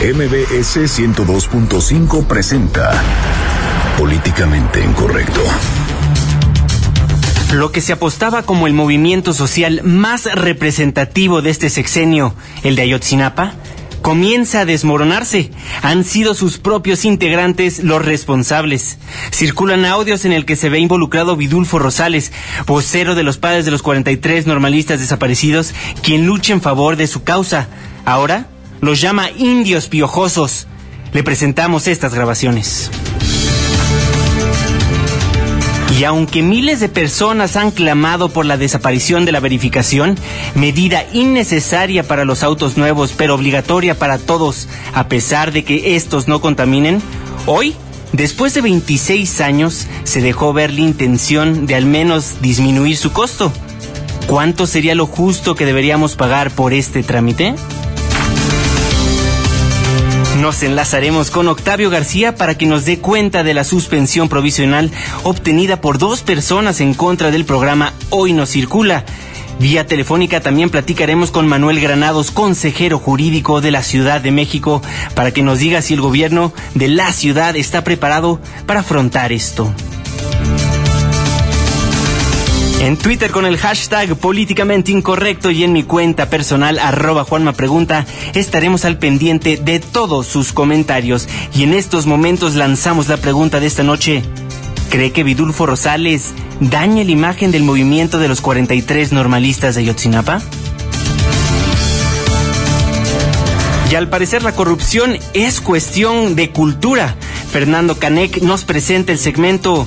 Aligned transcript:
MBS 0.00 0.76
102.5 0.76 2.24
presenta 2.28 3.02
Políticamente 3.98 4.80
Incorrecto. 4.80 5.40
Lo 7.52 7.72
que 7.72 7.80
se 7.80 7.94
apostaba 7.94 8.44
como 8.44 8.68
el 8.68 8.74
movimiento 8.74 9.32
social 9.32 9.80
más 9.82 10.32
representativo 10.32 11.42
de 11.42 11.50
este 11.50 11.68
sexenio, 11.68 12.32
el 12.62 12.76
de 12.76 12.82
Ayotzinapa, 12.82 13.54
comienza 14.00 14.60
a 14.60 14.64
desmoronarse. 14.66 15.50
Han 15.82 16.04
sido 16.04 16.34
sus 16.34 16.58
propios 16.58 17.04
integrantes 17.04 17.82
los 17.82 18.04
responsables. 18.04 18.98
Circulan 19.32 19.84
audios 19.84 20.24
en 20.24 20.32
el 20.32 20.44
que 20.44 20.54
se 20.54 20.68
ve 20.68 20.78
involucrado 20.78 21.34
Vidulfo 21.34 21.80
Rosales, 21.80 22.30
vocero 22.68 23.16
de 23.16 23.24
los 23.24 23.38
padres 23.38 23.64
de 23.64 23.72
los 23.72 23.82
43 23.82 24.46
normalistas 24.46 25.00
desaparecidos, 25.00 25.74
quien 26.04 26.24
lucha 26.24 26.52
en 26.52 26.62
favor 26.62 26.94
de 26.94 27.08
su 27.08 27.24
causa. 27.24 27.66
Ahora 28.04 28.46
los 28.80 29.00
llama 29.00 29.30
indios 29.30 29.88
piojosos. 29.88 30.66
Le 31.12 31.22
presentamos 31.22 31.88
estas 31.88 32.14
grabaciones. 32.14 32.90
Y 35.98 36.04
aunque 36.04 36.42
miles 36.42 36.78
de 36.78 36.88
personas 36.88 37.56
han 37.56 37.72
clamado 37.72 38.28
por 38.28 38.46
la 38.46 38.56
desaparición 38.56 39.24
de 39.24 39.32
la 39.32 39.40
verificación, 39.40 40.16
medida 40.54 41.04
innecesaria 41.12 42.04
para 42.04 42.24
los 42.24 42.44
autos 42.44 42.76
nuevos 42.76 43.14
pero 43.16 43.34
obligatoria 43.34 43.98
para 43.98 44.18
todos, 44.18 44.68
a 44.94 45.08
pesar 45.08 45.50
de 45.50 45.64
que 45.64 45.96
estos 45.96 46.28
no 46.28 46.40
contaminen, 46.40 47.02
hoy, 47.46 47.74
después 48.12 48.54
de 48.54 48.60
26 48.60 49.40
años, 49.40 49.88
se 50.04 50.20
dejó 50.20 50.52
ver 50.52 50.72
la 50.72 50.82
intención 50.82 51.66
de 51.66 51.74
al 51.74 51.86
menos 51.86 52.40
disminuir 52.40 52.96
su 52.96 53.12
costo. 53.12 53.52
¿Cuánto 54.28 54.68
sería 54.68 54.94
lo 54.94 55.06
justo 55.06 55.56
que 55.56 55.66
deberíamos 55.66 56.14
pagar 56.14 56.52
por 56.52 56.74
este 56.74 57.02
trámite? 57.02 57.56
Nos 60.38 60.62
enlazaremos 60.62 61.32
con 61.32 61.48
Octavio 61.48 61.90
García 61.90 62.36
para 62.36 62.56
que 62.56 62.64
nos 62.64 62.84
dé 62.84 63.00
cuenta 63.00 63.42
de 63.42 63.54
la 63.54 63.64
suspensión 63.64 64.28
provisional 64.28 64.92
obtenida 65.24 65.80
por 65.80 65.98
dos 65.98 66.22
personas 66.22 66.80
en 66.80 66.94
contra 66.94 67.32
del 67.32 67.44
programa 67.44 67.92
Hoy 68.10 68.32
no 68.32 68.46
circula. 68.46 69.04
Vía 69.58 69.88
telefónica 69.88 70.40
también 70.40 70.70
platicaremos 70.70 71.32
con 71.32 71.48
Manuel 71.48 71.80
Granados, 71.80 72.30
consejero 72.30 73.00
jurídico 73.00 73.60
de 73.60 73.72
la 73.72 73.82
Ciudad 73.82 74.20
de 74.20 74.30
México, 74.30 74.80
para 75.16 75.32
que 75.32 75.42
nos 75.42 75.58
diga 75.58 75.82
si 75.82 75.94
el 75.94 76.00
gobierno 76.00 76.52
de 76.74 76.86
la 76.86 77.12
ciudad 77.12 77.56
está 77.56 77.82
preparado 77.82 78.40
para 78.64 78.80
afrontar 78.80 79.32
esto. 79.32 79.74
En 82.80 82.96
Twitter 82.96 83.32
con 83.32 83.44
el 83.44 83.58
hashtag 83.58 84.14
políticamente 84.16 84.92
incorrecto 84.92 85.50
y 85.50 85.64
en 85.64 85.72
mi 85.72 85.82
cuenta 85.82 86.30
personal 86.30 86.78
arroba 86.78 87.24
Juanma 87.24 87.52
Pregunta 87.52 88.06
estaremos 88.34 88.84
al 88.84 88.98
pendiente 88.98 89.56
de 89.56 89.80
todos 89.80 90.28
sus 90.28 90.52
comentarios 90.52 91.28
y 91.54 91.64
en 91.64 91.74
estos 91.74 92.06
momentos 92.06 92.54
lanzamos 92.54 93.08
la 93.08 93.16
pregunta 93.16 93.58
de 93.58 93.66
esta 93.66 93.82
noche. 93.82 94.22
¿Cree 94.90 95.10
que 95.10 95.24
Vidulfo 95.24 95.66
Rosales 95.66 96.32
daña 96.60 97.02
la 97.02 97.10
imagen 97.10 97.50
del 97.50 97.64
movimiento 97.64 98.20
de 98.20 98.28
los 98.28 98.40
43 98.40 99.12
normalistas 99.12 99.74
de 99.74 99.84
Yotzinapa? 99.84 100.40
Y 103.90 103.94
al 103.96 104.08
parecer 104.08 104.44
la 104.44 104.52
corrupción 104.52 105.18
es 105.34 105.60
cuestión 105.60 106.36
de 106.36 106.50
cultura. 106.50 107.16
Fernando 107.50 107.98
Canek 107.98 108.42
nos 108.42 108.64
presenta 108.64 109.12
el 109.12 109.18
segmento 109.18 109.86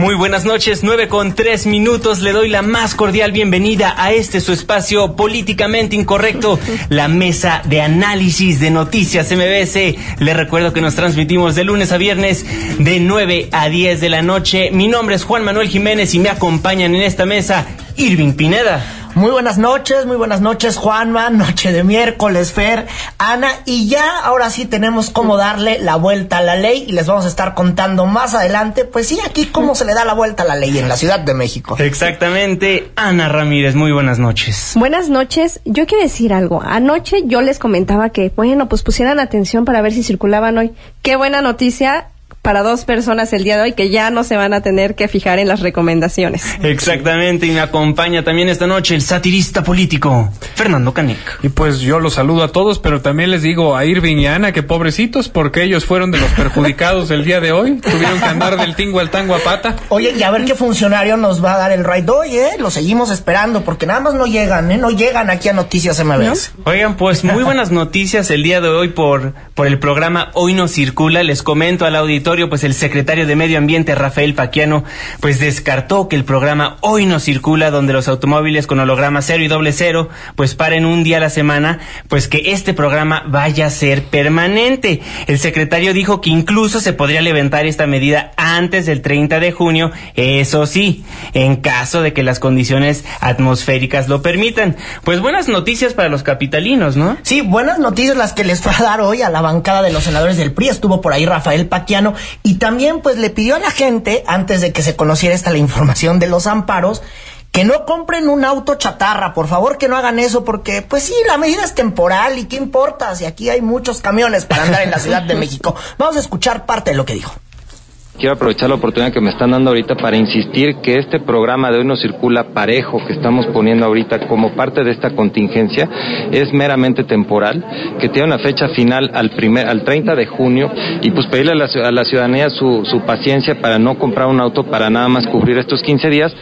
Muy 0.00 0.14
buenas 0.14 0.46
noches, 0.46 0.82
nueve 0.82 1.08
con 1.08 1.34
tres 1.34 1.66
minutos. 1.66 2.20
Le 2.20 2.32
doy 2.32 2.48
la 2.48 2.62
más 2.62 2.94
cordial 2.94 3.32
bienvenida 3.32 3.94
a 3.98 4.12
este 4.12 4.40
su 4.40 4.54
espacio 4.54 5.14
políticamente 5.14 5.94
incorrecto, 5.94 6.58
la 6.88 7.06
mesa 7.06 7.60
de 7.66 7.82
análisis 7.82 8.60
de 8.60 8.70
noticias 8.70 9.30
MBS. 9.30 9.98
Le 10.18 10.32
recuerdo 10.32 10.72
que 10.72 10.80
nos 10.80 10.94
transmitimos 10.94 11.54
de 11.54 11.64
lunes 11.64 11.92
a 11.92 11.98
viernes 11.98 12.46
de 12.78 12.98
9 12.98 13.50
a 13.52 13.68
10 13.68 14.00
de 14.00 14.08
la 14.08 14.22
noche. 14.22 14.70
Mi 14.72 14.88
nombre 14.88 15.16
es 15.16 15.24
Juan 15.24 15.44
Manuel 15.44 15.68
Jiménez 15.68 16.14
y 16.14 16.18
me 16.18 16.30
acompañan 16.30 16.94
en 16.94 17.02
esta 17.02 17.26
mesa 17.26 17.66
Irving 17.96 18.32
Pineda. 18.32 18.99
Muy 19.14 19.32
buenas 19.32 19.58
noches, 19.58 20.06
muy 20.06 20.16
buenas 20.16 20.40
noches, 20.40 20.76
Juanma, 20.76 21.30
noche 21.30 21.72
de 21.72 21.82
miércoles, 21.82 22.52
Fer, 22.52 22.86
Ana, 23.18 23.48
y 23.64 23.88
ya 23.88 24.20
ahora 24.22 24.50
sí 24.50 24.66
tenemos 24.66 25.10
cómo 25.10 25.36
darle 25.36 25.78
la 25.80 25.96
vuelta 25.96 26.38
a 26.38 26.42
la 26.42 26.54
ley 26.54 26.84
y 26.86 26.92
les 26.92 27.06
vamos 27.06 27.24
a 27.24 27.28
estar 27.28 27.54
contando 27.54 28.06
más 28.06 28.34
adelante, 28.34 28.84
pues 28.84 29.08
sí, 29.08 29.18
aquí 29.26 29.46
cómo 29.46 29.74
se 29.74 29.84
le 29.84 29.94
da 29.94 30.04
la 30.04 30.14
vuelta 30.14 30.44
a 30.44 30.46
la 30.46 30.54
ley 30.54 30.78
en 30.78 30.88
la 30.88 30.96
Ciudad 30.96 31.18
de 31.18 31.34
México. 31.34 31.76
Exactamente, 31.78 32.92
Ana 32.94 33.28
Ramírez, 33.28 33.74
muy 33.74 33.90
buenas 33.90 34.18
noches. 34.18 34.72
Buenas 34.76 35.08
noches, 35.08 35.60
yo 35.64 35.86
quiero 35.86 36.04
decir 36.04 36.32
algo. 36.32 36.62
Anoche 36.64 37.22
yo 37.26 37.40
les 37.42 37.58
comentaba 37.58 38.10
que, 38.10 38.32
bueno, 38.34 38.68
pues 38.68 38.82
pusieran 38.82 39.18
atención 39.18 39.64
para 39.64 39.82
ver 39.82 39.92
si 39.92 40.02
circulaban 40.02 40.56
hoy. 40.56 40.72
Qué 41.02 41.16
buena 41.16 41.42
noticia, 41.42 42.08
para 42.50 42.64
dos 42.64 42.84
personas 42.84 43.32
el 43.32 43.44
día 43.44 43.58
de 43.58 43.62
hoy 43.62 43.72
que 43.74 43.90
ya 43.90 44.10
no 44.10 44.24
se 44.24 44.36
van 44.36 44.52
a 44.52 44.60
tener 44.60 44.96
que 44.96 45.06
fijar 45.06 45.38
en 45.38 45.46
las 45.46 45.60
recomendaciones. 45.60 46.42
Exactamente, 46.64 47.46
y 47.46 47.52
me 47.52 47.60
acompaña 47.60 48.24
también 48.24 48.48
esta 48.48 48.66
noche 48.66 48.96
el 48.96 49.02
satirista 49.02 49.62
político, 49.62 50.32
Fernando 50.56 50.92
Canek. 50.92 51.38
Y 51.44 51.50
pues 51.50 51.78
yo 51.78 52.00
los 52.00 52.14
saludo 52.14 52.42
a 52.42 52.48
todos, 52.48 52.80
pero 52.80 53.02
también 53.02 53.30
les 53.30 53.42
digo 53.42 53.76
a 53.76 53.84
Irving 53.84 54.16
y 54.16 54.26
Ana 54.26 54.50
que 54.50 54.64
pobrecitos, 54.64 55.28
porque 55.28 55.62
ellos 55.62 55.84
fueron 55.84 56.10
de 56.10 56.18
los 56.18 56.28
perjudicados 56.32 57.12
el 57.12 57.24
día 57.24 57.38
de 57.38 57.52
hoy. 57.52 57.76
Tuvieron 57.76 58.18
que 58.18 58.24
andar 58.24 58.56
del 58.56 58.74
tingo 58.74 58.98
al 58.98 59.10
tango 59.10 59.36
a 59.36 59.38
pata. 59.38 59.76
Oye, 59.88 60.12
y 60.18 60.24
a 60.24 60.32
ver 60.32 60.44
qué 60.44 60.56
funcionario 60.56 61.16
nos 61.16 61.44
va 61.44 61.54
a 61.54 61.58
dar 61.58 61.70
el 61.70 61.84
ride 61.84 62.10
hoy, 62.10 62.36
¿eh? 62.36 62.50
Lo 62.58 62.72
seguimos 62.72 63.12
esperando, 63.12 63.60
porque 63.62 63.86
nada 63.86 64.00
más 64.00 64.14
no 64.14 64.26
llegan, 64.26 64.72
¿eh? 64.72 64.76
No 64.76 64.90
llegan 64.90 65.30
aquí 65.30 65.48
a 65.48 65.52
Noticias 65.52 66.04
MBS. 66.04 66.50
Oigan, 66.64 66.96
pues 66.96 67.22
muy 67.22 67.44
buenas 67.44 67.70
noticias 67.70 68.28
el 68.32 68.42
día 68.42 68.60
de 68.60 68.70
hoy 68.70 68.88
por, 68.88 69.34
por 69.54 69.68
el 69.68 69.78
programa 69.78 70.32
Hoy 70.34 70.54
no 70.54 70.66
circula. 70.66 71.22
Les 71.22 71.44
comento 71.44 71.86
al 71.86 71.94
auditorio 71.94 72.39
pues 72.48 72.64
el 72.64 72.74
secretario 72.74 73.26
de 73.26 73.36
Medio 73.36 73.58
Ambiente, 73.58 73.94
Rafael 73.94 74.34
Paquiano, 74.34 74.84
pues 75.20 75.38
descartó 75.38 76.08
que 76.08 76.16
el 76.16 76.24
programa 76.24 76.76
Hoy 76.80 77.06
no 77.06 77.20
circula, 77.20 77.70
donde 77.70 77.92
los 77.92 78.08
automóviles 78.08 78.66
con 78.66 78.80
holograma 78.80 79.22
cero 79.22 79.42
y 79.42 79.48
doble 79.48 79.72
cero, 79.72 80.08
pues 80.36 80.54
paren 80.54 80.86
un 80.86 81.02
día 81.02 81.18
a 81.18 81.20
la 81.20 81.30
semana, 81.30 81.80
pues 82.08 82.28
que 82.28 82.52
este 82.52 82.74
programa 82.74 83.24
vaya 83.26 83.66
a 83.66 83.70
ser 83.70 84.04
permanente. 84.04 85.02
El 85.26 85.38
secretario 85.38 85.92
dijo 85.92 86.20
que 86.20 86.30
incluso 86.30 86.80
se 86.80 86.92
podría 86.92 87.20
levantar 87.20 87.66
esta 87.66 87.86
medida 87.86 88.32
antes 88.36 88.86
del 88.86 89.02
30 89.02 89.40
de 89.40 89.52
junio, 89.52 89.92
eso 90.14 90.66
sí, 90.66 91.04
en 91.34 91.56
caso 91.56 92.02
de 92.02 92.12
que 92.12 92.22
las 92.22 92.38
condiciones 92.38 93.04
atmosféricas 93.20 94.08
lo 94.08 94.22
permitan. 94.22 94.76
Pues 95.04 95.20
buenas 95.20 95.48
noticias 95.48 95.94
para 95.94 96.08
los 96.08 96.22
capitalinos, 96.22 96.96
¿no? 96.96 97.16
Sí, 97.22 97.40
buenas 97.40 97.78
noticias 97.78 98.16
las 98.16 98.32
que 98.32 98.44
les 98.44 98.60
fue 98.60 98.72
a 98.72 98.82
dar 98.82 99.00
hoy 99.00 99.22
a 99.22 99.30
la 99.30 99.40
bancada 99.40 99.82
de 99.82 99.92
los 99.92 100.04
senadores 100.04 100.36
del 100.36 100.52
PRI. 100.52 100.68
Estuvo 100.68 101.00
por 101.00 101.12
ahí 101.12 101.26
Rafael 101.26 101.66
Paquiano 101.66 102.14
y 102.42 102.58
también 102.58 103.00
pues 103.00 103.16
le 103.16 103.30
pidió 103.30 103.56
a 103.56 103.58
la 103.58 103.70
gente, 103.70 104.24
antes 104.26 104.60
de 104.60 104.72
que 104.72 104.82
se 104.82 104.96
conociera 104.96 105.34
esta 105.34 105.50
la 105.50 105.58
información 105.58 106.18
de 106.18 106.28
los 106.28 106.46
amparos, 106.46 107.02
que 107.52 107.64
no 107.64 107.84
compren 107.84 108.28
un 108.28 108.44
auto 108.44 108.76
chatarra, 108.76 109.34
por 109.34 109.48
favor 109.48 109.76
que 109.76 109.88
no 109.88 109.96
hagan 109.96 110.18
eso, 110.18 110.44
porque 110.44 110.82
pues 110.82 111.02
sí, 111.02 111.14
la 111.26 111.36
medida 111.36 111.64
es 111.64 111.74
temporal 111.74 112.38
y 112.38 112.44
qué 112.44 112.56
importa 112.56 113.14
si 113.16 113.24
aquí 113.24 113.50
hay 113.50 113.60
muchos 113.60 114.00
camiones 114.00 114.46
para 114.46 114.64
andar 114.64 114.82
en 114.82 114.90
la 114.90 114.98
Ciudad 114.98 115.22
de 115.22 115.34
México. 115.36 115.74
Vamos 115.98 116.16
a 116.16 116.20
escuchar 116.20 116.66
parte 116.66 116.92
de 116.92 116.96
lo 116.96 117.04
que 117.04 117.14
dijo. 117.14 117.34
Quiero 118.20 118.34
aprovechar 118.34 118.68
la 118.68 118.74
oportunidad 118.74 119.14
que 119.14 119.20
me 119.22 119.30
están 119.30 119.52
dando 119.52 119.70
ahorita 119.70 119.94
para 119.94 120.14
insistir 120.14 120.76
que 120.82 120.96
este 120.96 121.20
programa 121.20 121.70
de 121.70 121.78
hoy 121.78 121.86
no 121.86 121.96
circula 121.96 122.52
parejo 122.52 123.02
que 123.06 123.14
estamos 123.14 123.46
poniendo 123.46 123.86
ahorita 123.86 124.28
como 124.28 124.50
parte 124.50 124.84
de 124.84 124.90
esta 124.90 125.16
contingencia 125.16 125.88
es 126.30 126.52
meramente 126.52 127.04
temporal, 127.04 127.64
que 127.98 128.10
tiene 128.10 128.28
una 128.28 128.38
fecha 128.38 128.68
final 128.68 129.10
al 129.14 129.30
primer, 129.30 129.66
al 129.66 129.84
30 129.84 130.14
de 130.14 130.26
junio 130.26 130.70
y 131.00 131.10
pues 131.12 131.28
pedirle 131.28 131.52
a 131.52 131.54
la, 131.54 131.64
a 131.64 131.92
la 131.92 132.04
ciudadanía 132.04 132.50
su, 132.50 132.84
su 132.84 133.00
paciencia 133.06 133.58
para 133.58 133.78
no 133.78 133.98
comprar 133.98 134.26
un 134.26 134.38
auto 134.38 134.64
para 134.64 134.90
nada 134.90 135.08
más 135.08 135.26
cubrir 135.26 135.56
estos 135.56 135.82
15 135.82 136.10
días. 136.10 136.36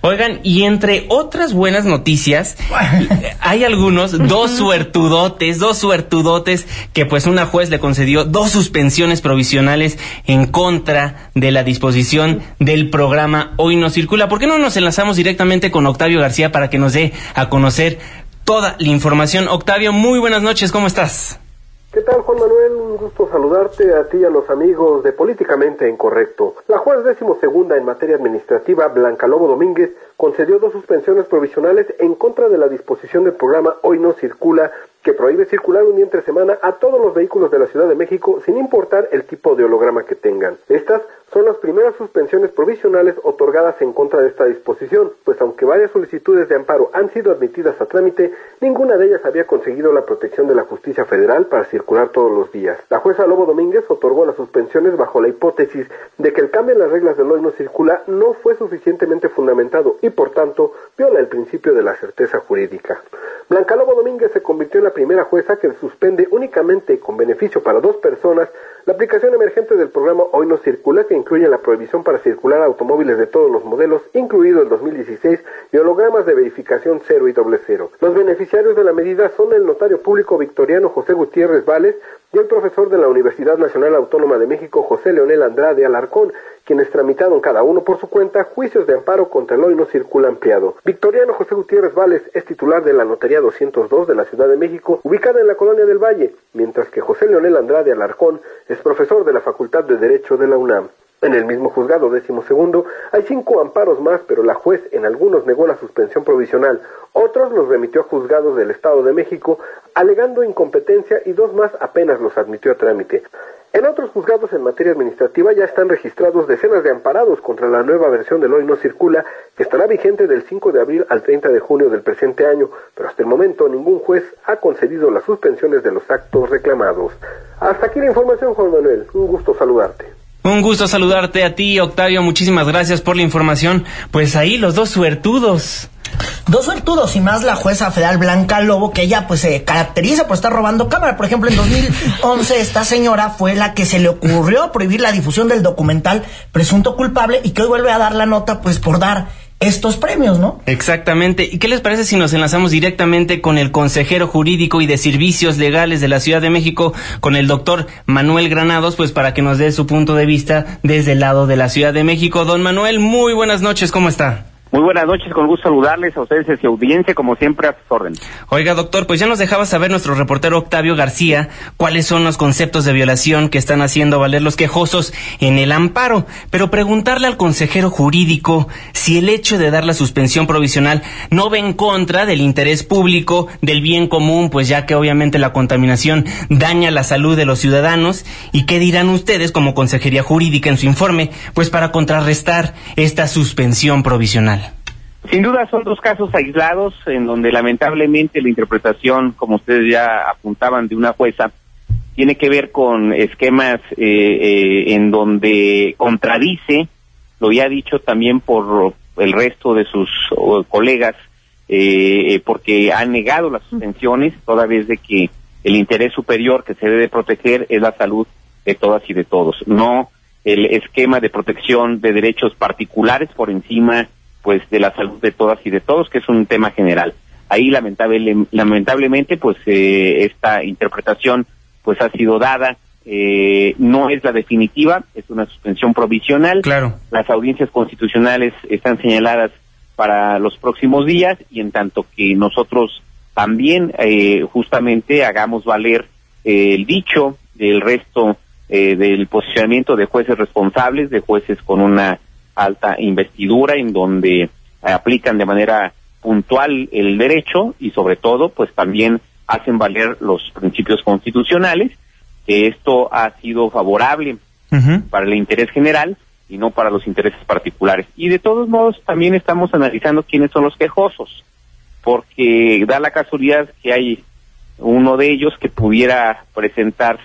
Oigan, 0.00 0.38
y 0.44 0.62
entre 0.62 1.06
otras 1.08 1.52
buenas 1.52 1.84
noticias, 1.84 2.56
hay 3.40 3.64
algunos, 3.64 4.16
dos 4.28 4.52
suertudotes, 4.52 5.58
dos 5.58 5.76
suertudotes, 5.78 6.66
que 6.92 7.04
pues 7.04 7.26
una 7.26 7.46
juez 7.46 7.68
le 7.68 7.80
concedió 7.80 8.24
dos 8.24 8.52
suspensiones 8.52 9.20
provisionales 9.20 9.98
en 10.24 10.46
contra 10.46 11.30
de 11.34 11.50
la 11.50 11.64
disposición 11.64 12.42
del 12.60 12.90
programa 12.90 13.54
Hoy 13.56 13.74
no 13.74 13.90
circula. 13.90 14.28
¿Por 14.28 14.38
qué 14.38 14.46
no 14.46 14.58
nos 14.58 14.76
enlazamos 14.76 15.16
directamente 15.16 15.72
con 15.72 15.84
Octavio 15.86 16.20
García 16.20 16.52
para 16.52 16.70
que 16.70 16.78
nos 16.78 16.92
dé 16.92 17.12
a 17.34 17.48
conocer 17.48 17.98
toda 18.44 18.76
la 18.78 18.88
información? 18.88 19.48
Octavio, 19.48 19.92
muy 19.92 20.20
buenas 20.20 20.42
noches, 20.42 20.70
¿cómo 20.70 20.86
estás? 20.86 21.40
¿Qué 21.98 22.04
tal, 22.04 22.20
Juan 22.20 22.38
Manuel? 22.38 22.76
Un 22.76 22.96
gusto 22.96 23.28
saludarte 23.28 23.92
a 23.92 24.04
ti 24.04 24.18
y 24.18 24.24
a 24.24 24.30
los 24.30 24.48
amigos 24.50 25.02
de 25.02 25.12
Políticamente 25.12 25.88
Incorrecto. 25.88 26.54
La 26.68 26.78
juez 26.78 27.02
décimo 27.02 27.36
segunda 27.40 27.76
en 27.76 27.84
materia 27.84 28.14
administrativa, 28.14 28.86
Blanca 28.86 29.26
Lobo 29.26 29.48
Domínguez, 29.48 29.90
concedió 30.16 30.60
dos 30.60 30.70
suspensiones 30.70 31.24
provisionales 31.24 31.92
en 31.98 32.14
contra 32.14 32.48
de 32.48 32.56
la 32.56 32.68
disposición 32.68 33.24
del 33.24 33.32
programa 33.32 33.78
Hoy 33.82 33.98
no 33.98 34.12
circula, 34.12 34.70
que 35.02 35.12
prohíbe 35.12 35.46
circular 35.46 35.82
un 35.82 35.96
día 35.96 36.04
entre 36.04 36.22
semana 36.22 36.56
a 36.62 36.78
todos 36.78 37.00
los 37.00 37.14
vehículos 37.14 37.50
de 37.50 37.58
la 37.58 37.66
Ciudad 37.66 37.88
de 37.88 37.96
México 37.96 38.40
sin 38.46 38.58
importar 38.58 39.08
el 39.10 39.24
tipo 39.24 39.56
de 39.56 39.64
holograma 39.64 40.04
que 40.04 40.14
tengan. 40.14 40.56
Estas 40.68 41.02
son 41.32 41.44
las 41.44 41.56
primeras 41.56 41.94
suspensiones 41.96 42.50
provisionales 42.50 43.14
otorgadas 43.22 43.80
en 43.82 43.92
contra 43.92 44.22
de 44.22 44.28
esta 44.28 44.46
disposición, 44.46 45.12
pues 45.24 45.40
aunque 45.40 45.64
varias 45.64 45.90
solicitudes 45.90 46.48
de 46.48 46.54
amparo 46.54 46.90
han 46.92 47.10
sido 47.10 47.32
admitidas 47.32 47.80
a 47.80 47.86
trámite, 47.86 48.32
ninguna 48.60 48.96
de 48.96 49.06
ellas 49.06 49.24
había 49.24 49.46
conseguido 49.46 49.92
la 49.92 50.06
protección 50.06 50.46
de 50.46 50.54
la 50.54 50.62
justicia 50.62 51.04
federal 51.04 51.46
para 51.46 51.64
circular 51.64 52.08
todos 52.08 52.30
los 52.32 52.50
días. 52.50 52.78
La 52.88 53.00
jueza 53.00 53.26
Lobo 53.26 53.44
Domínguez 53.46 53.84
otorgó 53.88 54.24
las 54.24 54.36
suspensiones 54.36 54.96
bajo 54.96 55.20
la 55.20 55.28
hipótesis 55.28 55.86
de 56.16 56.32
que 56.32 56.40
el 56.40 56.50
cambio 56.50 56.74
en 56.74 56.80
las 56.80 56.90
reglas 56.90 57.16
del 57.16 57.30
hoy 57.30 57.42
no 57.42 57.50
circula 57.50 58.02
no 58.06 58.32
fue 58.34 58.56
suficientemente 58.56 59.28
fundamentado 59.28 59.96
y 60.00 60.10
por 60.10 60.30
tanto 60.30 60.72
viola 60.96 61.20
el 61.20 61.28
principio 61.28 61.74
de 61.74 61.82
la 61.82 61.94
certeza 61.96 62.38
jurídica. 62.38 63.02
Blanca 63.48 63.76
Lobo 63.76 63.94
Domínguez 63.94 64.32
se 64.32 64.42
convirtió 64.42 64.78
en 64.78 64.84
la 64.84 64.92
primera 64.92 65.24
jueza 65.24 65.56
que 65.56 65.72
suspende 65.74 66.28
únicamente 66.30 66.98
con 66.98 67.16
beneficio 67.16 67.62
para 67.62 67.80
dos 67.80 67.96
personas 67.96 68.48
la 68.88 68.94
aplicación 68.94 69.34
emergente 69.34 69.76
del 69.76 69.90
programa 69.90 70.24
Hoy 70.32 70.46
no 70.46 70.56
circula 70.56 71.04
que 71.04 71.14
incluye 71.14 71.46
la 71.46 71.58
prohibición 71.58 72.02
para 72.02 72.20
circular 72.20 72.62
automóviles 72.62 73.18
de 73.18 73.26
todos 73.26 73.50
los 73.50 73.62
modelos, 73.62 74.00
incluido 74.14 74.62
el 74.62 74.70
2016, 74.70 75.40
y 75.70 75.76
hologramas 75.76 76.24
de 76.24 76.34
verificación 76.34 77.02
cero 77.06 77.28
y 77.28 77.32
doble 77.32 77.60
cero. 77.66 77.90
Los 78.00 78.14
beneficiarios 78.14 78.74
de 78.74 78.84
la 78.84 78.94
medida 78.94 79.30
son 79.36 79.52
el 79.52 79.66
notario 79.66 80.00
público 80.00 80.38
victoriano 80.38 80.88
José 80.88 81.12
Gutiérrez 81.12 81.66
Vales 81.66 81.96
y 82.32 82.38
el 82.38 82.46
profesor 82.46 82.90
de 82.90 82.98
la 82.98 83.08
Universidad 83.08 83.56
Nacional 83.56 83.94
Autónoma 83.94 84.38
de 84.38 84.46
México 84.46 84.82
José 84.82 85.12
Leonel 85.12 85.42
Andrade 85.42 85.86
Alarcón, 85.86 86.32
quienes 86.64 86.90
tramitaron 86.90 87.40
cada 87.40 87.62
uno 87.62 87.82
por 87.82 87.98
su 87.98 88.08
cuenta 88.08 88.44
juicios 88.44 88.86
de 88.86 88.94
amparo 88.94 89.30
contra 89.30 89.56
el 89.56 89.64
hoy 89.64 89.74
no 89.74 89.86
circula 89.86 90.28
ampliado. 90.28 90.74
Victoriano 90.84 91.32
José 91.32 91.54
Gutiérrez 91.54 91.94
Vales 91.94 92.22
es 92.34 92.44
titular 92.44 92.84
de 92.84 92.92
la 92.92 93.06
Notaría 93.06 93.40
202 93.40 94.06
de 94.06 94.14
la 94.14 94.26
Ciudad 94.26 94.48
de 94.48 94.56
México, 94.56 95.00
ubicada 95.04 95.40
en 95.40 95.46
la 95.46 95.54
colonia 95.54 95.86
del 95.86 95.98
Valle, 95.98 96.34
mientras 96.52 96.88
que 96.90 97.00
José 97.00 97.26
Leonel 97.26 97.56
Andrade 97.56 97.92
Alarcón 97.92 98.40
es 98.68 98.78
profesor 98.78 99.24
de 99.24 99.32
la 99.32 99.40
Facultad 99.40 99.84
de 99.84 99.96
Derecho 99.96 100.36
de 100.36 100.46
la 100.48 100.58
UNAM. 100.58 100.88
En 101.20 101.34
el 101.34 101.46
mismo 101.46 101.70
juzgado 101.70 102.10
décimo 102.10 102.44
segundo 102.44 102.84
hay 103.10 103.22
cinco 103.22 103.60
amparos 103.60 104.00
más, 104.00 104.20
pero 104.28 104.44
la 104.44 104.54
juez 104.54 104.80
en 104.92 105.04
algunos 105.04 105.46
negó 105.46 105.66
la 105.66 105.76
suspensión 105.76 106.22
provisional, 106.22 106.80
otros 107.12 107.50
los 107.50 107.66
remitió 107.66 108.02
a 108.02 108.04
juzgados 108.04 108.56
del 108.56 108.70
Estado 108.70 109.02
de 109.02 109.12
México 109.12 109.58
alegando 109.94 110.44
incompetencia 110.44 111.20
y 111.24 111.32
dos 111.32 111.52
más 111.54 111.72
apenas 111.80 112.20
los 112.20 112.38
admitió 112.38 112.70
a 112.70 112.76
trámite. 112.76 113.24
En 113.72 113.84
otros 113.84 114.10
juzgados 114.10 114.52
en 114.52 114.62
materia 114.62 114.92
administrativa 114.92 115.52
ya 115.52 115.64
están 115.64 115.88
registrados 115.88 116.46
decenas 116.46 116.84
de 116.84 116.90
amparados 116.90 117.40
contra 117.40 117.68
la 117.68 117.82
nueva 117.82 118.08
versión 118.08 118.40
del 118.40 118.54
Hoy 118.54 118.64
No 118.64 118.76
Circula, 118.76 119.24
que 119.56 119.64
estará 119.64 119.88
vigente 119.88 120.28
del 120.28 120.42
5 120.42 120.70
de 120.70 120.80
abril 120.80 121.06
al 121.08 121.22
30 121.22 121.48
de 121.48 121.58
junio 121.58 121.90
del 121.90 122.02
presente 122.02 122.46
año, 122.46 122.70
pero 122.94 123.08
hasta 123.08 123.22
el 123.22 123.28
momento 123.28 123.68
ningún 123.68 123.98
juez 123.98 124.24
ha 124.46 124.56
concedido 124.56 125.10
las 125.10 125.24
suspensiones 125.24 125.82
de 125.82 125.90
los 125.90 126.08
actos 126.08 126.48
reclamados. 126.48 127.12
Hasta 127.58 127.86
aquí 127.86 127.98
la 127.98 128.06
información, 128.06 128.54
Juan 128.54 128.70
Manuel. 128.70 129.06
Un 129.12 129.26
gusto 129.26 129.54
saludarte. 129.54 130.17
Un 130.48 130.62
gusto 130.62 130.88
saludarte 130.88 131.44
a 131.44 131.54
ti, 131.54 131.78
Octavio. 131.78 132.22
Muchísimas 132.22 132.66
gracias 132.66 133.02
por 133.02 133.16
la 133.16 133.22
información. 133.22 133.84
Pues 134.10 134.34
ahí 134.34 134.56
los 134.56 134.74
dos 134.74 134.88
suertudos. 134.88 135.90
Dos 136.46 136.64
suertudos 136.64 137.14
y 137.16 137.20
más 137.20 137.42
la 137.42 137.54
jueza 137.54 137.90
federal 137.90 138.16
Blanca 138.16 138.62
Lobo, 138.62 138.90
que 138.92 139.02
ella 139.02 139.26
pues 139.28 139.40
se 139.40 139.62
caracteriza 139.64 140.26
por 140.26 140.36
estar 140.36 140.50
robando 140.50 140.88
cámara. 140.88 141.18
Por 141.18 141.26
ejemplo, 141.26 141.50
en 141.50 141.56
2011 141.56 142.60
esta 142.60 142.84
señora 142.86 143.28
fue 143.28 143.54
la 143.54 143.74
que 143.74 143.84
se 143.84 143.98
le 143.98 144.08
ocurrió 144.08 144.72
prohibir 144.72 145.02
la 145.02 145.12
difusión 145.12 145.48
del 145.48 145.62
documental 145.62 146.24
Presunto 146.50 146.96
Culpable 146.96 147.42
y 147.44 147.50
que 147.50 147.62
hoy 147.62 147.68
vuelve 147.68 147.92
a 147.92 147.98
dar 147.98 148.14
la 148.14 148.24
nota 148.24 148.62
pues 148.62 148.78
por 148.78 148.98
dar 148.98 149.28
estos 149.60 149.96
premios, 149.96 150.38
¿no? 150.38 150.60
Exactamente. 150.66 151.48
¿Y 151.50 151.58
qué 151.58 151.68
les 151.68 151.80
parece 151.80 152.04
si 152.04 152.16
nos 152.16 152.32
enlazamos 152.32 152.70
directamente 152.70 153.40
con 153.40 153.58
el 153.58 153.72
consejero 153.72 154.28
jurídico 154.28 154.80
y 154.80 154.86
de 154.86 154.98
servicios 154.98 155.58
legales 155.58 156.00
de 156.00 156.08
la 156.08 156.20
Ciudad 156.20 156.40
de 156.40 156.50
México, 156.50 156.94
con 157.20 157.34
el 157.34 157.46
doctor 157.48 157.86
Manuel 158.06 158.48
Granados, 158.48 158.96
pues 158.96 159.10
para 159.10 159.34
que 159.34 159.42
nos 159.42 159.58
dé 159.58 159.72
su 159.72 159.86
punto 159.86 160.14
de 160.14 160.26
vista 160.26 160.78
desde 160.82 161.12
el 161.12 161.20
lado 161.20 161.46
de 161.46 161.56
la 161.56 161.68
Ciudad 161.68 161.92
de 161.92 162.04
México? 162.04 162.44
Don 162.44 162.62
Manuel, 162.62 163.00
muy 163.00 163.32
buenas 163.32 163.60
noches, 163.60 163.90
¿cómo 163.90 164.08
está? 164.08 164.46
Muy 164.70 164.82
buenas 164.82 165.06
noches, 165.06 165.32
con 165.32 165.46
gusto 165.46 165.68
saludarles 165.68 166.14
a 166.16 166.20
ustedes 166.20 166.46
y 166.48 166.60
su 166.60 166.66
audiencia, 166.66 167.14
como 167.14 167.36
siempre 167.36 167.68
a 167.68 167.72
sus 167.72 167.82
órdenes. 167.88 168.20
Oiga, 168.50 168.74
doctor, 168.74 169.06
pues 169.06 169.18
ya 169.18 169.26
nos 169.26 169.38
dejaba 169.38 169.64
saber 169.64 169.90
nuestro 169.90 170.14
reportero 170.14 170.58
Octavio 170.58 170.94
García 170.94 171.48
cuáles 171.78 172.06
son 172.06 172.22
los 172.22 172.36
conceptos 172.36 172.84
de 172.84 172.92
violación 172.92 173.48
que 173.48 173.56
están 173.56 173.80
haciendo 173.80 174.18
valer 174.18 174.42
los 174.42 174.56
quejosos 174.56 175.14
en 175.40 175.58
el 175.58 175.72
amparo, 175.72 176.26
pero 176.50 176.70
preguntarle 176.70 177.26
al 177.26 177.38
consejero 177.38 177.88
jurídico 177.90 178.68
si 178.92 179.18
el 179.18 179.30
hecho 179.30 179.56
de 179.56 179.70
dar 179.70 179.84
la 179.84 179.94
suspensión 179.94 180.46
provisional 180.46 181.02
no 181.30 181.48
va 181.48 181.58
en 181.58 181.72
contra 181.72 182.26
del 182.26 182.42
interés 182.42 182.82
público, 182.82 183.48
del 183.62 183.80
bien 183.80 184.06
común, 184.06 184.50
pues 184.50 184.68
ya 184.68 184.84
que 184.84 184.94
obviamente 184.94 185.38
la 185.38 185.54
contaminación 185.54 186.26
daña 186.50 186.90
la 186.90 187.04
salud 187.04 187.36
de 187.36 187.46
los 187.46 187.58
ciudadanos, 187.58 188.26
y 188.52 188.66
qué 188.66 188.78
dirán 188.78 189.08
ustedes 189.08 189.50
como 189.50 189.74
consejería 189.74 190.22
jurídica 190.22 190.68
en 190.68 190.76
su 190.76 190.86
informe, 190.86 191.30
pues 191.54 191.70
para 191.70 191.90
contrarrestar 191.90 192.74
esta 192.96 193.28
suspensión 193.28 194.02
provisional. 194.02 194.67
Sin 195.24 195.42
duda 195.42 195.68
son 195.70 195.84
dos 195.84 196.00
casos 196.00 196.34
aislados 196.34 196.94
en 197.06 197.26
donde 197.26 197.52
lamentablemente 197.52 198.40
la 198.40 198.48
interpretación, 198.48 199.32
como 199.32 199.56
ustedes 199.56 199.90
ya 199.90 200.22
apuntaban, 200.30 200.88
de 200.88 200.96
una 200.96 201.12
jueza 201.12 201.50
tiene 202.14 202.36
que 202.36 202.48
ver 202.48 202.72
con 202.72 203.12
esquemas 203.12 203.80
eh, 203.92 203.98
eh, 203.98 204.94
en 204.94 205.10
donde 205.10 205.94
contradice, 205.96 206.88
lo 207.40 207.52
ya 207.52 207.68
dicho 207.68 208.00
también 208.00 208.40
por 208.40 208.94
el 209.18 209.32
resto 209.32 209.74
de 209.74 209.84
sus 209.84 210.08
colegas 210.68 211.14
eh, 211.70 212.34
eh, 212.34 212.40
porque 212.40 212.94
han 212.94 213.12
negado 213.12 213.50
las 213.50 213.62
suspensiones, 213.64 214.32
toda 214.46 214.64
vez 214.64 214.88
de 214.88 214.96
que 214.96 215.28
el 215.64 215.76
interés 215.76 216.14
superior 216.14 216.64
que 216.64 216.72
se 216.72 216.88
debe 216.88 217.10
proteger 217.10 217.66
es 217.68 217.82
la 217.82 217.92
salud 217.92 218.26
de 218.64 218.74
todas 218.74 219.02
y 219.08 219.12
de 219.12 219.24
todos, 219.24 219.56
no 219.66 220.08
el 220.44 220.64
esquema 220.64 221.20
de 221.20 221.28
protección 221.28 222.00
de 222.00 222.14
derechos 222.14 222.54
particulares 222.54 223.28
por 223.36 223.50
encima 223.50 224.08
pues 224.48 224.62
de 224.70 224.80
la 224.80 224.94
salud 224.94 225.20
de 225.20 225.30
todas 225.30 225.58
y 225.62 225.68
de 225.68 225.80
todos, 225.80 226.08
que 226.08 226.16
es 226.16 226.28
un 226.30 226.46
tema 226.46 226.70
general. 226.70 227.12
Ahí 227.50 227.68
lamentable, 227.68 228.46
lamentablemente 228.50 229.36
pues 229.36 229.58
eh, 229.66 230.24
esta 230.24 230.64
interpretación 230.64 231.44
pues 231.82 232.00
ha 232.00 232.08
sido 232.08 232.38
dada 232.38 232.78
eh, 233.04 233.74
no 233.76 234.08
es 234.08 234.24
la 234.24 234.32
definitiva, 234.32 235.04
es 235.14 235.28
una 235.28 235.44
suspensión 235.44 235.92
provisional. 235.92 236.62
Claro. 236.62 236.94
Las 237.10 237.28
audiencias 237.28 237.68
constitucionales 237.68 238.54
están 238.70 238.98
señaladas 239.02 239.50
para 239.96 240.38
los 240.38 240.56
próximos 240.56 241.04
días 241.04 241.36
y 241.50 241.60
en 241.60 241.70
tanto 241.70 242.06
que 242.16 242.34
nosotros 242.34 243.02
también 243.34 243.92
eh, 243.98 244.46
justamente 244.50 245.26
hagamos 245.26 245.66
valer 245.66 246.06
eh, 246.42 246.74
el 246.74 246.86
dicho 246.86 247.36
del 247.54 247.82
resto 247.82 248.38
eh, 248.70 248.96
del 248.96 249.26
posicionamiento 249.26 249.94
de 249.94 250.06
jueces 250.06 250.38
responsables, 250.38 251.10
de 251.10 251.20
jueces 251.20 251.58
con 251.62 251.82
una 251.82 252.18
alta 252.58 252.96
investidura 252.98 253.74
en 253.76 253.92
donde 253.92 254.50
aplican 254.82 255.38
de 255.38 255.46
manera 255.46 255.92
puntual 256.20 256.88
el 256.92 257.16
derecho 257.18 257.74
y 257.78 257.90
sobre 257.90 258.16
todo 258.16 258.48
pues 258.50 258.72
también 258.74 259.20
hacen 259.46 259.78
valer 259.78 260.18
los 260.20 260.50
principios 260.50 261.02
constitucionales 261.02 261.92
que 262.46 262.66
esto 262.66 263.12
ha 263.12 263.30
sido 263.40 263.70
favorable 263.70 264.36
para 265.10 265.26
el 265.26 265.34
interés 265.34 265.70
general 265.70 266.16
y 266.48 266.58
no 266.58 266.70
para 266.70 266.90
los 266.90 267.06
intereses 267.06 267.38
particulares. 267.46 268.06
Y 268.16 268.28
de 268.28 268.38
todos 268.38 268.68
modos 268.68 269.00
también 269.04 269.34
estamos 269.34 269.72
analizando 269.74 270.22
quiénes 270.22 270.50
son 270.50 270.64
los 270.64 270.76
quejosos, 270.76 271.44
porque 272.02 272.84
da 272.86 273.00
la 273.00 273.10
casualidad 273.10 273.68
que 273.82 273.92
hay 273.92 274.24
uno 274.78 275.16
de 275.16 275.30
ellos 275.30 275.54
que 275.60 275.68
pudiera 275.68 276.44
presentar 276.54 277.18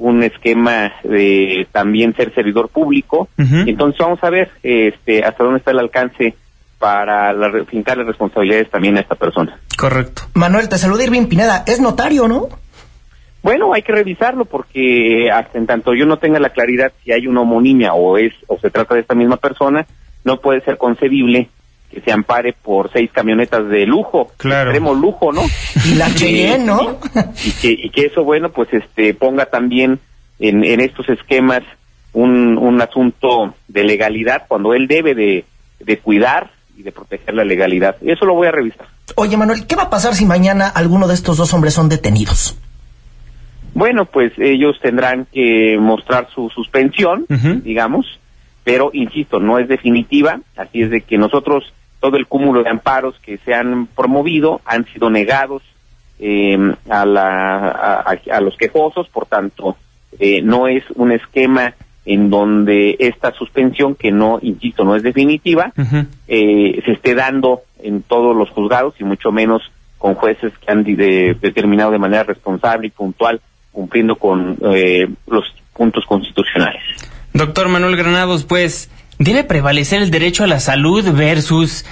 un 0.00 0.22
esquema 0.22 0.92
de 1.04 1.68
también 1.70 2.14
ser 2.16 2.34
servidor 2.34 2.68
público. 2.70 3.28
Entonces 3.36 4.00
vamos 4.00 4.18
a 4.22 4.30
ver 4.30 4.50
este, 4.62 5.22
hasta 5.22 5.44
dónde 5.44 5.58
está 5.58 5.70
el 5.70 5.78
alcance 5.78 6.34
para 6.78 7.32
la, 7.34 7.64
fincarle 7.66 8.04
responsabilidades 8.04 8.70
también 8.70 8.96
a 8.96 9.00
esta 9.00 9.14
persona. 9.14 9.60
Correcto. 9.76 10.22
Manuel, 10.34 10.68
te 10.68 10.78
saluda 10.78 11.04
Irving 11.04 11.26
Pineda. 11.26 11.62
Es 11.66 11.80
notario, 11.80 12.26
¿no? 12.26 12.48
Bueno, 13.42 13.72
hay 13.74 13.82
que 13.82 13.92
revisarlo 13.92 14.46
porque 14.46 15.30
hasta 15.30 15.58
en 15.58 15.66
tanto 15.66 15.94
yo 15.94 16.06
no 16.06 16.18
tenga 16.18 16.40
la 16.40 16.50
claridad 16.50 16.92
si 17.04 17.12
hay 17.12 17.26
una 17.26 17.42
homonimia 17.42 17.92
o 17.92 18.18
es 18.18 18.32
o 18.46 18.58
se 18.58 18.70
trata 18.70 18.94
de 18.94 19.02
esta 19.02 19.14
misma 19.14 19.36
persona, 19.36 19.86
no 20.24 20.40
puede 20.40 20.62
ser 20.62 20.78
concebible 20.78 21.48
que 21.90 22.00
se 22.00 22.12
ampare 22.12 22.52
por 22.52 22.90
seis 22.92 23.10
camionetas 23.12 23.68
de 23.68 23.84
lujo, 23.86 24.30
claro. 24.36 24.70
extremo 24.70 24.94
lujo, 24.94 25.32
¿no? 25.32 25.42
Y 25.84 25.94
la 25.96 26.12
Cheyenne, 26.14 26.64
¿no? 26.64 26.98
y 27.44 27.50
que 27.52 27.70
y 27.70 27.90
que 27.90 28.02
eso 28.06 28.22
bueno, 28.24 28.50
pues 28.50 28.68
este 28.72 29.12
ponga 29.14 29.46
también 29.46 29.98
en, 30.38 30.64
en 30.64 30.80
estos 30.80 31.08
esquemas 31.08 31.62
un, 32.12 32.58
un 32.58 32.80
asunto 32.80 33.54
de 33.68 33.84
legalidad 33.84 34.44
cuando 34.48 34.74
él 34.74 34.86
debe 34.86 35.14
de, 35.14 35.44
de 35.80 35.98
cuidar 35.98 36.50
y 36.76 36.82
de 36.82 36.92
proteger 36.92 37.34
la 37.34 37.44
legalidad. 37.44 37.96
Eso 38.02 38.24
lo 38.24 38.34
voy 38.34 38.46
a 38.46 38.52
revisar. 38.52 38.86
Oye, 39.16 39.36
Manuel, 39.36 39.66
¿qué 39.66 39.76
va 39.76 39.84
a 39.84 39.90
pasar 39.90 40.14
si 40.14 40.24
mañana 40.24 40.68
alguno 40.68 41.08
de 41.08 41.14
estos 41.14 41.36
dos 41.36 41.52
hombres 41.52 41.74
son 41.74 41.88
detenidos? 41.88 42.56
Bueno, 43.74 44.04
pues 44.04 44.32
ellos 44.38 44.78
tendrán 44.82 45.26
que 45.32 45.76
mostrar 45.80 46.28
su 46.34 46.50
suspensión, 46.50 47.26
digamos, 47.62 48.06
pero 48.64 48.90
insisto, 48.92 49.38
no 49.38 49.58
es 49.58 49.68
definitiva, 49.68 50.40
así 50.56 50.82
es 50.82 50.90
de 50.90 51.02
que 51.02 51.18
nosotros 51.18 51.72
todo 52.00 52.16
el 52.16 52.26
cúmulo 52.26 52.62
de 52.62 52.70
amparos 52.70 53.14
que 53.20 53.38
se 53.38 53.54
han 53.54 53.86
promovido 53.86 54.60
han 54.64 54.86
sido 54.86 55.10
negados 55.10 55.62
eh, 56.18 56.58
a, 56.88 57.04
la, 57.06 57.68
a, 57.68 58.16
a, 58.32 58.40
los 58.40 58.56
quejosos, 58.56 59.08
por 59.08 59.26
tanto, 59.26 59.76
eh, 60.18 60.42
no 60.42 60.68
es 60.68 60.84
un 60.94 61.12
esquema 61.12 61.74
en 62.04 62.30
donde 62.30 62.96
esta 62.98 63.32
suspensión, 63.32 63.94
que 63.94 64.10
no, 64.10 64.38
insisto, 64.42 64.84
no 64.84 64.96
es 64.96 65.02
definitiva, 65.02 65.72
uh 65.76 65.80
-huh. 65.82 66.06
eh, 66.28 66.82
se 66.84 66.92
esté 66.92 67.14
dando 67.14 67.62
en 67.82 68.02
todos 68.02 68.36
los 68.36 68.50
juzgados 68.50 68.94
y 68.98 69.04
mucho 69.04 69.30
menos 69.32 69.62
con 69.98 70.14
jueces 70.14 70.52
que 70.58 70.72
han 70.72 70.82
de, 70.82 71.36
determinado 71.40 71.90
de 71.90 71.98
manera 71.98 72.24
responsable 72.24 72.86
y 72.86 72.90
puntual 72.90 73.40
cumpliendo 73.70 74.16
con 74.16 74.58
eh, 74.74 75.08
los 75.26 75.44
puntos 75.74 76.04
constitucionales. 76.06 76.82
Doctor 77.32 77.68
Manuel 77.68 77.96
Granados, 77.96 78.44
pues, 78.44 78.90
¿debe 79.20 79.44
prevalecer 79.44 80.02
el 80.02 80.10
derecho 80.10 80.42
a 80.42 80.48
la 80.48 80.58
salud 80.58 81.04
versus 81.12 81.84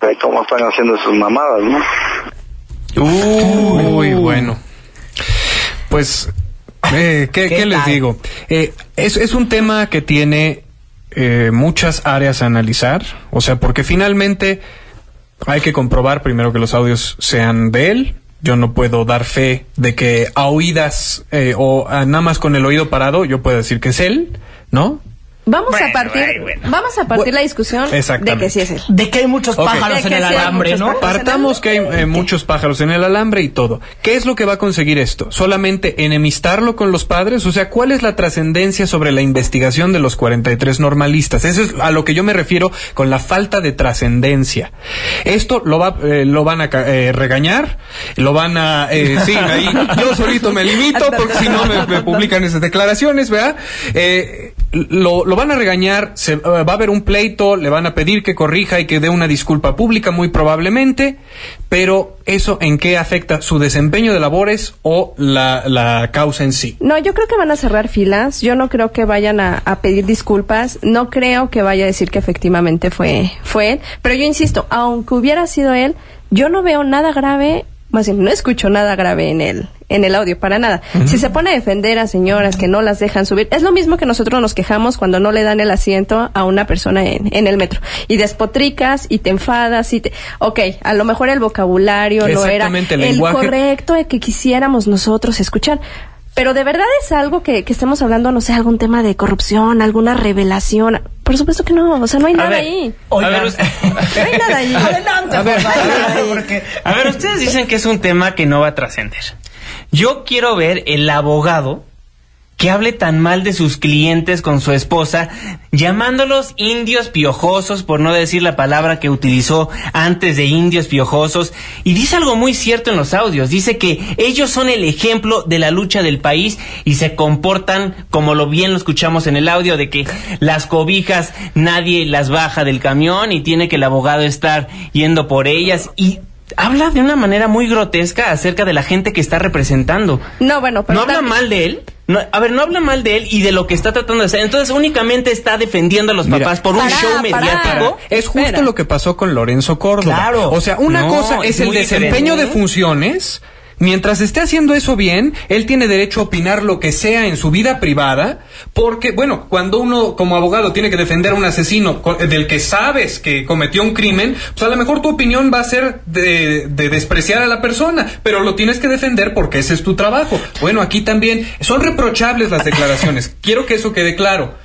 de 0.00 0.16
cómo 0.16 0.42
están 0.42 0.60
haciendo 0.60 0.96
sus 0.98 1.14
mamadas, 1.14 1.62
¿no? 1.62 1.80
Uy, 2.96 4.14
bueno. 4.14 4.58
Pues 5.88 6.30
eh, 6.92 7.28
¿qué, 7.32 7.66
les 7.66 7.84
digo? 7.86 8.18
Eh, 8.48 8.72
es, 8.96 9.16
es, 9.16 9.34
un 9.34 9.48
tema 9.48 9.88
que 9.88 10.00
tiene 10.02 10.64
eh, 11.12 11.50
muchas 11.52 12.02
áreas 12.06 12.42
a 12.42 12.46
analizar, 12.46 13.04
o 13.30 13.40
sea, 13.40 13.56
porque 13.56 13.84
finalmente 13.84 14.60
hay 15.46 15.60
que 15.60 15.72
comprobar 15.72 16.22
primero 16.22 16.52
que 16.52 16.58
los 16.58 16.74
audios 16.74 17.16
sean 17.18 17.70
de 17.72 17.90
él. 17.90 18.14
Yo 18.42 18.56
no 18.56 18.72
puedo 18.72 19.04
dar 19.04 19.24
fe 19.24 19.66
de 19.76 19.94
que 19.94 20.28
a 20.34 20.46
oídas 20.46 21.24
eh, 21.30 21.54
o 21.56 21.86
nada 21.88 22.22
más 22.22 22.38
con 22.38 22.56
el 22.56 22.64
oído 22.64 22.88
parado 22.88 23.26
yo 23.26 23.42
puedo 23.42 23.58
decir 23.58 23.80
que 23.80 23.90
es 23.90 24.00
él, 24.00 24.38
¿no? 24.70 25.00
Vamos 25.50 25.74
a 25.74 25.92
partir, 25.92 26.22
vamos 26.68 26.96
a 26.96 27.08
partir 27.08 27.34
la 27.34 27.40
discusión 27.40 27.90
de 27.90 28.38
que 28.38 28.50
sí 28.50 28.60
es 28.60 28.70
él. 28.70 28.80
De 28.88 29.10
que 29.10 29.20
hay 29.20 29.26
muchos 29.26 29.56
pájaros 29.56 30.04
en 30.06 30.12
el 30.12 30.22
alambre, 30.22 30.76
¿no? 30.76 31.00
Partamos 31.00 31.60
que 31.60 31.70
hay 31.70 31.76
eh, 31.78 32.06
muchos 32.06 32.44
pájaros 32.44 32.80
en 32.80 32.90
el 32.90 33.02
alambre 33.02 33.42
y 33.42 33.48
todo. 33.48 33.80
¿Qué 34.00 34.14
es 34.14 34.26
lo 34.26 34.36
que 34.36 34.44
va 34.44 34.54
a 34.54 34.58
conseguir 34.58 34.98
esto? 34.98 35.32
¿Solamente 35.32 36.04
enemistarlo 36.04 36.76
con 36.76 36.92
los 36.92 37.04
padres? 37.04 37.46
O 37.46 37.52
sea, 37.52 37.68
¿cuál 37.68 37.90
es 37.90 38.02
la 38.02 38.14
trascendencia 38.14 38.86
sobre 38.86 39.10
la 39.10 39.22
investigación 39.22 39.92
de 39.92 39.98
los 39.98 40.14
43 40.14 40.78
normalistas? 40.78 41.44
Eso 41.44 41.62
es 41.64 41.74
a 41.80 41.90
lo 41.90 42.04
que 42.04 42.14
yo 42.14 42.22
me 42.22 42.32
refiero 42.32 42.70
con 42.94 43.10
la 43.10 43.18
falta 43.18 43.60
de 43.60 43.72
trascendencia. 43.72 44.70
Esto 45.24 45.62
lo 45.64 45.80
va, 45.80 45.96
eh, 46.04 46.24
lo 46.26 46.44
van 46.44 46.60
a 46.60 46.70
eh, 46.72 47.10
regañar, 47.10 47.78
lo 48.14 48.32
van 48.32 48.56
a, 48.56 48.88
sí, 49.24 49.34
ahí 49.34 49.68
yo 50.00 50.14
solito 50.14 50.52
me 50.52 50.62
limito 50.62 51.10
porque 51.16 51.34
si 51.34 51.48
no 51.48 51.64
me, 51.66 51.86
me, 51.86 52.02
publican 52.02 52.44
esas 52.44 52.60
declaraciones, 52.60 53.30
¿verdad? 53.30 53.56
lo, 54.72 55.24
lo 55.24 55.39
van 55.40 55.50
a 55.50 55.54
regañar, 55.54 56.12
se, 56.14 56.34
eh, 56.34 56.38
va 56.38 56.60
a 56.60 56.74
haber 56.74 56.90
un 56.90 57.02
pleito, 57.02 57.56
le 57.56 57.70
van 57.70 57.86
a 57.86 57.94
pedir 57.94 58.22
que 58.22 58.34
corrija 58.34 58.78
y 58.78 58.86
que 58.86 59.00
dé 59.00 59.08
una 59.08 59.26
disculpa 59.26 59.74
pública, 59.74 60.10
muy 60.10 60.28
probablemente, 60.28 61.16
pero 61.70 62.18
¿eso 62.26 62.58
en 62.60 62.76
qué 62.76 62.98
afecta 62.98 63.40
su 63.40 63.58
desempeño 63.58 64.12
de 64.12 64.20
labores 64.20 64.74
o 64.82 65.14
la, 65.16 66.10
causa 66.12 66.44
en 66.44 66.52
sí? 66.52 66.76
No, 66.80 66.98
yo 66.98 67.14
creo 67.14 67.26
que 67.26 67.36
van 67.36 67.50
a 67.50 67.56
cerrar 67.56 67.88
filas, 67.88 68.42
yo 68.42 68.54
no 68.54 68.68
creo 68.68 68.92
que 68.92 69.06
vayan 69.06 69.40
a, 69.40 69.62
a 69.64 69.80
pedir 69.80 70.04
disculpas, 70.04 70.78
no 70.82 71.08
creo 71.08 71.48
que 71.48 71.62
vaya 71.62 71.84
a 71.84 71.86
decir 71.86 72.10
que 72.10 72.18
efectivamente 72.18 72.90
fue, 72.90 73.32
fue 73.42 73.72
él, 73.72 73.80
pero 74.02 74.14
yo 74.14 74.24
insisto, 74.24 74.66
aunque 74.68 75.14
hubiera 75.14 75.46
sido 75.46 75.72
él, 75.72 75.96
yo 76.30 76.50
no 76.50 76.62
veo 76.62 76.84
nada 76.84 77.12
grave 77.12 77.64
más 77.90 78.06
bien 78.06 78.22
no 78.22 78.30
escucho 78.30 78.70
nada 78.70 78.94
grave 78.96 79.30
en 79.30 79.40
el, 79.40 79.68
en 79.90 80.04
el 80.04 80.14
audio, 80.14 80.38
para 80.38 80.58
nada. 80.58 80.80
Si 81.04 81.18
se 81.18 81.28
pone 81.28 81.50
a 81.50 81.52
defender 81.52 81.98
a 81.98 82.06
señoras 82.06 82.56
que 82.56 82.68
no 82.68 82.80
las 82.80 82.98
dejan 82.98 83.26
subir, 83.26 83.48
es 83.50 83.62
lo 83.62 83.72
mismo 83.72 83.98
que 83.98 84.06
nosotros 84.06 84.40
nos 84.40 84.54
quejamos 84.54 84.96
cuando 84.96 85.20
no 85.20 85.32
le 85.32 85.42
dan 85.42 85.60
el 85.60 85.70
asiento 85.70 86.30
a 86.32 86.44
una 86.44 86.66
persona 86.66 87.04
en, 87.04 87.28
en 87.32 87.46
el 87.46 87.58
metro. 87.58 87.80
Y 88.08 88.16
despotricas 88.16 89.06
y 89.08 89.18
te 89.18 89.30
enfadas 89.30 89.92
y 89.92 90.00
te... 90.00 90.12
Ok, 90.38 90.60
a 90.82 90.94
lo 90.94 91.04
mejor 91.04 91.28
el 91.28 91.40
vocabulario 91.40 92.26
no 92.28 92.46
era 92.46 92.68
el, 92.68 93.20
correcto 93.20 93.94
de 93.94 94.06
que 94.06 94.20
quisiéramos 94.20 94.86
nosotros 94.86 95.40
escuchar. 95.40 95.80
Pero 96.34 96.54
de 96.54 96.62
verdad 96.62 96.86
es 97.02 97.12
algo 97.12 97.42
que, 97.42 97.64
que 97.64 97.72
estemos 97.72 98.00
hablando, 98.02 98.30
no 98.30 98.40
sé, 98.40 98.52
algún 98.52 98.78
tema 98.78 99.02
de 99.02 99.16
corrupción, 99.16 99.82
alguna 99.82 100.14
revelación. 100.14 101.02
Por 101.24 101.36
supuesto 101.36 101.64
que 101.64 101.72
no, 101.72 102.00
o 102.00 102.06
sea, 102.06 102.20
no 102.20 102.28
hay 102.28 102.34
nada 102.34 102.56
ahí. 102.56 102.94
A 103.10 103.16
ver, 103.16 103.42
no 103.42 104.22
hay 104.22 104.38
nada 104.38 104.56
ahí. 104.56 104.74
Adelante, 104.74 105.36
a 105.36 105.42
ver, 105.42 105.66
a 106.84 106.94
ver, 106.94 107.08
ustedes 107.08 107.40
dicen 107.40 107.66
que 107.66 107.74
es 107.74 107.84
un 107.84 107.98
tema 107.98 108.34
que 108.34 108.46
no 108.46 108.60
va 108.60 108.68
a 108.68 108.74
trascender. 108.74 109.20
Yo 109.92 110.24
quiero 110.24 110.56
ver 110.56 110.84
el 110.86 111.08
abogado 111.10 111.84
que 112.60 112.68
hable 112.68 112.92
tan 112.92 113.18
mal 113.18 113.42
de 113.42 113.54
sus 113.54 113.78
clientes 113.78 114.42
con 114.42 114.60
su 114.60 114.72
esposa, 114.72 115.30
llamándolos 115.72 116.52
indios 116.58 117.08
piojosos, 117.08 117.82
por 117.82 118.00
no 118.00 118.12
decir 118.12 118.42
la 118.42 118.54
palabra 118.54 119.00
que 119.00 119.08
utilizó 119.08 119.70
antes 119.94 120.36
de 120.36 120.44
indios 120.44 120.86
piojosos. 120.86 121.54
Y 121.84 121.94
dice 121.94 122.16
algo 122.16 122.36
muy 122.36 122.52
cierto 122.52 122.90
en 122.90 122.98
los 122.98 123.14
audios. 123.14 123.48
Dice 123.48 123.78
que 123.78 124.14
ellos 124.18 124.50
son 124.50 124.68
el 124.68 124.84
ejemplo 124.84 125.42
de 125.44 125.58
la 125.58 125.70
lucha 125.70 126.02
del 126.02 126.20
país 126.20 126.58
y 126.84 126.96
se 126.96 127.14
comportan 127.14 128.06
como 128.10 128.34
lo 128.34 128.46
bien 128.46 128.72
lo 128.72 128.76
escuchamos 128.76 129.26
en 129.26 129.38
el 129.38 129.48
audio, 129.48 129.78
de 129.78 129.88
que 129.88 130.06
las 130.40 130.66
cobijas 130.66 131.32
nadie 131.54 132.04
las 132.04 132.28
baja 132.28 132.64
del 132.64 132.78
camión 132.78 133.32
y 133.32 133.40
tiene 133.40 133.70
que 133.70 133.76
el 133.76 133.84
abogado 133.84 134.20
estar 134.20 134.68
yendo 134.92 135.28
por 135.28 135.48
ellas. 135.48 135.88
Y 135.96 136.18
habla 136.56 136.90
de 136.90 137.00
una 137.00 137.16
manera 137.16 137.48
muy 137.48 137.68
grotesca 137.68 138.30
acerca 138.30 138.64
de 138.64 138.72
la 138.72 138.82
gente 138.82 139.12
que 139.12 139.20
está 139.20 139.38
representando. 139.38 140.20
No, 140.38 140.60
bueno, 140.60 140.84
pero 140.84 140.98
¿No 140.98 141.02
habla 141.02 141.22
mal 141.22 141.48
de 141.48 141.64
él? 141.64 141.82
No, 142.06 142.18
a 142.32 142.40
ver, 142.40 142.50
no 142.50 142.62
habla 142.62 142.80
mal 142.80 143.04
de 143.04 143.18
él 143.18 143.28
y 143.30 143.42
de 143.42 143.52
lo 143.52 143.68
que 143.68 143.74
está 143.74 143.92
tratando 143.92 144.22
de 144.22 144.26
hacer. 144.26 144.40
Entonces, 144.40 144.74
únicamente 144.74 145.30
está 145.30 145.58
defendiendo 145.58 146.10
a 146.12 146.14
los 146.14 146.26
papás 146.26 146.60
por 146.60 146.74
un 146.74 146.88
show 146.88 147.22
mediático. 147.22 147.98
Es 148.10 148.26
justo 148.26 148.62
lo 148.62 148.74
que 148.74 148.84
pasó 148.84 149.16
con 149.16 149.34
Lorenzo 149.34 149.78
Córdoba. 149.78 150.16
Claro. 150.16 150.50
O 150.50 150.60
sea, 150.60 150.76
una 150.78 151.06
cosa 151.06 151.38
es, 151.44 151.60
el 151.60 151.70
desempeño 151.70 152.36
de 152.36 152.46
funciones 152.46 153.42
Mientras 153.80 154.20
esté 154.20 154.40
haciendo 154.40 154.74
eso 154.74 154.94
bien, 154.94 155.32
él 155.48 155.64
tiene 155.64 155.88
derecho 155.88 156.20
a 156.20 156.24
opinar 156.24 156.62
lo 156.62 156.78
que 156.80 156.92
sea 156.92 157.26
en 157.26 157.38
su 157.38 157.50
vida 157.50 157.80
privada, 157.80 158.40
porque, 158.74 159.12
bueno, 159.12 159.46
cuando 159.48 159.78
uno 159.78 160.16
como 160.16 160.36
abogado 160.36 160.72
tiene 160.72 160.90
que 160.90 160.98
defender 160.98 161.32
a 161.32 161.34
un 161.34 161.46
asesino 161.46 162.02
del 162.28 162.46
que 162.46 162.60
sabes 162.60 163.18
que 163.18 163.46
cometió 163.46 163.82
un 163.82 163.94
crimen, 163.94 164.36
pues 164.52 164.62
a 164.62 164.68
lo 164.68 164.76
mejor 164.76 165.00
tu 165.00 165.08
opinión 165.08 165.50
va 165.52 165.60
a 165.60 165.64
ser 165.64 166.02
de, 166.04 166.66
de 166.68 166.90
despreciar 166.90 167.40
a 167.40 167.46
la 167.46 167.62
persona, 167.62 168.06
pero 168.22 168.40
lo 168.40 168.54
tienes 168.54 168.78
que 168.78 168.86
defender 168.86 169.32
porque 169.32 169.60
ese 169.60 169.72
es 169.72 169.82
tu 169.82 169.96
trabajo. 169.96 170.38
Bueno, 170.60 170.82
aquí 170.82 171.00
también 171.00 171.48
son 171.60 171.80
reprochables 171.80 172.50
las 172.50 172.66
declaraciones. 172.66 173.34
Quiero 173.40 173.64
que 173.64 173.76
eso 173.76 173.94
quede 173.94 174.14
claro 174.14 174.59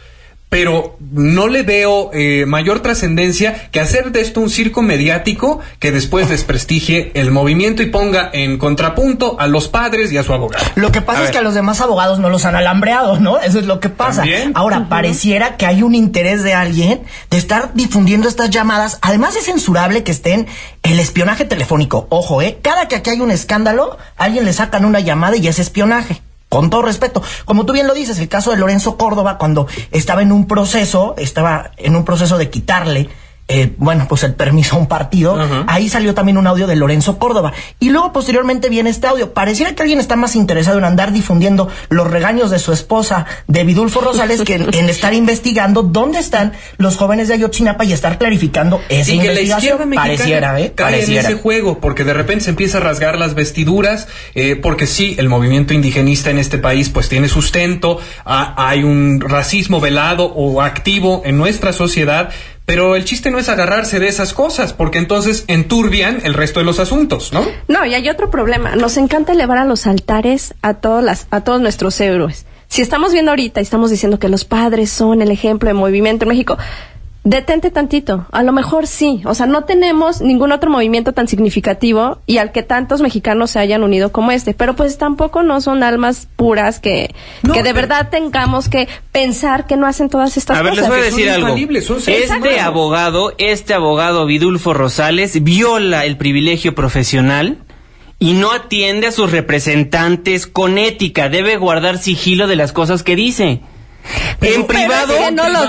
pero 0.56 0.96
no 1.12 1.50
le 1.50 1.64
veo 1.64 2.12
eh, 2.14 2.46
mayor 2.46 2.80
trascendencia 2.80 3.70
que 3.72 3.82
hacer 3.82 4.14
de 4.14 4.22
esto 4.22 4.40
un 4.40 4.50
circo 4.50 4.82
mediático 4.82 5.60
que 5.80 5.92
después 5.92 6.30
desprestigie 6.30 7.12
el 7.14 7.30
movimiento 7.30 7.84
y 7.84 7.88
ponga 7.88 8.30
en 8.32 8.58
contrapunto 8.58 9.36
a 9.38 9.48
los 9.48 9.68
padres 9.68 10.14
y 10.14 10.18
a 10.18 10.24
su 10.24 10.32
abogado. 10.32 10.64
Lo 10.76 10.94
que 10.94 11.02
pasa 11.02 11.26
es 11.26 11.32
que 11.32 11.40
a 11.40 11.42
los 11.42 11.56
demás 11.56 11.82
abogados 11.82 12.20
no 12.20 12.30
los 12.30 12.46
han 12.46 12.56
alambreado, 12.56 13.20
¿no? 13.20 13.38
Eso 13.38 13.60
es 13.60 13.66
lo 13.66 13.82
que 13.82 13.90
pasa. 13.90 14.24
Ahora, 14.54 14.88
pareciera 14.88 15.58
que 15.58 15.66
hay 15.66 15.84
un 15.84 15.94
interés 15.94 16.42
de 16.42 16.54
alguien 16.54 17.02
de 17.30 17.38
estar 17.38 17.74
difundiendo 17.74 18.30
estas 18.30 18.50
llamadas. 18.50 18.98
Además, 19.02 19.36
es 19.36 19.44
censurable 19.44 20.04
que 20.04 20.14
estén 20.14 20.48
el 20.84 21.02
espionaje 21.02 21.44
telefónico. 21.44 22.08
Ojo, 22.10 22.42
¿eh? 22.42 22.60
Cada 22.62 22.88
que 22.88 22.96
aquí 22.96 23.10
hay 23.10 23.20
un 23.20 23.32
escándalo, 23.32 23.98
a 24.16 24.24
alguien 24.24 24.46
le 24.46 24.54
sacan 24.54 24.86
una 24.86 25.02
llamada 25.02 25.36
y 25.36 25.50
es 25.50 25.60
espionaje. 25.60 26.22
Con 26.50 26.70
todo 26.70 26.82
respeto. 26.82 27.22
Como 27.46 27.66
tú 27.66 27.74
bien 27.74 27.88
lo 27.88 27.94
dices, 27.94 28.20
el 28.20 28.30
caso 28.30 28.52
de 28.52 28.58
Lorenzo 28.58 28.98
Córdoba, 28.98 29.38
cuando 29.38 29.68
estaba 29.92 30.22
en 30.22 30.32
un 30.32 30.48
proceso, 30.48 31.16
estaba 31.18 31.72
en 31.78 31.96
un 31.96 32.06
proceso 32.06 32.38
de 32.38 32.50
quitarle 32.50 33.10
eh, 33.48 33.74
bueno, 33.78 34.08
pues 34.10 34.24
el 34.24 34.34
permiso 34.34 34.76
a 34.76 34.80
un 34.80 34.88
partido. 34.88 35.38
Ahí 35.68 35.88
salió 35.88 36.16
también 36.16 36.38
un 36.38 36.48
audio 36.48 36.66
de 36.66 36.76
Lorenzo 36.76 37.20
Córdoba. 37.20 37.54
Y 37.80 37.90
luego 37.90 38.12
posteriormente 38.12 38.70
viene 38.70 38.90
este 38.90 39.06
audio. 39.06 39.34
Pareciera 39.34 39.76
que 39.76 39.84
alguien 39.84 40.00
está 40.00 40.16
más 40.16 40.36
interesado 40.36 40.80
en 40.80 40.84
andar 40.84 41.12
difundiendo 41.12 41.70
los 41.90 42.10
regaños 42.10 42.50
de 42.50 42.58
su 42.58 42.74
esposa, 42.74 43.26
de 43.48 43.64
Vidulfo 43.64 44.02
Rosales, 44.02 44.42
que 44.42 44.56
en, 44.56 44.90
estar 44.90 45.14
investigando 45.14 45.84
dónde 45.84 46.20
están 46.20 46.54
los 46.78 46.98
jóvenes 46.98 47.28
de 47.28 47.36
Ayotzinapa 47.36 47.86
y 47.86 47.94
estar 47.94 48.18
clarificando 48.18 48.82
esa 48.90 49.14
y 49.14 49.20
que 49.20 49.28
investigación. 49.28 49.90
La 49.92 49.96
pareciera, 49.96 50.60
¿eh? 50.60 50.74
Cae 50.74 51.04
en 51.04 51.18
ese 51.18 51.36
juego, 51.36 51.80
porque 51.80 52.04
de 52.04 52.14
repente 52.14 52.46
se 52.46 52.50
empieza 52.50 52.80
a 52.80 52.82
rasgar 52.82 53.20
las 53.20 53.36
vestiduras, 53.36 54.08
eh, 54.34 54.56
porque 54.56 54.88
sí, 54.88 55.16
el 55.20 55.30
movimiento 55.30 55.76
indigenista 55.76 56.32
en 56.32 56.40
este 56.40 56.58
país 56.58 56.90
pues 56.90 57.10
tiene 57.10 57.28
sustento, 57.28 58.00
hay 58.26 58.84
un 58.84 59.22
racismo 59.22 59.80
velado 59.80 60.26
o 60.26 60.62
activo 60.62 61.22
en 61.26 61.38
nuestra 61.38 61.74
sociedad, 61.74 62.32
pero 62.66 62.96
el 62.96 63.06
chiste 63.06 63.32
no 63.32 63.38
es 63.38 63.50
agarrarse 63.50 64.00
de 64.00 64.08
esas 64.08 64.34
cosas, 64.34 64.74
porque 64.74 64.98
entonces 64.98 65.46
enturbian 65.48 66.22
el 66.24 66.34
resto 66.34 66.60
de 66.60 66.66
los 66.66 66.80
asuntos, 66.80 67.32
¿no? 67.32 67.46
No, 67.68 67.86
y 67.86 67.94
hay 67.94 68.10
otro 68.10 68.32
problema. 68.32 68.76
Nos 68.76 68.98
encanta 68.98 69.34
elevar 69.34 69.60
a 69.60 69.66
los 69.66 69.86
altares 69.86 70.56
a, 70.62 70.76
todas 70.76 71.04
las, 71.04 71.28
a 71.30 71.42
todos 71.42 71.62
nuestros 71.62 72.00
héroes. 72.02 72.46
Si 72.68 72.82
estamos 72.82 73.14
viendo 73.14 73.32
ahorita 73.32 73.60
y 73.60 73.64
estamos 73.64 73.92
diciendo 73.92 74.20
que 74.20 74.30
los 74.30 74.46
padres 74.46 74.90
son 74.90 75.22
el 75.22 75.32
ejemplo 75.32 75.70
de 75.70 75.76
movimiento 75.76 76.26
en 76.26 76.30
México, 76.30 76.58
detente 77.26 77.72
tantito. 77.72 78.28
A 78.32 78.44
lo 78.44 78.54
mejor 78.54 78.88
sí. 78.88 79.22
O 79.26 79.34
sea, 79.34 79.48
no 79.48 79.66
tenemos 79.66 80.22
ningún 80.22 80.54
otro 80.54 80.70
movimiento 80.70 81.12
tan 81.12 81.28
significativo 81.28 82.20
y 82.26 82.38
al 82.38 82.54
que 82.54 82.64
tantos 82.64 83.02
mexicanos 83.02 83.52
se 83.52 83.60
hayan 83.60 83.84
unido 83.84 84.12
como 84.12 84.32
este. 84.32 84.54
Pero 84.54 84.76
pues 84.76 84.98
tampoco 84.98 85.44
no 85.44 85.60
son 85.60 85.84
almas 85.84 86.30
puras 86.38 86.80
que, 86.80 87.14
que 87.52 87.64
de 87.64 87.74
verdad 87.74 88.10
tengamos 88.10 88.70
que 88.70 88.88
pensar 89.12 89.66
que 89.66 89.76
no 89.76 89.88
hacen 89.88 90.10
todas 90.10 90.38
estas 90.38 90.60
cosas. 90.60 90.62
A 90.62 90.70
ver, 90.70 90.80
les 90.80 90.88
voy 90.88 91.00
a 91.00 91.04
decir 91.04 91.30
algo. 91.30 91.56
Este 92.08 92.60
abogado, 92.60 93.34
este 93.40 93.74
abogado 93.74 94.26
Vidulfo 94.28 94.74
Rosales, 94.74 95.44
viola 95.44 96.06
el 96.06 96.18
privilegio 96.18 96.76
profesional 96.76 97.58
y 98.20 98.34
no 98.34 98.52
atiende 98.52 99.08
a 99.08 99.12
sus 99.12 99.32
representantes 99.32 100.46
con 100.46 100.78
ética. 100.78 101.28
Debe 101.30 101.58
guardar 101.58 101.98
sigilo 101.98 102.46
de 102.46 102.56
las 102.56 102.72
cosas 102.72 103.02
que 103.02 103.16
dice 103.16 103.62
en 104.42 104.68
privado, 104.68 105.16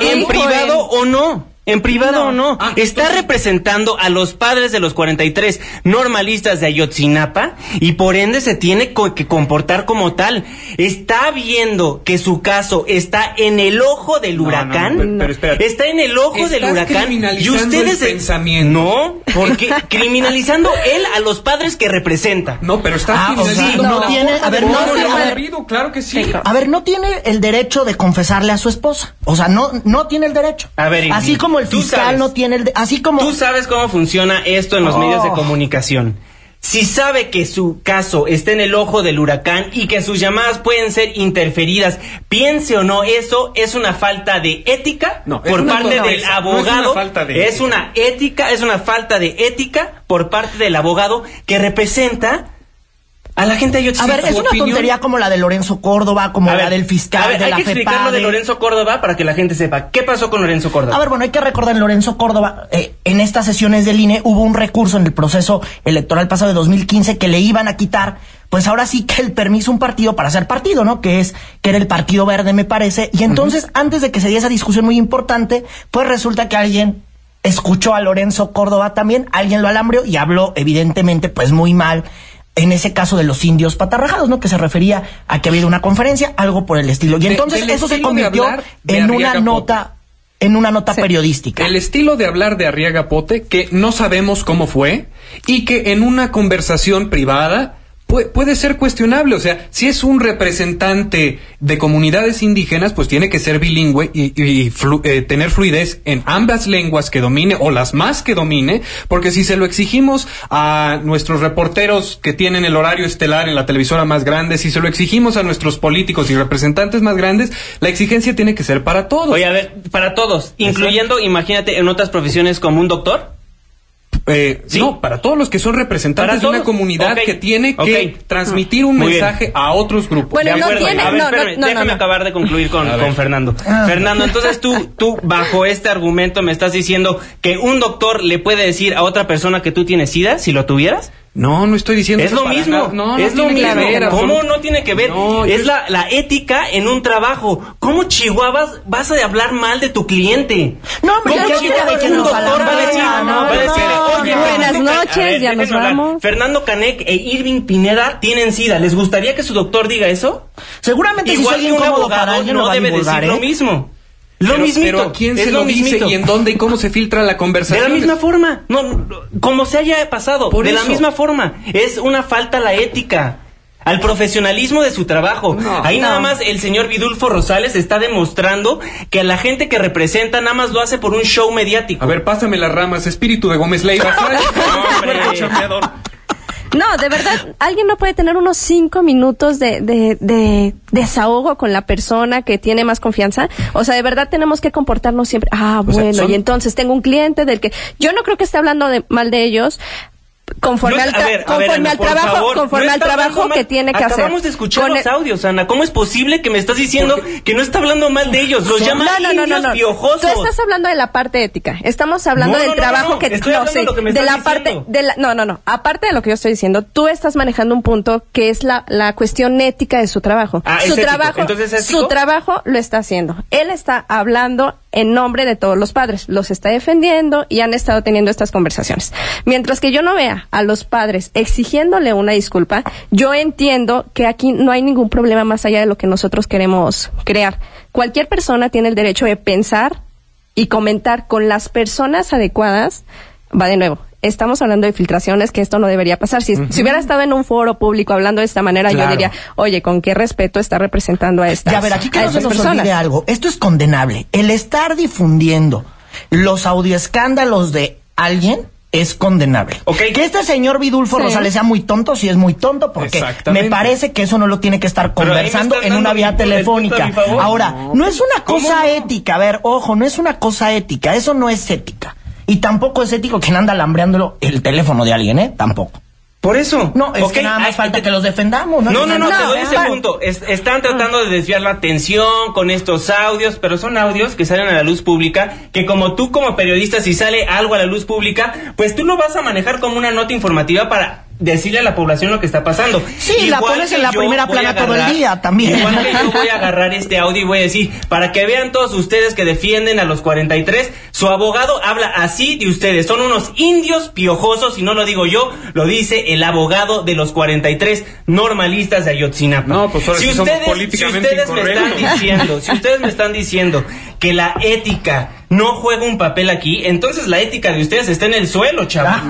en 0.01 0.27
privado 0.27 0.79
o 0.79 1.05
no. 1.05 1.56
En 1.68 1.81
privado 1.81 2.26
o 2.26 2.33
no. 2.33 2.57
Ah, 2.61 2.74
está 2.76 3.09
representando 3.09 3.98
a 3.98 4.09
los 4.09 4.35
padres 4.35 4.70
de 4.70 4.79
los 4.79 4.94
43 4.94 5.61
normalistas 5.83 6.61
de 6.61 6.66
Ayotzinapa 6.66 7.57
y 7.81 7.92
por 7.92 8.14
ende 8.14 8.40
se 8.40 8.55
tiene 8.55 8.94
que 9.14 9.26
comportar 9.26 9.85
como 9.85 10.14
tal. 10.14 10.44
Está 10.79 11.33
viendo 11.33 12.05
que 12.05 12.18
su 12.18 12.40
caso 12.40 12.85
está 12.87 13.35
en 13.37 13.59
el 13.59 13.81
ojo 13.81 14.20
del 14.20 14.40
huracán. 14.40 15.20
está 15.59 15.87
en 15.87 15.98
el 15.98 16.16
ojo 16.16 16.48
del 16.48 16.66
huracán. 16.66 17.12
Y 17.40 17.50
ustedes. 17.50 18.00
El 18.00 18.12
pensamiento. 18.12 18.70
No, 18.70 19.16
porque 19.35 19.68
criminalizando 19.88 20.70
él 20.94 21.02
a 21.16 21.18
los 21.18 21.40
padres 21.40 21.74
que 21.74 21.88
representa. 21.88 22.59
No, 22.61 22.81
pero 22.81 22.94
está 22.94 23.26
ah, 23.26 23.35
no, 23.83 24.07
tiene. 24.07 24.35
A 24.40 24.50
ver, 24.50 24.66
no, 24.66 25.66
claro 25.66 25.90
que 25.90 26.00
sí. 26.00 26.24
A 26.44 26.52
ver, 26.52 26.68
no 26.68 26.85
tiene 26.85 27.09
el 27.24 27.40
derecho 27.40 27.85
de 27.85 27.96
confesarle 27.96 28.52
a 28.52 28.57
su 28.57 28.68
esposa. 28.68 29.16
O 29.24 29.35
sea, 29.35 29.48
no, 29.48 29.72
no 29.83 30.07
tiene 30.07 30.26
el 30.26 30.33
derecho. 30.33 30.68
A 30.76 30.88
ver, 30.88 31.11
así 31.12 31.35
como 31.35 31.56
el 31.59 31.66
fiscal 31.66 32.19
no 32.19 32.33
tiene 32.33 32.57
el... 32.57 32.73
así 32.75 33.03
como... 33.03 33.21
Tú 33.21 33.33
sabes 33.33 33.66
cómo 33.66 33.88
funciona 33.88 34.42
esto 34.45 34.77
en 34.77 34.85
los 34.85 34.99
medios 34.99 35.23
de 35.23 35.31
oh. 35.31 35.35
comunicación. 35.35 36.16
Si 36.61 36.85
sabe 36.85 37.31
que 37.31 37.47
su 37.47 37.81
caso 37.85 38.27
está 38.27 38.51
en 38.51 38.61
el 38.61 38.75
ojo 38.75 39.05
del 39.05 39.21
huracán 39.21 39.66
y 39.73 39.87
que 39.87 40.03
sus 40.03 40.19
llamadas 40.19 40.59
pueden 40.59 40.90
ser 40.90 41.16
interferidas, 41.16 42.01
piense 42.29 42.77
o 42.77 42.83
no, 42.83 43.05
eso 43.05 43.53
es 43.55 43.77
una 43.77 43.95
falta 43.95 44.40
de 44.40 44.64
ética 44.66 45.23
por 45.27 45.64
parte 45.64 46.01
del 46.01 46.25
abogado. 46.25 46.95
es 47.29 47.61
una 47.61 47.92
ética, 47.95 48.51
es 48.51 48.62
una 48.62 48.81
falta 48.81 49.21
de 49.21 49.37
ética 49.47 50.03
por 50.09 50.29
parte 50.29 50.59
del 50.59 50.75
abogado 50.75 51.23
que 51.47 51.59
representa 51.59 52.56
a 53.37 53.44
la 53.44 53.57
gente 53.57 53.79
hay 53.79 53.88
A 53.88 54.07
ver, 54.07 54.25
es 54.25 54.35
una 54.35 54.49
tontería 54.51 54.99
como 54.99 55.18
la 55.18 55.29
de 55.29 55.37
Lorenzo 55.37 55.83
Córdoba, 55.83 56.33
como 56.33 56.51
la 56.51 56.70
del 56.70 56.87
fiscal 56.87 57.38
de 57.38 57.44
hay 57.44 57.51
la 57.51 57.57
que 57.57 57.62
explicar 57.62 58.05
lo 58.07 58.11
de 58.11 58.20
Lorenzo 58.20 58.59
Córdoba 58.59 59.03
para 59.03 59.14
que 59.14 59.25
la 59.25 59.35
gente 59.35 59.55
sepa. 59.55 59.90
¿Qué 59.90 60.03
pasó 60.03 60.31
con 60.31 60.40
Lorenzo 60.40 60.72
Córdoba? 60.72 60.96
A 60.96 60.99
ver, 60.99 61.11
bueno, 61.11 61.22
hay 61.25 61.31
que 61.31 61.40
recordar 61.40 61.75
en 61.75 61.81
Lorenzo 61.81 62.16
Córdoba, 62.16 62.66
eh, 62.70 62.94
en 63.05 63.20
estas 63.20 63.44
sesiones 63.44 63.85
del 63.85 64.01
INE 64.01 64.22
hubo 64.25 64.40
un 64.40 64.55
recurso 64.55 64.96
en 64.96 65.05
el 65.05 65.12
proceso 65.12 65.61
electoral 65.85 66.29
pasado 66.29 66.49
de 66.49 66.55
2015 66.55 67.18
que 67.18 67.29
le 67.29 67.38
iban 67.40 67.68
a 67.68 67.77
quitar 67.77 68.16
pues 68.49 68.68
ahora 68.68 68.87
sí 68.87 69.05
que 69.05 69.20
el 69.20 69.33
permiso 69.33 69.70
un 69.70 69.79
partido 69.79 70.16
para 70.16 70.31
ser 70.31 70.46
partido, 70.46 70.85
¿no? 70.85 71.01
Que 71.01 71.20
es, 71.20 71.35
que 71.61 71.70
era 71.70 71.79
el 71.79 71.88
Partido 71.88 72.25
Verde, 72.27 72.53
me 72.53 72.64
parece. 72.64 73.11
Y 73.12 73.25
entonces, 73.25 73.68
antes 73.75 74.03
de 74.03 74.12
que 74.12 74.20
se 74.20 74.29
diera 74.29 74.38
esa 74.38 74.49
discusión 74.49 74.85
muy 74.85 74.96
importante, 74.96 75.64
pues 75.90 76.07
resulta 76.07 76.49
que 76.49 76.57
alguien 76.57 77.03
escuchó 77.42 77.94
a 77.94 78.01
Lorenzo 78.01 78.53
Córdoba 78.53 78.94
también, 78.94 79.29
alguien 79.33 79.62
lo 79.62 79.68
alambrió 79.68 80.05
y 80.05 80.16
habló, 80.16 80.53
evidentemente, 80.55 81.29
pues 81.29 81.51
muy 81.51 81.75
mal 81.75 82.05
en 82.57 82.73
ese 82.73 82.92
caso 82.92 83.16
de 83.16 83.23
los 83.23 83.45
indios 83.45 83.77
patarrajados, 83.77 84.29
¿no? 84.29 84.40
Que 84.40 84.49
se 84.49 84.59
refería 84.59 85.05
a 85.29 85.40
que 85.40 85.51
había 85.51 85.66
una 85.66 85.83
conferencia, 85.83 86.33
algo 86.37 86.66
por 86.66 86.79
el 86.79 86.90
estilo. 86.90 87.19
Y 87.21 87.27
entonces 87.29 87.69
eso 87.69 87.87
se 87.87 88.01
convirtió 88.01 88.47
en 88.88 89.11
una 89.11 89.35
nota 89.40 89.92
en 90.38 90.55
una 90.57 90.71
nota 90.71 90.95
periodística. 90.95 91.66
El 91.66 91.77
estilo 91.77 92.16
de 92.16 92.27
hablar 92.27 92.59
de 92.59 92.66
Arriaga 92.66 93.09
Pote, 93.09 93.45
que 93.45 93.69
no 93.73 93.90
sabemos 93.90 94.45
cómo 94.45 94.66
fue, 94.66 95.07
y 95.47 95.64
que 95.64 95.92
en 95.92 96.03
una 96.03 96.31
conversación 96.31 97.09
privada 97.09 97.79
puede, 98.07 98.55
ser 98.55 98.77
cuestionable. 98.77 99.35
O 99.35 99.40
sea, 99.40 99.66
si 99.71 99.87
es 99.88 100.05
un 100.05 100.21
representante 100.21 101.40
de 101.61 101.79
comunidades 101.79 102.42
indígenas, 102.42 102.92
pues 102.92 103.09
tiene 103.09 103.29
que 103.29 103.38
ser 103.38 103.59
bilingüe 103.59 104.11
y, 104.12 104.33
eh, 105.05 105.23
tener 105.23 105.51
fluidez 105.51 106.01
en 106.05 106.23
ambas 106.27 106.66
lenguas 106.66 107.11
que 107.11 107.21
domine 107.21 107.57
o 107.59 107.71
las 107.71 107.95
más 107.95 108.23
que 108.23 108.35
domine, 108.35 108.83
porque 109.09 109.31
si 109.31 109.45
se 109.45 109.57
lo 109.57 109.64
exigimos 109.64 110.29
a 110.51 111.01
nuestros 111.03 111.40
reporteros 111.40 112.19
que 112.23 112.33
tienen 112.33 112.64
el 112.64 112.77
horario 112.77 113.07
estelar 113.07 113.49
en 113.49 113.55
la 113.55 113.66
televisora 113.66 114.05
más 114.05 114.25
grande, 114.25 114.59
si 114.59 114.71
se 114.71 114.81
lo 114.81 114.88
exigimos 114.88 115.37
a 115.37 115.42
nuestros 115.42 115.79
políticos 115.79 116.31
y 116.31 116.37
representantes 116.37 117.03
más 117.03 117.16
grandes, 117.16 117.53
la 117.81 117.88
exigencia 117.88 118.35
tiene 118.37 118.55
que 118.55 118.64
ser 118.64 118.85
para 118.85 119.09
todos. 119.09 119.29
Oye, 119.29 119.45
a 119.45 119.53
ver, 119.53 119.75
para 119.90 120.14
todos, 120.14 120.55
incluyendo, 120.57 121.19
imagínate, 121.19 121.79
en 121.79 121.88
otras 121.88 122.11
profesiones 122.11 122.61
como 122.61 122.81
un 122.81 122.88
doctor. 122.88 123.36
Eh, 124.29 124.62
No, 124.79 125.01
para 125.01 125.21
todos 125.23 125.39
los 125.39 125.49
que 125.49 125.59
son 125.59 125.75
representantes 125.75 126.41
de 126.41 126.47
una 126.47 126.65
comunidad 126.65 127.17
que 127.25 127.35
tiene 127.35 127.77
que 127.77 128.17
transmitir 128.27 128.85
un 128.85 128.99
mensaje 128.99 129.53
a 129.55 129.73
otros 129.73 130.09
grupos. 130.09 130.43
de 130.43 130.51
acuerdo. 130.51 130.87
déjame 130.87 131.93
acabar 131.93 132.25
de 132.25 132.33
concluir 132.33 132.69
con, 132.69 132.87
Fernando. 133.15 133.55
Ah. 133.67 133.85
Fernando, 133.87 134.25
entonces 134.25 134.61
tú, 134.61 134.91
tú, 134.97 135.19
bajo 135.23 135.65
este 135.65 135.89
argumento, 135.89 136.43
me 136.43 136.53
estás 136.53 136.73
diciendo 136.73 137.21
que 137.41 137.57
un 137.59 137.81
doctor 137.81 138.23
le 138.23 138.39
puede 138.39 138.67
decir 138.67 138.95
a 138.95 139.03
otra 139.03 139.27
persona 139.27 139.62
que 139.62 139.73
tú 139.73 139.85
tienes 139.85 140.11
SIDA 140.11 140.39
si 140.39 140.53
lo 140.53 140.67
tuvieras. 140.67 141.12
No, 141.37 141.66
no 141.66 141.77
estoy 141.77 141.96
diciendo 141.96 142.25
es 142.25 142.33
lo 142.33 142.46
mismo. 142.46 142.88
No, 142.94 143.18
es 143.18 143.35
lo 143.35 143.51
mismo. 143.51 144.11
¿Cómo 144.11 144.42
no 144.42 144.61
tiene 144.61 144.85
que 144.85 144.94
ver? 144.94 145.12
es 145.46 145.66
la, 145.66 145.85
la 145.88 146.09
ética 146.11 146.68
en 146.70 146.88
un 146.88 147.03
trabajo. 147.03 147.61
¿Cómo 147.79 148.05
chihuahuas 148.05 148.81
vas 148.87 149.12
a 149.12 149.22
hablar 149.22 149.53
mal 149.53 149.79
de 149.79 149.90
tu 149.90 150.07
cliente? 150.07 150.77
No, 151.03 151.18
hombre, 151.18 151.35
¿Cómo 151.35 151.61
chihuahuas 151.61 152.03
un 152.05 152.16
doctor 152.16 152.61
va 152.61 152.70
a 152.70 152.87
decir? 152.87 153.03
No, 153.25 154.20
Oye, 154.20 154.35
buenas 154.35 154.81
noches, 154.81 155.42
ya 155.42 155.55
nos 155.55 155.70
vamos. 155.70 156.22
Fernando 156.22 156.64
Canek 156.64 157.03
e 157.07 157.14
Irving 157.14 157.62
Pineda 157.62 158.18
tienen 158.18 158.53
sida. 158.55 158.79
¿Les 158.79 158.94
gustaría 158.94 159.35
que 159.35 159.42
su 159.42 159.53
doctor 159.53 159.88
diga 159.88 160.09
eso? 160.09 160.46
Seguramente 160.81 161.35
Igual 161.35 161.57
si 161.57 161.68
soy 161.68 161.72
un 161.72 161.83
abogado 161.83 162.42
no 162.44 162.70
debe 162.70 162.90
decir 162.90 163.25
lo 163.25 163.35
¿eh? 163.35 163.40
mismo. 163.40 163.90
Lo 164.38 164.55
pero, 164.55 164.66
Pero 164.75 165.03
¿a 165.03 165.12
quién 165.12 165.38
se 165.38 165.51
lo, 165.51 165.64
dice 165.64 165.99
y 166.07 166.12
en 166.12 166.27
dónde 166.27 166.51
y 166.51 166.57
cómo 166.57 166.77
se 166.77 166.90
filtra 166.90 167.22
la 167.22 167.38
conversación? 167.38 167.85
De 167.85 167.88
la 167.88 167.94
misma 167.94 168.16
forma. 168.16 168.64
No, 168.68 169.07
como 169.40 169.64
se 169.64 169.79
haya 169.79 170.11
pasado. 170.11 170.51
de 170.51 170.72
la 170.72 170.85
misma 170.85 171.11
forma. 171.12 171.55
Es 171.72 171.96
una 171.96 172.22
falta 172.22 172.59
a 172.59 172.61
la 172.61 172.75
ética. 172.75 173.38
Al 173.83 174.01
profesionalismo 174.01 174.83
de 174.83 174.90
su 174.90 175.05
trabajo. 175.05 175.57
Ahí 175.85 176.01
nada 176.01 176.18
más 176.18 176.40
el 176.40 176.59
señor 176.59 176.88
Vidulfo 176.88 177.29
Rosales 177.29 177.77
está 177.77 178.01
demostrando 178.01 178.81
que 179.11 179.22
la 179.22 179.38
gente 179.38 179.68
que 179.68 179.79
representa 179.79 180.40
nada 180.40 180.55
más 180.55 180.70
lo 180.72 180.81
hace 180.81 180.99
por 180.99 181.14
un 181.14 181.22
show 181.22 181.53
mediático. 181.53 182.05
A 182.05 182.07
ver, 182.09 182.25
pásame 182.25 182.57
las 182.57 182.72
ramas, 182.72 183.07
espíritu 183.07 183.49
de 183.49 183.57
Gómez 183.57 183.85
Leiva. 183.85 184.12
No, 186.77 186.97
de 186.97 187.09
verdad, 187.09 187.55
alguien 187.59 187.87
no 187.87 187.97
puede 187.97 188.15
tener 188.15 188.37
unos 188.37 188.57
cinco 188.57 189.03
minutos 189.03 189.59
de, 189.59 189.81
de, 189.81 190.75
desahogo 190.91 191.57
con 191.57 191.73
la 191.73 191.87
persona 191.87 192.43
que 192.43 192.59
tiene 192.59 192.85
más 192.85 193.01
confianza. 193.01 193.49
O 193.73 193.85
sea, 193.85 193.95
de 193.95 194.03
verdad 194.03 194.29
tenemos 194.29 194.61
que 194.61 194.73
comportarnos 194.73 195.29
siempre. 195.29 195.51
Ah, 195.53 195.83
bueno, 195.85 196.29
y 196.29 196.35
entonces 196.35 196.75
tengo 196.75 196.93
un 196.93 197.03
cliente 197.03 197.45
del 197.45 197.61
que 197.61 197.73
yo 197.99 198.12
no 198.12 198.23
creo 198.23 198.37
que 198.37 198.45
esté 198.45 198.59
hablando 198.59 198.89
de, 198.89 199.05
mal 199.09 199.31
de 199.31 199.45
ellos, 199.45 199.81
conforme 200.61 201.03
al, 201.03 201.45
conforme 201.45 201.91
al 201.91 201.99
trabajo, 201.99 202.55
conforme 202.55 202.91
al 202.91 203.01
trabajo 203.01 203.49
que 203.49 203.65
tiene 203.65 203.93
que 203.93 203.99
hacer. 203.99 204.13
Acabamos 204.13 204.43
de 204.43 204.49
escuchar 204.49 204.91
los 204.91 205.07
audios, 205.07 205.45
Ana. 205.45 205.67
¿Cómo 205.67 205.83
es 205.83 205.91
posible 205.91 206.43
que 206.43 206.51
me 206.51 206.59
estás 206.59 206.77
diciendo 206.77 207.17
que 207.45 207.55
no 207.55 207.63
está 207.63 207.79
hablando 207.79 208.11
mal 208.11 208.31
de 208.31 208.41
ellos? 208.41 208.67
Los 208.67 208.81
llama 208.81 209.07
no, 209.21 209.33
no, 209.33 209.47
no, 209.47 209.59
no, 209.61 209.73
piojosos. 209.73 210.21
Tú 210.21 210.29
estás 210.29 210.59
hablando 210.61 210.89
de 210.89 210.95
la 210.95 211.13
parte 211.13 211.43
ética. 211.43 211.79
Estamos 211.83 212.27
hablando 212.27 212.59
del 212.59 212.75
trabajo 212.75 213.19
que 213.19 213.31
no 213.31 213.67
sé, 213.67 213.85
de 213.85 214.23
la 214.23 214.39
parte 214.39 214.83
de 214.87 215.03
la, 215.03 215.15
no, 215.17 215.35
no, 215.35 215.45
no. 215.45 215.61
Aparte 215.65 216.07
de 216.09 216.13
lo 216.13 216.23
que 216.23 216.31
yo 216.31 216.35
estoy 216.35 216.53
diciendo, 216.53 216.83
tú 216.83 217.09
estás 217.09 217.37
manejando 217.37 217.75
un 217.75 217.83
punto 217.83 218.25
que 218.33 218.51
es 218.51 218.63
la, 218.63 218.85
la 218.89 219.15
cuestión 219.15 219.61
ética 219.61 220.01
de 220.01 220.07
su 220.07 220.21
trabajo. 220.21 220.63
Ah, 220.65 220.81
su 220.87 220.95
trabajo, 220.95 221.43
su 221.83 222.09
trabajo 222.09 222.63
lo 222.65 222.79
está 222.79 222.99
haciendo. 222.99 223.37
Él 223.51 223.71
está 223.71 224.05
hablando 224.09 224.75
en 224.97 225.13
nombre 225.13 225.45
de 225.45 225.57
todos 225.57 225.77
los 225.77 225.93
padres, 225.93 226.29
los 226.29 226.51
está 226.51 226.71
defendiendo 226.71 227.45
y 227.51 227.61
han 227.61 227.75
estado 227.75 228.03
teniendo 228.03 228.31
estas 228.31 228.51
conversaciones. 228.51 229.13
Mientras 229.45 229.79
que 229.79 229.93
yo 229.93 230.01
no 230.01 230.15
vea 230.15 230.49
a 230.51 230.63
los 230.63 230.85
padres 230.85 231.31
exigiéndole 231.35 232.15
una 232.15 232.33
disculpa, 232.33 232.83
yo 233.11 233.35
entiendo 233.35 234.07
que 234.15 234.27
aquí 234.27 234.53
no 234.53 234.73
hay 234.73 234.83
ningún 234.83 235.11
problema 235.11 235.45
más 235.45 235.67
allá 235.67 235.81
de 235.81 235.87
lo 235.87 235.99
que 235.99 236.07
nosotros 236.07 236.47
queremos 236.47 237.11
crear. 237.25 237.61
Cualquier 237.93 238.27
persona 238.27 238.71
tiene 238.71 238.89
el 238.89 238.95
derecho 238.95 239.27
de 239.27 239.37
pensar 239.37 240.01
y 240.55 240.69
comentar 240.69 241.29
con 241.29 241.47
las 241.47 241.69
personas 241.69 242.33
adecuadas. 242.33 243.05
Va 243.53 243.67
de 243.67 243.77
nuevo, 243.77 243.99
estamos 244.27 244.62
hablando 244.62 244.87
de 244.87 244.93
filtraciones, 244.93 245.53
que 245.53 245.61
esto 245.61 245.79
no 245.79 245.87
debería 245.87 246.19
pasar. 246.19 246.43
Si, 246.43 246.55
hubiera 246.55 246.99
estado 246.99 247.23
en 247.23 247.33
un 247.33 247.45
foro 247.45 247.79
público 247.79 248.12
hablando 248.12 248.41
de 248.41 248.47
esta 248.47 248.62
manera, 248.62 248.93
yo 248.93 249.07
diría, 249.09 249.31
oye, 249.57 249.83
¿con 249.83 250.03
qué 250.03 250.15
respeto 250.15 250.61
está 250.61 250.79
representando 250.79 251.43
a 251.43 251.49
estas 251.49 251.73
Ya, 251.73 251.79
a 251.79 251.83
ver, 251.83 251.95
aquí 251.95 252.11
que 252.11 252.21
no 252.23 252.33
se 252.33 252.41
nos 252.41 252.59
olvide 252.59 252.93
algo. 252.93 253.25
Esto 253.27 253.49
es 253.49 253.57
condenable. 253.57 254.27
El 254.33 254.51
estar 254.51 254.97
difundiendo 254.97 255.85
los 256.31 256.67
audioescándalos 256.67 257.73
de 257.73 257.99
alguien 258.17 258.67
es 258.93 259.15
condenable. 259.15 259.77
Que 259.97 260.25
este 260.25 260.43
señor 260.43 260.79
Vidulfo 260.79 261.19
Rosales 261.19 261.53
sea 261.53 261.62
muy 261.62 261.81
tonto, 261.81 262.17
sí 262.17 262.29
es 262.29 262.37
muy 262.37 262.55
tonto, 262.55 262.93
porque 262.93 263.23
me 263.53 263.65
parece 263.65 264.12
que 264.12 264.23
eso 264.23 264.39
no 264.39 264.47
lo 264.47 264.61
tiene 264.61 264.81
que 264.81 264.87
estar 264.87 265.15
conversando 265.15 265.83
en 265.83 265.95
una 265.95 266.12
vía 266.12 266.37
telefónica. 266.37 267.12
Ahora, 267.41 267.75
no, 267.95 268.07
es 268.07 268.21
una 268.21 268.45
cosa 268.45 268.89
ética, 268.89 269.35
a 269.35 269.39
ver, 269.39 269.61
ojo, 269.62 269.97
no 269.97 270.05
es 270.05 270.19
una 270.19 270.39
cosa 270.39 270.73
ética, 270.73 271.15
eso 271.15 271.35
no 271.35 271.49
es 271.49 271.71
ética. 271.71 272.17
Y 272.47 272.57
tampoco 272.57 273.03
es 273.03 273.13
ético 273.13 273.41
quien 273.41 273.57
anda 273.57 273.75
lambreándolo 273.75 274.37
el 274.41 274.63
teléfono 274.63 275.05
de 275.05 275.13
alguien, 275.13 275.39
¿eh? 275.39 275.55
Tampoco. 275.57 276.01
Por 276.41 276.57
eso. 276.57 276.93
No, 276.95 277.13
es 277.13 277.33
que 277.33 277.43
nada 277.43 277.59
más 277.59 277.75
falta 277.75 278.03
que 278.03 278.11
los 278.11 278.23
defendamos. 278.23 278.85
No, 278.85 278.93
no, 278.93 279.19
no, 279.19 279.29
te 279.29 279.45
doy 279.45 279.59
ese 279.59 279.77
punto. 279.89 280.21
están 280.21 280.81
tratando 280.81 281.25
de 281.25 281.31
desviar 281.31 281.61
la 281.61 281.71
atención 281.71 282.53
con 282.55 282.71
estos 282.71 283.11
audios, 283.11 283.59
pero 283.61 283.79
son 283.79 283.99
audios 283.99 284.37
que 284.37 284.45
salen 284.45 284.69
a 284.69 284.73
la 284.73 284.85
luz 284.85 285.03
pública, 285.03 285.55
que 285.73 285.87
como 285.87 286.15
tú 286.15 286.31
como 286.31 286.55
periodista, 286.55 287.01
si 287.01 287.15
sale 287.15 287.47
algo 287.47 287.75
a 287.75 287.79
la 287.79 287.87
luz 287.87 288.05
pública, 288.05 288.75
pues 288.77 288.95
tú 288.95 289.05
lo 289.05 289.17
vas 289.17 289.35
a 289.35 289.43
manejar 289.43 289.81
como 289.81 289.97
una 289.97 290.13
nota 290.13 290.35
informativa 290.35 290.89
para 290.89 291.26
decirle 291.38 291.81
a 291.81 291.83
la 291.83 291.94
población 291.94 292.31
lo 292.31 292.40
que 292.40 292.46
está 292.46 292.64
pasando. 292.64 293.03
Sí, 293.18 293.49
la 293.49 293.61
pones 293.61 293.92
en 293.92 294.03
la 294.03 294.11
primera 294.11 294.46
plana 294.46 294.75
todo 294.75 294.94
el 294.94 295.14
día 295.14 295.40
también. 295.40 295.79
Igual 295.79 296.03
que 296.03 296.12
yo 296.12 296.31
voy 296.33 296.49
a 296.49 296.55
agarrar 296.57 296.94
este 296.94 297.18
audio 297.18 297.42
y 297.42 297.44
voy 297.44 297.59
a 297.59 297.62
decir, 297.62 297.90
para 298.09 298.33
que 298.33 298.46
vean 298.46 298.72
todos 298.72 298.94
ustedes 298.94 299.35
que 299.35 299.44
defienden 299.44 300.01
a 300.01 300.05
los 300.05 300.22
43, 300.22 300.90
su 301.11 301.29
abogado 301.29 301.83
habla 301.85 302.07
así 302.07 302.57
de 302.57 302.68
ustedes. 302.68 303.07
Son 303.07 303.20
unos 303.20 303.53
indios 303.57 304.09
piojosos, 304.09 304.79
y 304.79 304.83
no 304.83 304.94
lo 304.94 305.05
digo 305.05 305.27
yo, 305.27 305.53
lo 305.75 305.87
dice 305.87 306.33
el 306.33 306.42
abogado 306.42 307.03
de 307.03 307.14
los 307.14 307.33
43 307.33 308.05
normalistas 308.27 309.05
de 309.05 309.12
Ayotzinapa. 309.12 309.68
No, 309.68 309.90
pues 309.90 310.05
si 310.05 310.29
ustedes, 310.29 310.90
si 310.92 311.05
ustedes 311.05 311.51
me 311.51 311.62
están 311.62 311.96
diciendo, 311.96 312.61
si 312.61 312.72
ustedes 312.72 313.01
me 313.01 313.09
están 313.09 313.33
diciendo 313.33 313.85
que 314.18 314.33
la 314.33 314.55
ética 314.61 315.31
no 315.49 315.77
juega 315.77 316.05
un 316.05 316.19
papel 316.19 316.51
aquí, 316.51 316.83
entonces 316.85 317.29
la 317.29 317.41
ética 317.41 317.73
de 317.73 317.83
ustedes 317.83 318.09
está 318.09 318.27
en 318.27 318.35
el 318.35 318.49
suelo, 318.49 318.87
chaval. 318.87 319.29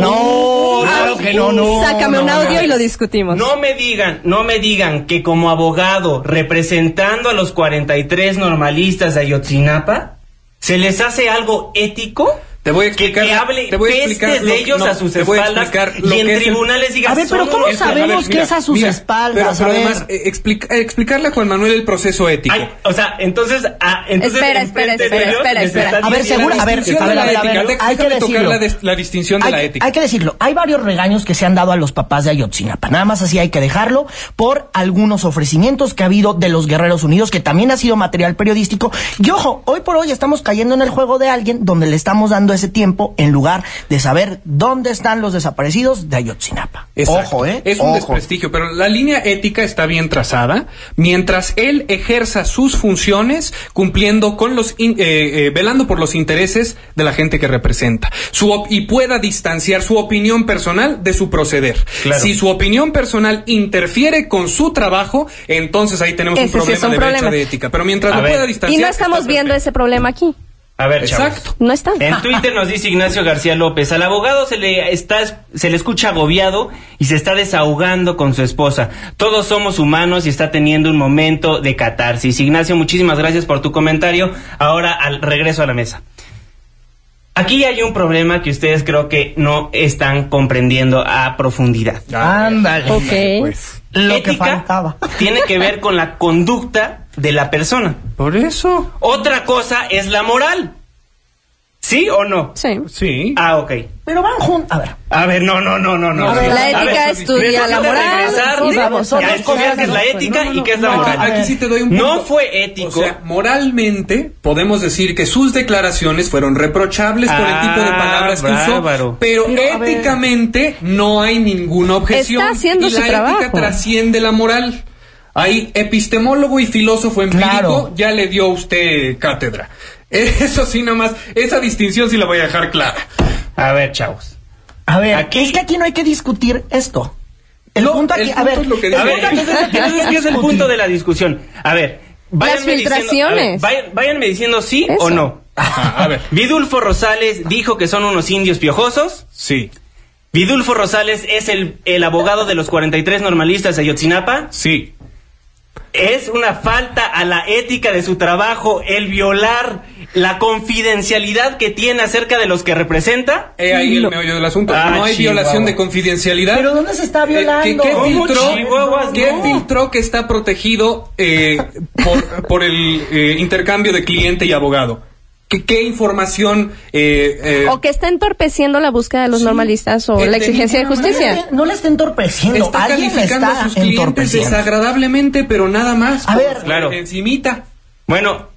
no, 0.00 0.80
claro 0.82 1.16
que 1.16 1.32
no, 1.34 1.52
no. 1.52 1.82
Sácame 1.82 2.18
un 2.18 2.28
audio 2.28 2.62
y 2.62 2.66
lo 2.66 2.76
discutimos. 2.78 3.36
No 3.36 3.56
me 3.56 3.74
digan, 3.74 4.20
no 4.24 4.44
me 4.44 4.58
digan 4.58 5.06
que 5.06 5.22
como 5.22 5.50
abogado 5.50 6.22
representando 6.22 7.30
a 7.30 7.32
los 7.32 7.52
43 7.52 8.38
normalistas 8.38 9.14
de 9.14 9.22
Ayotzinapa, 9.22 10.18
¿se 10.58 10.78
les 10.78 11.00
hace 11.00 11.30
algo 11.30 11.72
ético? 11.74 12.38
Te 12.62 12.72
voy 12.72 12.84
a 12.84 12.88
explicar. 12.88 13.24
Que, 13.24 13.32
hable 13.32 13.68
te 13.68 13.76
voy 13.76 13.90
a 13.90 14.04
explicar 14.04 14.42
de 14.42 14.58
ellos 14.58 14.82
a 14.82 14.94
sus 14.94 15.16
espaldas 15.16 15.70
y 16.04 16.20
en 16.20 16.40
tribunales 16.40 16.92
diga. 16.92 17.12
A 17.12 17.14
ver, 17.14 17.26
pero 17.28 17.48
¿cómo 17.48 17.72
sabemos 17.72 18.28
que 18.28 18.42
es 18.42 18.52
a 18.52 18.60
sus 18.60 18.82
espaldas? 18.82 19.58
Pero, 19.58 19.70
además, 19.70 20.04
eh, 20.08 20.22
explicarle 20.26 21.28
a 21.28 21.30
Juan 21.30 21.48
Manuel 21.48 21.72
el 21.72 21.84
proceso 21.84 22.28
ético. 22.28 22.54
o 22.84 22.92
sea, 22.92 23.14
entonces. 23.18 23.66
Ah, 23.80 24.04
entonces 24.08 24.40
espera, 24.40 24.62
espera, 24.62 24.94
espera, 24.94 25.30
espera, 25.30 25.62
espera. 25.62 26.00
A 26.02 26.10
ver, 26.10 26.24
seguro, 26.24 26.54
a 26.58 26.64
ver, 26.66 26.80
a 26.80 27.06
ver, 27.06 27.18
a 27.18 27.62
ver, 27.62 27.78
hay 27.80 27.96
que 27.96 28.08
decirlo. 28.08 28.50
La, 28.82 28.94
distinción 28.94 29.40
de 29.40 29.50
la 29.50 29.62
ética. 29.62 29.86
Hay 29.86 29.92
que 29.92 30.00
decirlo. 30.00 30.36
Hay 30.38 30.52
varios 30.52 30.82
regaños 30.82 31.24
que 31.24 31.34
se 31.34 31.46
han 31.46 31.54
dado 31.54 31.72
a 31.72 31.76
los 31.76 31.92
papás 31.92 32.24
de 32.24 32.30
Ayotzinapa. 32.30 32.90
Nada 32.90 33.06
más 33.06 33.22
así 33.22 33.38
hay 33.38 33.48
que 33.48 33.60
dejarlo 33.60 34.06
por 34.36 34.68
algunos 34.74 35.24
ofrecimientos 35.24 35.94
que 35.94 36.02
ha 36.02 36.06
habido 36.06 36.34
de 36.34 36.50
los 36.50 36.66
Guerreros 36.66 37.04
Unidos, 37.04 37.30
que 37.30 37.40
también 37.40 37.70
ha 37.70 37.78
sido 37.78 37.96
material 37.96 38.36
periodístico. 38.36 38.92
Y 39.18 39.30
ojo, 39.30 39.62
hoy 39.64 39.80
por 39.80 39.96
hoy 39.96 40.10
estamos 40.10 40.42
cayendo 40.42 40.74
en 40.74 40.82
el 40.82 40.90
juego 40.90 41.18
de 41.18 41.28
alguien 41.28 41.64
donde 41.64 41.86
le 41.86 41.96
estamos 41.96 42.30
dando 42.30 42.49
ese 42.52 42.68
tiempo 42.68 43.14
en 43.16 43.32
lugar 43.32 43.64
de 43.88 44.00
saber 44.00 44.40
dónde 44.44 44.90
están 44.90 45.20
los 45.20 45.32
desaparecidos 45.32 46.08
de 46.08 46.16
Ayotzinapa. 46.16 46.88
Ojo, 47.06 47.46
¿eh? 47.46 47.62
Es 47.64 47.80
un 47.80 47.94
desprestigio, 47.94 48.50
pero 48.50 48.72
la 48.72 48.88
línea 48.88 49.22
ética 49.24 49.62
está 49.62 49.86
bien 49.86 50.08
trazada. 50.08 50.66
Mientras 50.96 51.54
él 51.56 51.84
ejerza 51.88 52.44
sus 52.44 52.76
funciones 52.76 53.54
cumpliendo 53.72 54.36
con 54.36 54.56
los, 54.56 54.72
eh, 54.72 54.94
eh, 54.98 55.50
velando 55.54 55.86
por 55.86 55.98
los 55.98 56.14
intereses 56.14 56.76
de 56.94 57.04
la 57.04 57.12
gente 57.12 57.38
que 57.38 57.48
representa. 57.48 58.10
Su 58.30 58.50
y 58.68 58.82
pueda 58.82 59.18
distanciar 59.18 59.82
su 59.82 59.96
opinión 59.96 60.44
personal 60.44 61.02
de 61.02 61.12
su 61.12 61.30
proceder. 61.30 61.76
Si 62.18 62.34
su 62.34 62.48
opinión 62.48 62.92
personal 62.92 63.44
interfiere 63.46 64.28
con 64.28 64.48
su 64.48 64.72
trabajo, 64.72 65.26
entonces 65.48 66.02
ahí 66.02 66.14
tenemos 66.14 66.38
un 66.38 66.50
problema 66.50 66.88
de 66.88 66.96
brecha 66.96 67.30
de 67.30 67.42
ética. 67.42 67.70
Pero 67.70 67.84
mientras 67.84 68.14
lo 68.14 68.22
pueda 68.22 68.46
distanciar. 68.46 68.78
Y 68.78 68.82
no 68.82 68.88
estamos 68.88 69.26
viendo 69.26 69.54
ese 69.54 69.72
problema 69.72 70.08
aquí. 70.10 70.34
A 70.80 70.86
ver, 70.86 71.02
Exacto. 71.02 71.54
No 71.58 71.74
está. 71.74 71.92
En 72.00 72.22
Twitter 72.22 72.54
nos 72.54 72.66
dice 72.66 72.88
Ignacio 72.88 73.22
García 73.22 73.54
López, 73.54 73.92
al 73.92 74.00
abogado 74.00 74.46
se 74.46 74.56
le 74.56 74.92
está 74.92 75.44
se 75.54 75.68
le 75.68 75.76
escucha 75.76 76.08
agobiado 76.08 76.70
y 76.98 77.04
se 77.04 77.16
está 77.16 77.34
desahogando 77.34 78.16
con 78.16 78.32
su 78.32 78.42
esposa. 78.42 78.88
Todos 79.18 79.44
somos 79.44 79.78
humanos 79.78 80.24
y 80.24 80.30
está 80.30 80.50
teniendo 80.50 80.88
un 80.88 80.96
momento 80.96 81.60
de 81.60 81.76
catarsis. 81.76 82.40
Ignacio, 82.40 82.76
muchísimas 82.76 83.18
gracias 83.18 83.44
por 83.44 83.60
tu 83.60 83.72
comentario. 83.72 84.32
Ahora 84.58 84.92
al 84.92 85.20
regreso 85.20 85.62
a 85.62 85.66
la 85.66 85.74
mesa. 85.74 86.00
Aquí 87.34 87.64
hay 87.64 87.82
un 87.82 87.92
problema 87.92 88.40
que 88.40 88.48
ustedes 88.48 88.82
creo 88.82 89.10
que 89.10 89.34
no 89.36 89.68
están 89.74 90.30
comprendiendo 90.30 91.04
a 91.06 91.36
profundidad. 91.36 92.02
Ándale. 92.14 92.90
Ok. 92.90 93.40
Pues, 93.40 93.82
lo 93.92 94.22
que 94.22 94.32
faltaba. 94.32 94.96
tiene 95.18 95.40
que 95.46 95.58
ver 95.58 95.80
con 95.80 95.96
la 95.96 96.16
conducta 96.16 97.06
de 97.20 97.32
la 97.32 97.50
persona. 97.50 97.94
Por 98.16 98.36
eso. 98.36 98.92
Otra 99.00 99.44
cosa 99.44 99.86
es 99.90 100.06
la 100.08 100.22
moral. 100.22 100.74
¿Sí 101.80 102.08
o 102.10 102.24
no? 102.24 102.52
Sí. 102.54 102.78
Sí. 102.88 103.34
Ah, 103.36 103.56
ok. 103.56 103.72
Pero 104.04 104.22
van 104.22 104.38
juntos. 104.38 104.70
A 104.70 104.78
ver. 104.78 104.90
A 105.08 105.26
ver, 105.26 105.42
no, 105.42 105.60
no, 105.60 105.78
no, 105.78 105.96
no, 105.96 106.12
no. 106.12 106.34
la 106.34 106.70
ética 106.70 107.10
estudia 107.10 107.66
la 107.66 107.80
moral. 107.80 108.30
y 108.70 108.76
vamos, 108.76 109.12
a 109.12 109.34
estudiar 109.34 109.76
qué 109.76 109.82
es 109.82 109.88
la 109.88 110.04
ética 110.04 110.44
y 110.52 110.62
qué 110.62 110.74
es 110.74 110.80
la 110.80 110.90
moral. 110.90 111.20
Aquí 111.20 111.44
sí 111.44 111.56
te 111.56 111.68
doy 111.68 111.82
un 111.82 111.88
punto. 111.88 112.04
No 112.04 112.20
fue 112.20 112.64
ético. 112.64 112.88
O 112.88 113.02
sea, 113.02 113.20
moralmente 113.24 114.30
podemos 114.42 114.82
decir 114.82 115.14
que 115.14 115.24
sus 115.26 115.54
declaraciones 115.54 116.28
fueron 116.28 116.54
reprochables 116.54 117.30
por 117.30 117.40
el 117.40 117.60
tipo 117.60 117.80
de 117.80 117.90
palabras 117.90 118.42
que 118.42 118.52
usó, 118.52 119.16
pero, 119.18 119.46
éticamente 119.48 120.76
no 120.82 121.22
hay 121.22 121.38
ninguna 121.38 121.96
objeción. 121.96 122.42
Está 122.42 122.52
haciendo 122.52 122.86
y 122.86 122.90
su 122.90 123.00
la 123.00 123.06
trabajo. 123.06 123.40
ética 123.40 123.52
trasciende 123.52 124.20
la 124.20 124.32
moral. 124.32 124.84
Ahí, 125.34 125.70
epistemólogo 125.74 126.58
y 126.60 126.66
filósofo 126.66 127.22
empírico, 127.22 127.92
ya 127.94 128.10
le 128.10 128.26
dio 128.28 128.46
a 128.46 128.48
usted 128.48 129.18
cátedra. 129.18 129.68
Eso 130.10 130.66
sí, 130.66 130.82
nomás, 130.82 131.12
esa 131.36 131.60
distinción 131.60 132.10
sí 132.10 132.16
la 132.16 132.26
voy 132.26 132.38
a 132.38 132.42
dejar 132.42 132.70
clara. 132.72 132.96
A 133.54 133.72
ver, 133.72 133.92
chavos. 133.92 134.36
A 134.86 134.98
ver, 134.98 135.14
aquí, 135.14 135.38
es 135.38 135.52
que 135.52 135.60
aquí 135.60 135.78
no 135.78 135.84
hay 135.84 135.92
que 135.92 136.02
discutir 136.02 136.64
esto. 136.70 137.14
El 137.74 137.86
punto 137.86 138.14
aquí, 138.14 138.32
a 138.34 138.42
ver, 138.42 138.58
es 138.58 138.66
lo 138.66 138.80
que 138.80 138.92
a 138.96 139.04
ver, 139.04 139.20
entonces, 139.22 139.56
entonces, 139.72 140.06
¿qué 140.08 140.16
es 140.16 140.24
el 140.24 140.34
punto 140.36 140.66
de 140.66 140.76
la 140.76 140.88
discusión? 140.88 141.40
A 141.62 141.74
ver, 141.74 142.00
Las 142.32 142.64
filtraciones. 142.64 143.60
Diciendo, 143.62 143.66
a 143.68 143.70
ver, 143.70 143.90
váyanme 143.94 144.26
diciendo 144.26 144.62
sí 144.62 144.86
Eso. 144.88 145.04
o 145.04 145.10
no. 145.10 145.42
Ajá, 145.54 146.02
a 146.02 146.08
ver. 146.08 146.20
Vidulfo 146.32 146.80
Rosales 146.80 147.48
dijo 147.48 147.76
que 147.76 147.86
son 147.86 148.04
unos 148.04 148.28
indios 148.32 148.58
piojosos. 148.58 149.26
Sí, 149.30 149.70
Vidulfo 150.32 150.74
Rosales 150.74 151.24
es 151.28 151.48
el, 151.48 151.78
el 151.84 152.02
abogado 152.02 152.44
de 152.46 152.56
los 152.56 152.68
43 152.68 153.22
normalistas 153.22 153.76
de 153.76 153.82
Ayotzinapa. 153.82 154.48
sí. 154.50 154.94
Es 155.92 156.28
una 156.28 156.54
falta 156.54 157.04
a 157.06 157.24
la 157.24 157.44
ética 157.48 157.90
de 157.92 158.02
su 158.02 158.16
trabajo 158.16 158.80
el 158.86 159.08
violar 159.08 159.82
la 160.14 160.38
confidencialidad 160.38 161.56
que 161.56 161.70
tiene 161.70 162.02
acerca 162.02 162.38
de 162.38 162.46
los 162.46 162.62
que 162.62 162.74
representa. 162.74 163.54
He 163.58 163.74
ahí 163.74 163.96
el 163.96 164.08
meollo 164.08 164.34
del 164.34 164.44
asunto. 164.44 164.72
Ah, 164.74 164.90
no 164.90 165.04
hay 165.04 165.14
Chihuahua. 165.16 165.42
violación 165.42 165.64
de 165.66 165.74
confidencialidad. 165.76 166.56
pero 166.56 166.74
¿dónde 166.74 166.94
se 166.94 167.04
está 167.04 167.24
Eh, 167.24 167.26
¿Qué, 167.28 167.34
violando? 167.38 167.82
qué 167.82 167.88
qué 169.12 169.32
No. 169.32 169.42
filtró 169.42 169.90
que 169.90 169.98
está 169.98 170.26
protegido 170.28 171.12
eh, 171.18 171.58
por, 172.04 172.46
por 172.46 172.62
el 172.64 173.06
eh, 173.10 173.36
intercambio 173.38 173.92
de 173.92 174.04
cliente 174.04 174.46
y 174.46 174.52
abogado? 174.52 175.02
Qué, 175.58 175.82
información... 175.82 176.72
Eh, 176.92 177.40
eh, 177.42 177.66
o 177.68 177.80
que 177.80 177.88
está 177.88 178.08
entorpeciendo 178.08 178.78
la 178.78 178.90
búsqueda 178.90 179.22
de 179.22 179.28
los 179.28 179.42
normalistas 179.42 180.08
o 180.08 180.24
la 180.24 180.36
exigencia 180.36 180.78
de 180.78 180.86
justicia. 180.86 181.48
No, 181.50 181.66
le 181.66 181.74
está 181.74 181.88
entorpeciendo, 181.88 182.64
está 182.64 182.84
alguien 182.84 183.10
calificando 183.10 183.48
está 183.48 183.60
a 183.60 183.64
sus 183.64 183.74
clientes 183.74 184.32
desagradablemente, 184.32 185.44
pero 185.44 185.68
nada 185.68 185.94
más. 185.94 186.28
A 186.28 186.36
ver, 186.36 186.58
claro. 186.64 186.92
encimita. 186.92 187.64
Bueno, 188.06 188.48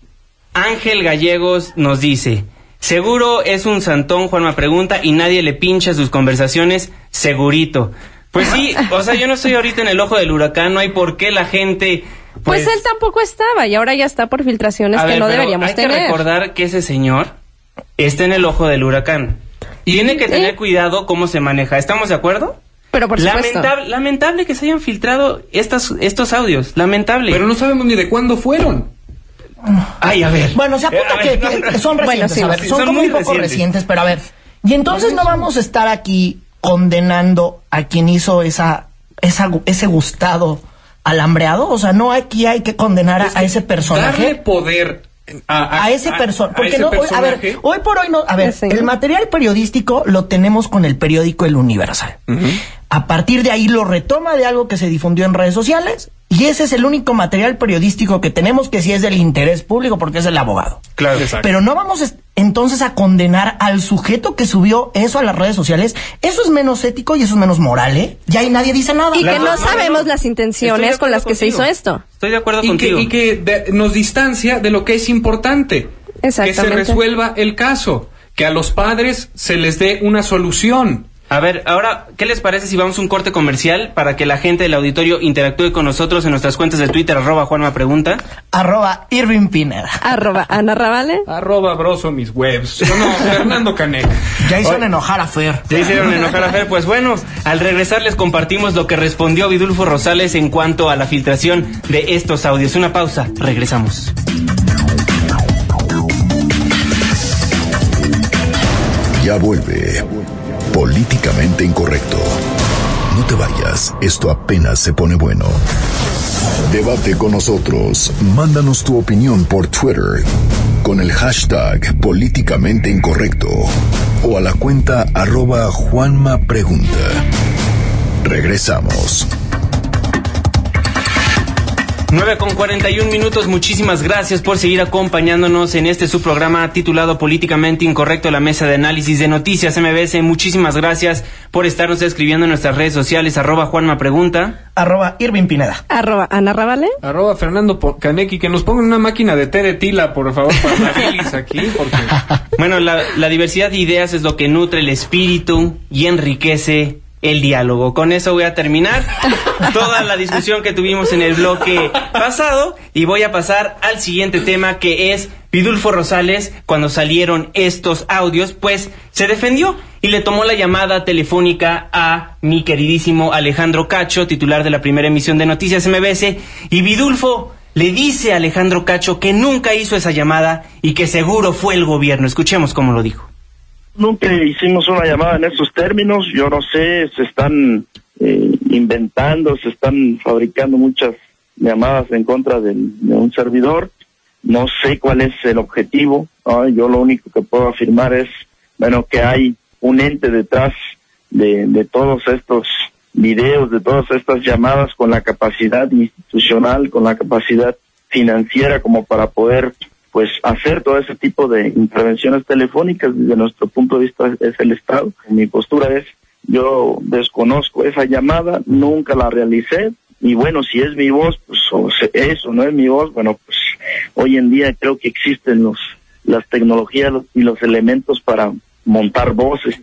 Ángel 0.54 1.04
Gallegos 1.04 1.74
nos 1.76 2.00
dice... 2.00 2.46
Seguro 2.80 3.44
es 3.44 3.66
un 3.66 3.82
santón, 3.82 4.28
Juanma 4.28 4.58
pregunta, 4.58 5.00
y 5.02 5.14
nadie 5.14 5.42
le 5.42 5.54
pincha 5.54 5.94
sus 5.94 6.10
conversaciones, 6.10 6.92
segurito. 7.12 7.94
Pues 8.32 8.50
sí, 8.50 8.76
o 8.92 9.02
sea, 9.04 9.14
yo 9.14 9.26
no 9.26 9.36
estoy 9.36 9.54
ahorita 9.54 9.84
en 9.84 9.88
el 9.88 10.02
ojo 10.02 10.18
del 10.18 10.32
huracán, 10.32 10.74
no 10.74 10.82
hay 10.82 10.90
por 10.90 11.16
qué 11.16 11.32
la 11.32 11.46
gente 11.46 12.04
pues, 12.44 12.64
pues, 12.64 12.76
él 12.76 12.84
tampoco 12.84 13.22
estaba 13.22 13.68
y 13.68 13.76
ahora 13.76 13.94
ya 13.94 14.06
está 14.06 14.28
por 14.28 14.44
filtraciones 14.44 15.02
que 15.02 15.18
no 15.18 15.28
deberíamos 15.28 15.70
hay 15.70 15.76
tener. 15.76 15.92
Hay 15.92 15.98
que 15.98 16.06
recordar 16.08 16.54
que 16.54 16.64
ese 16.64 16.82
señor 16.82 17.28
está 17.98 18.26
en 18.26 18.34
el 18.34 18.46
ojo 18.46 18.68
del 18.68 18.84
huracán. 18.84 19.38
Y 19.86 19.94
tiene 19.94 20.18
que 20.18 20.28
tener 20.28 20.56
cuidado 20.56 21.06
cómo 21.06 21.28
se 21.28 21.40
maneja. 21.40 21.78
¿Estamos 21.78 22.10
de 22.10 22.16
acuerdo? 22.16 22.56
Pero 22.92 23.08
por 23.08 23.20
lamentable, 23.20 23.90
lamentable 23.90 24.46
que 24.46 24.56
se 24.56 24.66
hayan 24.66 24.80
filtrado 24.80 25.42
estas, 25.52 25.92
estos 26.00 26.32
audios. 26.34 26.74
Lamentable. 26.76 27.32
Pero 27.32 27.48
no 27.48 27.56
sabemos 27.56 27.86
ni 27.86 27.96
de 27.96 28.08
cuándo 28.10 28.38
fueron. 28.38 28.90
Ay, 30.00 30.24
a 30.24 30.30
ver. 30.30 30.52
Bueno, 30.56 30.78
se 30.80 30.88
apunta 30.88 31.20
que, 31.22 31.80
son 31.80 31.98
recientes. 31.98 32.44
a 32.44 32.48
ver, 32.48 32.68
son, 32.68 32.86
como 32.86 32.94
muy 32.94 33.08
un 33.08 33.14
poco 33.14 33.34
recientes, 33.34 33.84
pero 33.84 34.02
a 34.02 34.04
ver. 34.04 34.20
Y 34.64 34.74
entonces 34.74 35.14
no 35.14 35.24
vamos 35.24 35.58
a 35.58 35.60
estar 35.60 35.88
aquí 35.88 36.40
condenando 36.62 37.62
a 37.72 37.84
quien 37.84 38.10
hizo 38.10 38.42
esa, 38.42 38.88
esa 39.22 39.50
ese 39.66 39.88
gustado 39.88 40.62
alambreado. 41.04 41.70
O 41.70 41.78
sea, 41.78 41.94
no 41.94 42.12
aquí 42.12 42.46
hay 42.46 42.62
que 42.62 42.76
condenar 42.76 43.30
a, 43.34 43.44
ese 43.44 43.62
personaje. 43.62 44.24
Darle 44.24 44.36
poder 44.36 45.04
a, 45.48 45.90
ese 45.92 46.12
personaje. 46.12 46.56
Porque 46.56 46.78
no, 46.78 46.92
a 47.12 47.22
ver, 47.22 47.58
hoy 47.62 47.80
por 47.84 47.98
hoy 47.98 48.10
no. 48.10 48.24
A 48.28 48.36
ver, 48.36 48.54
el 48.62 48.84
material 48.84 49.28
periodístico 49.30 50.04
lo 50.06 50.26
tenemos 50.26 50.68
con 50.68 50.86
el 50.86 50.98
periódico 50.98 51.46
El 51.46 51.56
Universal. 51.56 52.18
A 52.94 53.08
partir 53.08 53.42
de 53.42 53.50
ahí 53.50 53.68
lo 53.68 53.86
retoma 53.86 54.36
de 54.36 54.46
algo 54.46 54.68
que 54.68 54.78
se 54.78 54.88
difundió 54.88 55.26
en 55.26 55.34
redes 55.34 55.56
sociales 55.56 56.12
y 56.30 56.46
ese 56.46 56.66
es 56.66 56.74
el 56.74 56.86
único 56.86 57.16
material 57.16 57.58
periodístico 57.58 58.22
que 58.22 58.30
tenemos 58.30 58.70
que 58.70 58.84
sí 58.84 58.92
es 58.92 59.02
del 59.02 59.16
interés 59.16 59.64
público 59.64 59.98
porque 59.98 60.20
es 60.20 60.28
el 60.28 60.38
abogado. 60.38 60.80
Claro, 60.94 61.20
exacto. 61.20 61.42
Pero 61.42 61.60
no 61.60 61.74
vamos 61.74 62.14
entonces 62.36 62.84
a 62.84 62.94
condenar 62.94 63.58
al 63.60 63.82
sujeto 63.82 64.36
que 64.36 64.46
subió 64.46 64.92
eso 64.94 65.18
a 65.18 65.24
las 65.24 65.36
redes 65.36 65.56
sociales. 65.56 65.96
Eso 66.22 66.44
es 66.44 66.52
menos 66.52 66.84
ético 66.84 67.16
y 67.16 67.24
eso 67.24 67.34
es 67.34 67.40
menos 67.40 67.58
moral, 67.58 67.98
¿eh? 67.98 68.20
Ya 68.28 68.42
ahí 68.42 68.52
nadie 68.52 68.74
dice 68.74 68.94
nada. 68.94 69.18
Y 69.18 69.24
que 69.24 69.40
no 69.40 69.58
sabemos 69.58 70.06
las 70.06 70.24
intenciones 70.24 71.00
con 71.00 71.10
las 71.10 71.26
que 71.26 71.34
se 71.34 71.48
hizo 71.48 71.64
esto. 71.64 72.04
Estoy 72.12 72.30
de 72.30 72.38
acuerdo 72.38 72.62
contigo. 72.62 73.00
y 73.00 73.08
que 73.08 73.72
nos 73.74 73.94
distancia 73.94 74.60
de 74.60 74.70
lo 74.70 74.86
que 74.86 74.94
es 74.94 75.10
importante. 75.10 75.90
Exactamente. 76.22 76.62
Que 76.62 76.86
se 76.86 76.92
resuelva 76.92 77.34
el 77.38 77.56
caso. 77.56 78.12
Que 78.36 78.46
a 78.46 78.52
los 78.52 78.70
padres 78.70 79.30
se 79.34 79.58
les 79.58 79.80
dé 79.80 80.00
una 80.04 80.22
solución 80.22 81.08
a 81.34 81.40
ver, 81.40 81.64
ahora, 81.66 82.06
¿qué 82.16 82.28
les 82.28 82.42
parece 82.42 82.68
si 82.68 82.78
vamos 82.78 83.00
a 83.00 83.02
un 83.02 83.08
corte 83.08 83.32
comercial 83.32 83.92
para 83.96 84.16
que 84.16 84.28
la 84.28 84.38
gente 84.38 84.62
del 84.62 84.76
auditorio 84.76 85.20
interactúe 85.20 85.72
con 85.72 85.84
nosotros 85.84 86.24
en 86.26 86.30
nuestras 86.30 86.58
cuentas 86.58 86.80
de 86.80 86.90
Twitter, 86.90 87.18
arroba 87.18 87.48
Juanma 87.48 87.74
Pregunta? 87.74 88.18
Arroba 88.52 89.08
Irving 89.10 89.48
Pineda. 89.48 89.90
Arroba 90.04 90.46
Ana 90.48 90.76
Ravale. 90.76 91.22
Arroba 91.26 91.74
Broso 91.74 92.12
mis 92.12 92.30
webs. 92.36 92.84
No, 92.88 92.96
no, 92.98 93.14
Fernando 93.16 93.74
Canek. 93.74 94.06
Ya 94.48 94.60
hicieron 94.60 94.84
enojar 94.84 95.22
a 95.22 95.26
Fer. 95.26 95.64
Ya 95.70 95.80
hicieron 95.80 96.14
enojar 96.14 96.44
a 96.44 96.50
Fer. 96.50 96.68
Pues 96.68 96.86
bueno, 96.86 97.16
al 97.46 97.60
regresar 97.60 98.04
les 98.04 98.16
compartimos 98.16 98.76
lo 98.76 98.86
que 98.86 98.96
respondió 98.96 99.50
Vidulfo 99.50 99.86
Rosales 99.86 100.36
en 100.36 100.50
cuanto 100.50 100.92
a 100.92 100.96
la 100.96 101.08
filtración 101.08 101.66
de 101.90 102.14
estos 102.16 102.46
audios. 102.46 102.76
Una 102.76 102.94
pausa, 102.94 103.28
regresamos. 103.40 104.14
Ya 109.24 109.38
vuelve 109.38 110.04
Políticamente 110.84 111.64
incorrecto. 111.64 112.18
No 113.16 113.26
te 113.26 113.36
vayas, 113.36 113.96
esto 114.02 114.30
apenas 114.30 114.80
se 114.80 114.92
pone 114.92 115.16
bueno. 115.16 115.46
Debate 116.74 117.18
con 117.18 117.32
nosotros. 117.32 118.12
Mándanos 118.36 118.84
tu 118.84 119.00
opinión 119.00 119.46
por 119.46 119.68
Twitter 119.68 120.26
con 120.84 121.00
el 121.00 121.14
hashtag 121.14 121.98
políticamente 122.02 122.90
incorrecto 122.90 123.48
o 124.26 124.38
a 124.38 124.42
la 124.42 124.52
cuenta 124.56 125.06
arroba 125.14 125.72
Juanma. 125.72 126.42
Regresamos. 128.26 129.26
9 132.14 132.38
con 132.38 132.54
41 132.54 133.10
minutos, 133.10 133.48
muchísimas 133.48 134.04
gracias 134.04 134.44
por 134.44 134.60
seguir 134.60 134.80
acompañándonos 134.82 135.74
en 135.74 135.88
este 135.88 136.08
subprograma 136.08 136.72
titulado 136.72 137.18
Políticamente 137.18 137.86
Incorrecto, 137.86 138.30
la 138.30 138.40
mesa 138.40 138.68
de 138.68 138.76
análisis 138.76 139.18
de 139.18 139.28
noticias 139.28 139.80
MBS. 139.80 140.22
Muchísimas 140.22 140.78
gracias 140.78 141.26
por 141.50 141.66
estarnos 141.66 142.04
escribiendo 142.04 142.46
en 142.46 142.50
nuestras 142.50 142.78
redes 142.78 142.94
sociales, 142.94 143.40
arroba 143.40 143.66
Juanma 143.66 143.98
Pregunta. 143.98 144.70
Arroba 144.76 145.16
Irving 145.18 145.48
Pineda. 145.48 145.86
Arroba 145.90 146.28
Ana 146.30 146.54
Ravale. 146.54 146.90
Arroba 147.02 147.36
Fernando 147.36 147.80
Caneki, 147.80 148.38
que 148.38 148.48
nos 148.48 148.62
pongan 148.62 148.86
una 148.86 149.00
máquina 149.00 149.36
de 149.36 149.48
té 149.48 149.64
de 149.64 149.74
tila, 149.74 150.14
por 150.14 150.32
favor, 150.36 150.54
para 150.62 151.12
la 151.32 151.38
aquí, 151.40 151.62
porque... 151.76 151.98
Bueno, 152.60 152.80
la, 152.80 153.02
la 153.18 153.28
diversidad 153.28 153.72
de 153.72 153.78
ideas 153.78 154.14
es 154.14 154.22
lo 154.22 154.38
que 154.38 154.48
nutre 154.48 154.82
el 154.82 154.90
espíritu 154.90 155.80
y 155.90 156.06
enriquece 156.06 157.02
el 157.24 157.42
diálogo. 157.42 157.96
Con 157.96 158.12
eso 158.12 158.34
voy 158.34 158.44
a 158.44 158.54
terminar 158.54 159.04
toda 159.74 160.04
la 160.04 160.16
discusión 160.16 160.62
que 160.62 160.74
tuvimos 160.74 161.12
en 161.12 161.24
el 161.24 161.34
bloque 161.34 161.90
pasado 162.12 162.76
y 162.94 163.06
voy 163.06 163.24
a 163.24 163.32
pasar 163.32 163.78
al 163.82 164.00
siguiente 164.00 164.40
tema 164.42 164.78
que 164.78 165.14
es 165.14 165.30
Vidulfo 165.52 165.92
Rosales, 165.92 166.54
cuando 166.66 166.90
salieron 166.90 167.52
estos 167.54 168.06
audios, 168.08 168.54
pues 168.54 168.90
se 169.12 169.28
defendió 169.28 169.76
y 170.02 170.08
le 170.08 170.22
tomó 170.22 170.46
la 170.46 170.56
llamada 170.56 171.06
telefónica 171.06 171.90
a 171.94 172.38
mi 172.42 172.64
queridísimo 172.64 173.34
Alejandro 173.34 173.88
Cacho, 173.88 174.26
titular 174.26 174.64
de 174.64 174.72
la 174.72 174.82
primera 174.82 175.08
emisión 175.08 175.38
de 175.38 175.46
Noticias 175.46 175.88
MBS, 175.88 176.38
y 176.70 176.82
Vidulfo 176.82 177.54
le 177.76 177.92
dice 177.92 178.34
a 178.34 178.38
Alejandro 178.38 178.84
Cacho 178.84 179.20
que 179.20 179.32
nunca 179.32 179.76
hizo 179.76 179.96
esa 179.96 180.12
llamada 180.12 180.64
y 180.82 180.94
que 180.94 181.08
seguro 181.08 181.54
fue 181.54 181.76
el 181.76 181.86
gobierno. 181.86 182.26
Escuchemos 182.26 182.74
cómo 182.74 182.92
lo 182.92 183.04
dijo. 183.04 183.33
Nunca 183.96 184.34
hicimos 184.34 184.88
una 184.88 185.06
llamada 185.06 185.36
en 185.36 185.44
estos 185.44 185.72
términos, 185.72 186.26
yo 186.34 186.50
no 186.50 186.62
sé, 186.62 187.10
se 187.16 187.24
están 187.24 187.86
eh, 188.20 188.52
inventando, 188.70 189.56
se 189.58 189.70
están 189.70 190.20
fabricando 190.24 190.78
muchas 190.78 191.16
llamadas 191.56 192.12
en 192.12 192.24
contra 192.24 192.60
de, 192.60 192.72
un 192.72 193.32
servidor, 193.36 193.92
no 194.42 194.66
sé 194.82 194.98
cuál 194.98 195.22
es 195.22 195.34
el 195.44 195.60
objetivo, 195.60 196.28
yo 196.46 196.90
lo 196.90 197.00
único 197.00 197.30
que 197.30 197.44
puedo 197.44 197.68
afirmar 197.68 198.14
es, 198.14 198.30
bueno, 198.80 199.06
que 199.06 199.22
hay 199.22 199.56
un 199.80 200.02
ente 200.02 200.32
detrás 200.32 200.74
de, 201.30 201.68
de 201.68 201.86
todos 201.86 202.28
estos 202.28 202.68
videos, 203.14 203.70
de 203.70 203.80
todas 203.80 204.10
estas 204.10 204.42
llamadas 204.42 204.96
con 204.96 205.12
la 205.12 205.22
capacidad 205.22 205.90
institucional, 205.92 206.90
con 206.90 207.04
la 207.04 207.16
capacidad 207.16 207.78
financiera 208.10 208.82
como 208.82 209.06
para 209.06 209.28
poder 209.28 209.74
pues 210.14 210.30
hacer 210.44 210.84
todo 210.84 211.00
ese 211.00 211.16
tipo 211.16 211.48
de 211.48 211.70
intervenciones 211.70 212.46
telefónicas 212.46 213.18
desde 213.18 213.36
nuestro 213.36 213.66
punto 213.66 213.98
de 213.98 214.06
vista 214.06 214.32
es 214.40 214.54
el 214.60 214.72
Estado. 214.72 215.12
Mi 215.28 215.48
postura 215.48 215.98
es, 215.98 216.06
yo 216.44 217.00
desconozco 217.02 217.84
esa 217.84 218.06
llamada, 218.06 218.62
nunca 218.68 219.16
la 219.16 219.32
realicé 219.32 219.92
y 220.22 220.36
bueno, 220.36 220.62
si 220.62 220.82
es 220.82 220.96
mi 220.96 221.10
voz, 221.10 221.40
pues 221.48 221.60
o 221.72 222.54
no 222.54 222.64
es 222.64 222.74
mi 222.74 222.88
voz, 222.88 223.12
bueno, 223.12 223.40
pues 223.44 223.58
hoy 224.14 224.38
en 224.38 224.52
día 224.52 224.74
creo 224.80 224.98
que 224.98 225.08
existen 225.08 225.64
los 225.64 225.80
las 226.24 226.48
tecnologías 226.48 227.12
y 227.34 227.42
los 227.42 227.62
elementos 227.64 228.22
para 228.22 228.54
montar 228.86 229.34
voces 229.34 229.82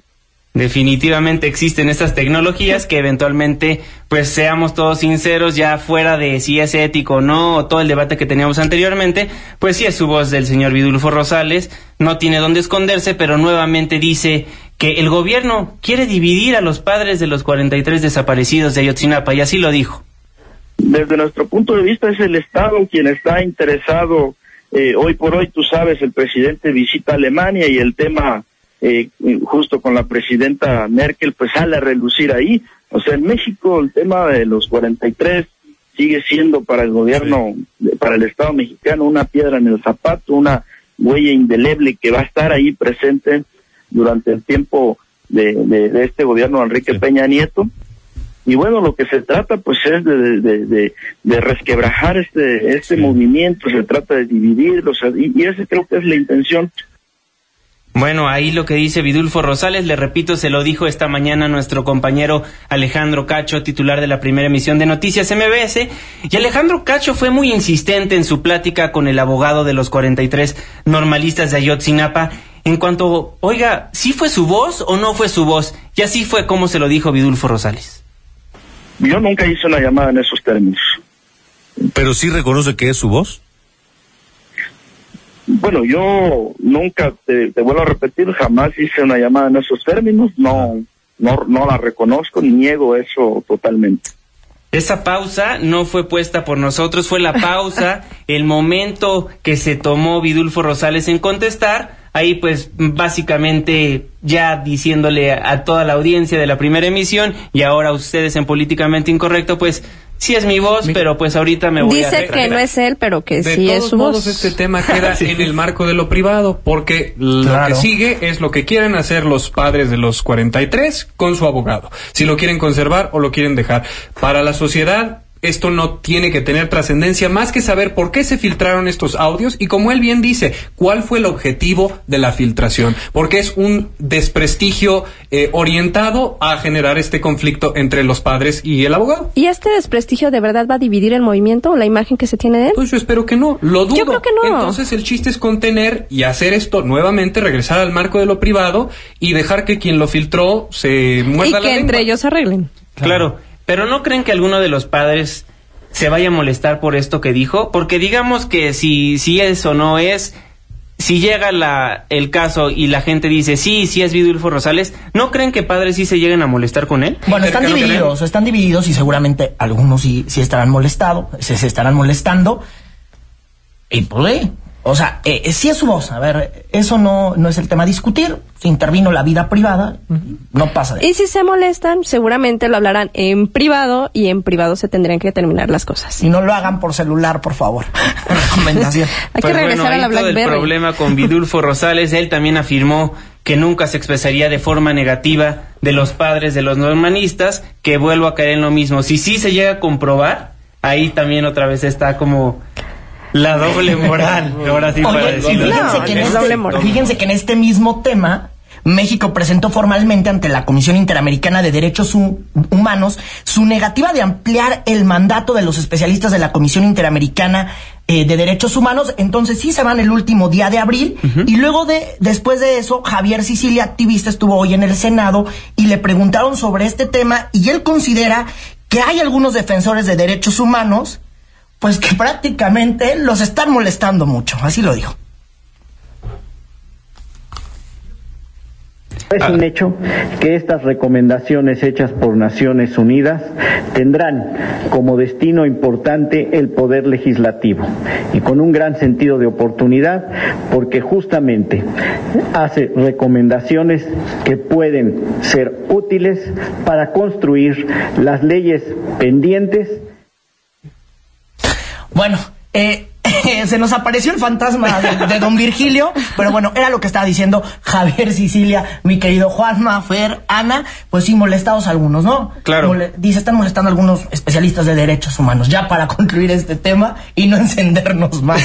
definitivamente 0.53 1.47
existen 1.47 1.89
estas 1.89 2.15
tecnologías 2.15 2.87
que 2.87 2.99
eventualmente, 2.99 3.81
pues 4.09 4.29
seamos 4.29 4.75
todos 4.75 4.99
sinceros, 4.99 5.55
ya 5.55 5.79
fuera 5.79 6.17
de 6.17 6.41
si 6.41 6.59
es 6.59 6.75
ético 6.75 7.17
o 7.17 7.21
no, 7.21 7.57
o 7.57 7.67
todo 7.67 7.81
el 7.81 7.89
debate 7.89 8.17
que 8.17 8.27
teníamos 8.27 8.59
anteriormente, 8.59 9.29
pues 9.59 9.77
sí 9.77 9.87
es 9.87 9.95
su 9.95 10.07
voz 10.07 10.31
del 10.31 10.47
señor 10.47 10.73
Vidulfo 10.73 11.11
Rosales, 11.11 11.71
no 11.99 12.19
tiene 12.19 12.39
dónde 12.39 12.61
esconderse, 12.61 13.15
pero 13.15 13.39
nuevamente 13.39 13.99
dice 13.99 14.47
que 14.77 14.95
el 14.95 15.09
gobierno 15.09 15.77
quiere 15.83 16.07
dividir 16.07 16.57
a 16.57 16.61
los 16.61 16.81
padres 16.81 17.21
de 17.21 17.27
los 17.27 17.43
43 17.45 18.03
desaparecidos 18.03 18.75
de 18.75 18.81
Ayotzinapa, 18.83 19.35
y 19.35 19.41
así 19.41 19.59
lo 19.59 19.71
dijo. 19.71 20.03
Desde 20.79 21.17
nuestro 21.17 21.47
punto 21.47 21.77
de 21.77 21.83
vista 21.83 22.11
es 22.11 22.19
el 22.19 22.35
Estado 22.35 22.89
quien 22.91 23.07
está 23.07 23.43
interesado, 23.43 24.35
eh, 24.73 24.95
hoy 24.97 25.15
por 25.15 25.37
hoy 25.37 25.49
tú 25.49 25.63
sabes, 25.63 26.01
el 26.03 26.13
presidente 26.13 26.73
visita 26.73 27.15
Alemania 27.15 27.69
y 27.69 27.79
el 27.79 27.95
tema 27.95 28.45
eh, 28.81 29.11
justo 29.45 29.81
con 29.81 29.95
la 29.95 30.05
presidenta 30.05 30.89
Merkel, 30.89 31.33
pues 31.33 31.53
sale 31.53 31.77
a 31.77 31.81
relucir 31.81 32.33
ahí. 32.33 32.63
O 32.91 33.01
sea, 33.01 33.15
en 33.15 33.23
México 33.23 33.81
el 33.81 33.93
tema 33.93 34.27
de 34.29 34.47
los 34.47 34.69
43 34.69 35.47
sigue 35.97 36.23
siendo 36.23 36.63
para 36.63 36.83
el 36.83 36.91
gobierno, 36.91 37.55
para 37.99 38.17
el 38.17 38.23
Estado 38.23 38.53
mexicano, 38.53 39.05
una 39.05 39.25
piedra 39.25 39.59
en 39.59 39.67
el 39.67 39.83
zapato, 39.83 40.35
una 40.35 40.65
huella 40.99 41.31
indeleble 41.31 41.97
que 41.97 42.11
va 42.11 42.21
a 42.21 42.25
estar 42.25 42.53
ahí 42.53 42.73
presente 42.73 43.45
durante 43.91 44.33
el 44.33 44.43
tiempo 44.43 44.99
de, 45.29 45.55
de, 45.55 46.05
este 46.05 46.25
gobierno 46.25 46.63
Enrique 46.63 46.95
Peña 46.95 47.27
Nieto. 47.27 47.69
Y 48.47 48.55
bueno, 48.55 48.81
lo 48.81 48.95
que 48.95 49.05
se 49.07 49.21
trata 49.21 49.59
pues 49.59 49.79
es 49.85 50.03
de, 50.03 50.41
de, 50.41 50.95
de 51.23 51.41
resquebrajar 51.41 52.17
este, 52.17 52.77
este 52.77 52.97
movimiento, 52.97 53.69
se 53.69 53.83
trata 53.83 54.15
de 54.15 54.25
dividirlo, 54.25 54.93
y, 55.17 55.39
y 55.39 55.45
esa 55.45 55.67
creo 55.67 55.87
que 55.87 55.99
es 55.99 56.05
la 56.05 56.17
intención 56.17 56.73
Bueno, 58.01 58.31
ahí 58.31 58.51
lo 58.51 58.65
que 58.65 58.73
dice 58.73 59.03
Vidulfo 59.03 59.43
Rosales, 59.43 59.85
le 59.85 59.95
repito, 59.95 60.39
se 60.39 60.49
lo 60.49 60.63
dijo 60.63 60.87
esta 60.87 61.07
mañana 61.07 61.49
nuestro 61.49 61.85
compañero 61.85 62.45
Alejandro 62.71 63.27
Cacho, 63.27 63.63
titular 63.63 64.01
de 64.01 64.07
la 64.07 64.21
primera 64.21 64.47
emisión 64.47 64.79
de 64.79 64.87
Noticias 64.87 65.31
MBS, 65.31 65.87
y 66.23 66.35
Alejandro 66.35 66.83
Cacho 66.83 67.15
fue 67.15 67.29
muy 67.29 67.53
insistente 67.53 68.17
en 68.17 68.25
su 68.25 68.41
plática 68.41 68.91
con 68.91 69.07
el 69.07 69.19
abogado 69.19 69.65
de 69.65 69.75
los 69.75 69.91
43 69.91 70.57
normalistas 70.87 71.51
de 71.51 71.59
Ayotzinapa 71.59 72.31
en 72.65 72.79
cuanto, 72.79 73.37
oiga, 73.41 73.91
¿sí 73.93 74.15
fue 74.15 74.31
su 74.31 74.47
voz 74.47 74.83
o 74.87 74.97
no 74.97 75.13
fue 75.13 75.29
su 75.29 75.45
voz? 75.45 75.75
Y 75.95 76.01
así 76.01 76.25
fue 76.25 76.47
como 76.47 76.69
se 76.69 76.79
lo 76.79 76.89
dijo 76.89 77.13
Vidulfo 77.13 77.49
Rosales. 77.49 78.03
Yo 78.99 79.21
nunca 79.21 79.45
hice 79.45 79.67
una 79.67 79.79
llamada 79.79 80.09
en 80.09 80.17
esos 80.17 80.43
términos. 80.43 80.81
¿Pero 81.93 82.15
sí 82.15 82.31
reconoce 82.31 82.77
que 82.77 82.89
es 82.89 82.97
su 82.97 83.11
voz? 83.11 83.43
Bueno, 85.59 85.85
yo 85.85 86.53
nunca, 86.59 87.13
te, 87.25 87.51
vuelvo 87.61 87.83
a 87.83 87.87
repetir, 87.87 88.33
jamás 88.33 88.79
hice 88.79 89.03
una 89.03 89.19
llamada 89.19 89.49
en 89.49 89.57
esos 89.57 89.83
términos, 89.85 90.31
no, 90.37 90.81
no, 91.19 91.45
no 91.49 91.67
la 91.67 91.77
reconozco, 91.77 92.41
niego 92.41 92.95
eso 92.95 93.43
totalmente. 93.49 94.11
Esa 94.73 95.03
pausa 95.03 95.59
no 95.59 95.85
fue 95.85 96.09
puesta 96.09 96.45
por 96.45 96.57
nosotros, 96.57 97.09
fue 97.09 97.19
la 97.19 97.33
pausa, 97.33 98.05
el 98.29 98.45
momento 98.45 99.29
que 99.43 99.57
se 99.57 99.75
tomó 99.75 100.21
Vidulfo 100.21 100.63
Rosales 100.63 101.09
en 101.09 101.19
contestar, 101.19 101.99
ahí 102.13 102.35
pues 102.35 102.71
básicamente 102.77 104.07
ya 104.23 104.59
diciéndole 104.59 105.33
a, 105.33 105.65
toda 105.65 105.85
la 105.85 105.95
audiencia 105.95 106.39
de 106.39 106.47
la 106.47 106.59
primera 106.59 106.87
emisión 106.87 107.35
y 107.53 107.63
ahora 107.63 107.93
ustedes 107.93 108.37
en 108.37 108.47
Políticamente 108.47 109.11
Incorrecto, 109.11 109.59
pues 109.59 109.83
sí 110.21 110.37
es 110.37 110.45
mi 110.45 110.61
voz, 110.61 110.89
pero 110.93 111.17
pues 111.17 111.35
ahorita 111.35 111.71
me 111.71 111.83
voy 111.83 111.97
Dice 111.97 112.17
a... 112.17 112.21
Dice 112.21 112.33
que 112.33 112.49
no 112.49 112.59
es 112.59 112.79
él, 112.79 112.97
pero 112.97 113.25
que 113.25 113.43
sí 113.43 113.71
es 113.71 113.89
su 113.89 113.97
modos, 113.97 114.27
este 114.27 114.51
tema 114.53 114.83
queda 114.87 115.17
en 115.19 115.41
el 115.41 115.55
marco 115.55 115.87
de 115.87 115.95
lo 115.95 116.09
privado, 116.09 116.61
porque 116.63 117.15
lo 117.19 117.67
que 117.67 117.75
sigue 117.75 118.19
es 118.21 118.41
lo 118.41 118.51
que 118.51 118.65
quieren 118.65 118.95
hacer 118.95 119.25
los 119.25 119.51
padres 119.51 119.91
de 119.91 119.97
los 119.97 120.23
43 120.23 121.09
con 121.17 121.35
su 121.35 121.47
abogado. 121.47 121.91
Si 122.13 122.25
lo 122.25 122.37
quieren 122.37 122.59
conservar 122.59 123.11
o 123.13 123.19
lo 123.19 123.33
quieren 123.33 123.57
dejar. 123.57 123.85
Para 124.21 124.43
la 124.43 124.53
sociedad 124.53 125.23
esto 125.43 125.71
no 125.71 125.95
tiene 125.99 126.31
que 126.31 126.41
tener 126.41 126.69
trascendencia 126.69 127.29
más 127.29 127.53
que 127.53 127.63
saber 127.63 127.95
por 127.95 128.11
qué 128.11 128.25
se 128.25 128.39
filtraron 128.39 128.89
estos 128.89 129.15
audios 129.15 129.57
y 129.59 129.67
como 129.67 129.93
él 129.93 130.01
bien 130.01 130.21
dice, 130.21 130.55
cuál 130.77 131.03
fue 131.03 131.19
el 131.19 131.27
objetivo 131.27 131.93
de 132.07 132.19
la 132.19 132.33
filtración, 132.33 132.95
porque 133.13 133.39
es 133.39 133.55
un 133.57 133.91
desprestigio 133.99 135.05
eh, 135.31 135.49
orientado 135.53 136.37
a 136.41 136.59
generar 136.59 136.99
este 136.99 137.21
conflicto 137.21 137.75
entre 137.77 138.05
los 138.05 138.21
padres 138.21 138.61
y 138.65 138.85
el 138.85 138.95
abogado. 138.95 139.31
¿Y 139.35 139.47
este 139.47 139.71
desprestigio 139.71 140.31
de 140.31 140.41
verdad 140.41 140.67
va 140.71 140.75
a 140.75 140.79
dividir 140.79 141.13
el 141.13 141.23
movimiento 141.23 141.71
o 141.71 141.77
la 141.77 141.87
imagen 141.87 142.17
que 142.17 142.27
se 142.27 142.37
tiene 142.37 142.59
de 142.59 142.67
él? 142.69 142.73
Pues 142.75 142.91
yo 142.91 142.97
espero 142.97 143.27
que 143.27 143.37
no, 143.37 143.59
lo 143.63 143.87
dudo. 143.87 143.97
Yo 143.97 144.07
creo 144.07 144.23
que 144.23 144.31
no. 144.35 144.47
Entonces 144.47 144.93
el 144.93 145.03
chiste 145.05 145.31
es 145.31 145.39
contener 145.39 146.07
y 146.11 146.25
hacer 146.25 146.53
esto 146.53 146.83
nuevamente, 146.83 147.41
regresar 147.41 147.81
al 147.81 147.93
marco 147.93 148.19
de 148.19 148.27
lo 148.27 148.41
privado 148.41 148.91
y 149.19 149.33
dejar 149.33 149.65
que 149.65 149.79
quien 149.79 149.99
lo 149.99 150.09
filtró 150.09 150.69
se 150.71 151.23
muerda 151.27 151.61
y 151.61 151.63
que 151.63 151.77
entre 151.77 152.01
ellos 152.01 152.25
arreglen. 152.25 152.71
claro. 152.95 153.50
Pero 153.71 153.87
¿no 153.87 154.03
creen 154.03 154.25
que 154.25 154.33
alguno 154.33 154.59
de 154.59 154.67
los 154.67 154.87
padres 154.87 155.47
se 155.93 156.09
vaya 156.09 156.27
a 156.27 156.33
molestar 156.33 156.81
por 156.81 156.97
esto 156.97 157.21
que 157.21 157.33
dijo? 157.33 157.71
Porque 157.71 158.01
digamos 158.01 158.45
que 158.45 158.73
si, 158.73 159.17
si 159.19 159.41
es 159.41 159.65
o 159.65 159.75
no 159.75 160.01
es, 160.01 160.35
si 160.99 161.21
llega 161.21 161.53
la, 161.53 162.05
el 162.09 162.31
caso 162.31 162.71
y 162.71 162.89
la 162.89 163.01
gente 163.01 163.29
dice, 163.29 163.57
sí, 163.57 163.87
sí 163.87 164.03
es 164.03 164.13
Vidulfo 164.13 164.51
Rosales, 164.51 164.93
¿no 165.15 165.31
creen 165.31 165.53
que 165.53 165.63
padres 165.63 165.95
sí 165.95 166.05
se 166.05 166.19
lleguen 166.19 166.43
a 166.43 166.49
molestar 166.49 166.89
con 166.89 167.05
él? 167.05 167.19
Bueno, 167.29 167.47
están 167.47 167.65
divididos, 167.65 168.23
están 168.23 168.45
divididos 168.45 168.89
y 168.89 168.93
seguramente 168.93 169.55
algunos 169.59 170.01
sí, 170.01 170.25
sí 170.27 170.41
estarán 170.41 170.69
molestados, 170.69 171.27
se, 171.39 171.57
se 171.57 171.69
estarán 171.69 171.95
molestando. 171.95 172.65
Y 173.89 174.01
pues, 174.01 174.49
o 174.83 174.97
sea, 174.97 175.21
eh, 175.25 175.53
sí 175.53 175.69
es 175.69 175.77
su 175.77 175.87
voz. 175.87 176.11
A 176.11 176.19
ver, 176.19 176.67
eso 176.73 176.97
no, 176.97 177.35
no 177.37 177.49
es 177.49 177.59
el 177.59 177.69
tema 177.69 177.83
a 177.83 177.87
discutir. 177.87 178.37
Se 178.59 178.69
intervino 178.69 179.13
la 179.13 179.23
vida 179.23 179.49
privada, 179.49 179.97
no 180.53 180.73
pasa 180.73 180.97
de 180.97 181.07
Y 181.07 181.15
si 181.15 181.27
se 181.27 181.43
molestan, 181.45 182.05
seguramente 182.05 182.69
lo 182.69 182.77
hablarán 182.77 183.11
en 183.15 183.49
privado 183.49 184.11
y 184.13 184.29
en 184.29 184.43
privado 184.43 184.77
se 184.77 184.89
tendrían 184.89 185.19
que 185.19 185.29
determinar 185.29 185.71
las 185.71 185.85
cosas. 185.85 186.23
Y 186.23 186.29
no 186.29 186.43
lo 186.43 186.53
hagan 186.53 186.81
por 186.81 186.95
celular, 186.95 187.41
por 187.41 187.55
favor. 187.55 187.87
Recomendación. 188.29 189.09
Hay 189.33 189.43
que 189.43 189.49
pues 189.49 189.55
regresar 189.55 189.93
a 189.93 189.99
la 189.99 190.09
BlackBerry. 190.09 190.43
el 190.43 190.49
problema 190.49 190.93
con 190.95 191.17
Vidulfo 191.17 191.61
Rosales, 191.63 192.13
él 192.13 192.29
también 192.29 192.57
afirmó 192.57 193.15
que 193.45 193.57
nunca 193.57 193.87
se 193.87 193.97
expresaría 193.97 194.49
de 194.49 194.59
forma 194.59 194.93
negativa 194.93 195.63
de 195.81 195.93
los 195.93 196.13
padres 196.13 196.55
de 196.55 196.63
los 196.63 196.77
normalistas, 196.77 197.63
que 197.83 197.97
vuelvo 197.97 198.27
a 198.27 198.35
caer 198.35 198.51
en 198.51 198.61
lo 198.61 198.71
mismo. 198.71 199.03
Si 199.03 199.19
sí 199.19 199.39
se 199.39 199.53
llega 199.53 199.73
a 199.73 199.81
comprobar, 199.81 200.53
ahí 200.83 201.09
también 201.11 201.45
otra 201.47 201.67
vez 201.67 201.85
está 201.85 202.17
como 202.17 202.61
la 203.33 203.57
doble 203.57 203.97
moral. 203.97 204.55
Ahora 204.69 204.93
sí 204.93 205.03
para 205.03 205.27
decirlo. 205.27 205.73
Fíjense, 205.73 206.05
que 206.05 206.13
en 206.13 206.19
este, 206.19 206.81
fíjense 206.81 207.17
que 207.17 207.25
en 207.25 207.31
este 207.31 207.57
mismo 207.57 208.01
tema 208.01 208.51
México 208.85 209.33
presentó 209.35 209.71
formalmente 209.71 210.31
ante 210.31 210.49
la 210.49 210.65
Comisión 210.65 210.97
Interamericana 210.97 211.63
de 211.63 211.73
Derechos 211.73 212.15
Humanos 212.15 213.19
su 213.45 213.67
negativa 213.67 214.13
de 214.13 214.23
ampliar 214.23 214.83
el 214.87 215.05
mandato 215.05 215.55
de 215.55 215.63
los 215.63 215.79
especialistas 215.79 216.33
de 216.33 216.39
la 216.39 216.53
Comisión 216.53 216.85
Interamericana 216.85 217.73
eh, 218.07 218.25
de 218.25 218.37
Derechos 218.37 218.77
Humanos. 218.77 219.15
Entonces 219.19 219.61
sí 219.61 219.73
se 219.73 219.83
van 219.83 220.01
el 220.01 220.11
último 220.11 220.49
día 220.49 220.71
de 220.71 220.79
abril 220.79 221.19
y 221.47 221.57
luego 221.57 221.85
de 221.85 222.17
después 222.21 222.61
de 222.61 222.79
eso 222.79 223.03
Javier 223.03 223.45
Sicilia, 223.45 223.85
activista, 223.85 224.31
estuvo 224.31 224.57
hoy 224.57 224.75
en 224.75 224.83
el 224.83 224.95
Senado 224.95 225.47
y 225.77 225.87
le 225.87 225.99
preguntaron 225.99 226.57
sobre 226.57 226.87
este 226.87 227.07
tema 227.07 227.49
y 227.53 227.69
él 227.69 227.83
considera 227.83 228.47
que 228.89 229.01
hay 229.01 229.21
algunos 229.21 229.53
defensores 229.53 230.07
de 230.07 230.17
derechos 230.17 230.59
humanos 230.59 231.21
pues 231.81 231.99
que 231.99 232.15
prácticamente 232.15 233.17
los 233.17 233.41
están 233.41 233.73
molestando 233.73 234.27
mucho, 234.27 234.57
así 234.63 234.83
lo 234.83 234.95
dijo. 234.95 235.17
Es 239.31 239.49
un 239.49 239.63
hecho 239.63 239.95
que 240.41 240.57
estas 240.57 240.83
recomendaciones 240.83 241.85
hechas 241.85 242.11
por 242.11 242.37
Naciones 242.37 242.99
Unidas 242.99 243.41
tendrán 243.95 244.55
como 244.91 245.17
destino 245.17 245.67
importante 245.67 246.59
el 246.59 246.71
poder 246.71 247.07
legislativo 247.07 247.87
y 248.33 248.41
con 248.41 248.61
un 248.61 248.73
gran 248.73 248.97
sentido 248.97 249.39
de 249.39 249.47
oportunidad 249.47 250.27
porque 250.73 251.01
justamente 251.01 251.85
hace 252.55 252.91
recomendaciones 252.95 254.05
que 254.45 254.57
pueden 254.57 255.21
ser 255.43 255.87
útiles 255.89 256.53
para 256.85 257.13
construir 257.13 257.87
las 258.19 258.43
leyes 258.43 258.83
pendientes 259.21 260.01
bueno, 262.13 262.39
eh, 262.73 263.11
se 263.67 263.79
nos 263.79 263.93
apareció 263.93 264.33
el 264.33 264.39
fantasma 264.39 265.01
de, 265.01 265.39
don 265.39 265.57
Virgilio, 265.57 266.13
pero 266.37 266.51
bueno, 266.51 266.73
era 266.75 266.91
lo 266.91 267.01
que 267.01 267.07
estaba 267.07 267.25
diciendo 267.25 267.63
Javier 267.83 268.33
Sicilia, 268.33 269.01
mi 269.03 269.19
querido 269.19 269.51
Juanma, 269.51 270.01
Fer, 270.03 270.43
Ana, 270.49 270.85
pues 271.11 271.25
sí, 271.25 271.35
molestados 271.35 271.87
algunos, 271.87 272.25
¿no? 272.25 272.53
Claro. 272.63 272.95
dice, 273.17 273.39
están 273.39 273.57
molestando 273.57 273.89
algunos 273.89 274.23
especialistas 274.31 274.87
de 274.87 274.95
derechos 274.95 275.39
humanos, 275.39 275.69
ya 275.69 275.89
para 275.89 276.09
concluir 276.09 276.51
este 276.51 276.77
tema 276.77 277.17
y 277.35 277.47
no 277.47 277.57
encendernos 277.57 278.43
más. 278.43 278.63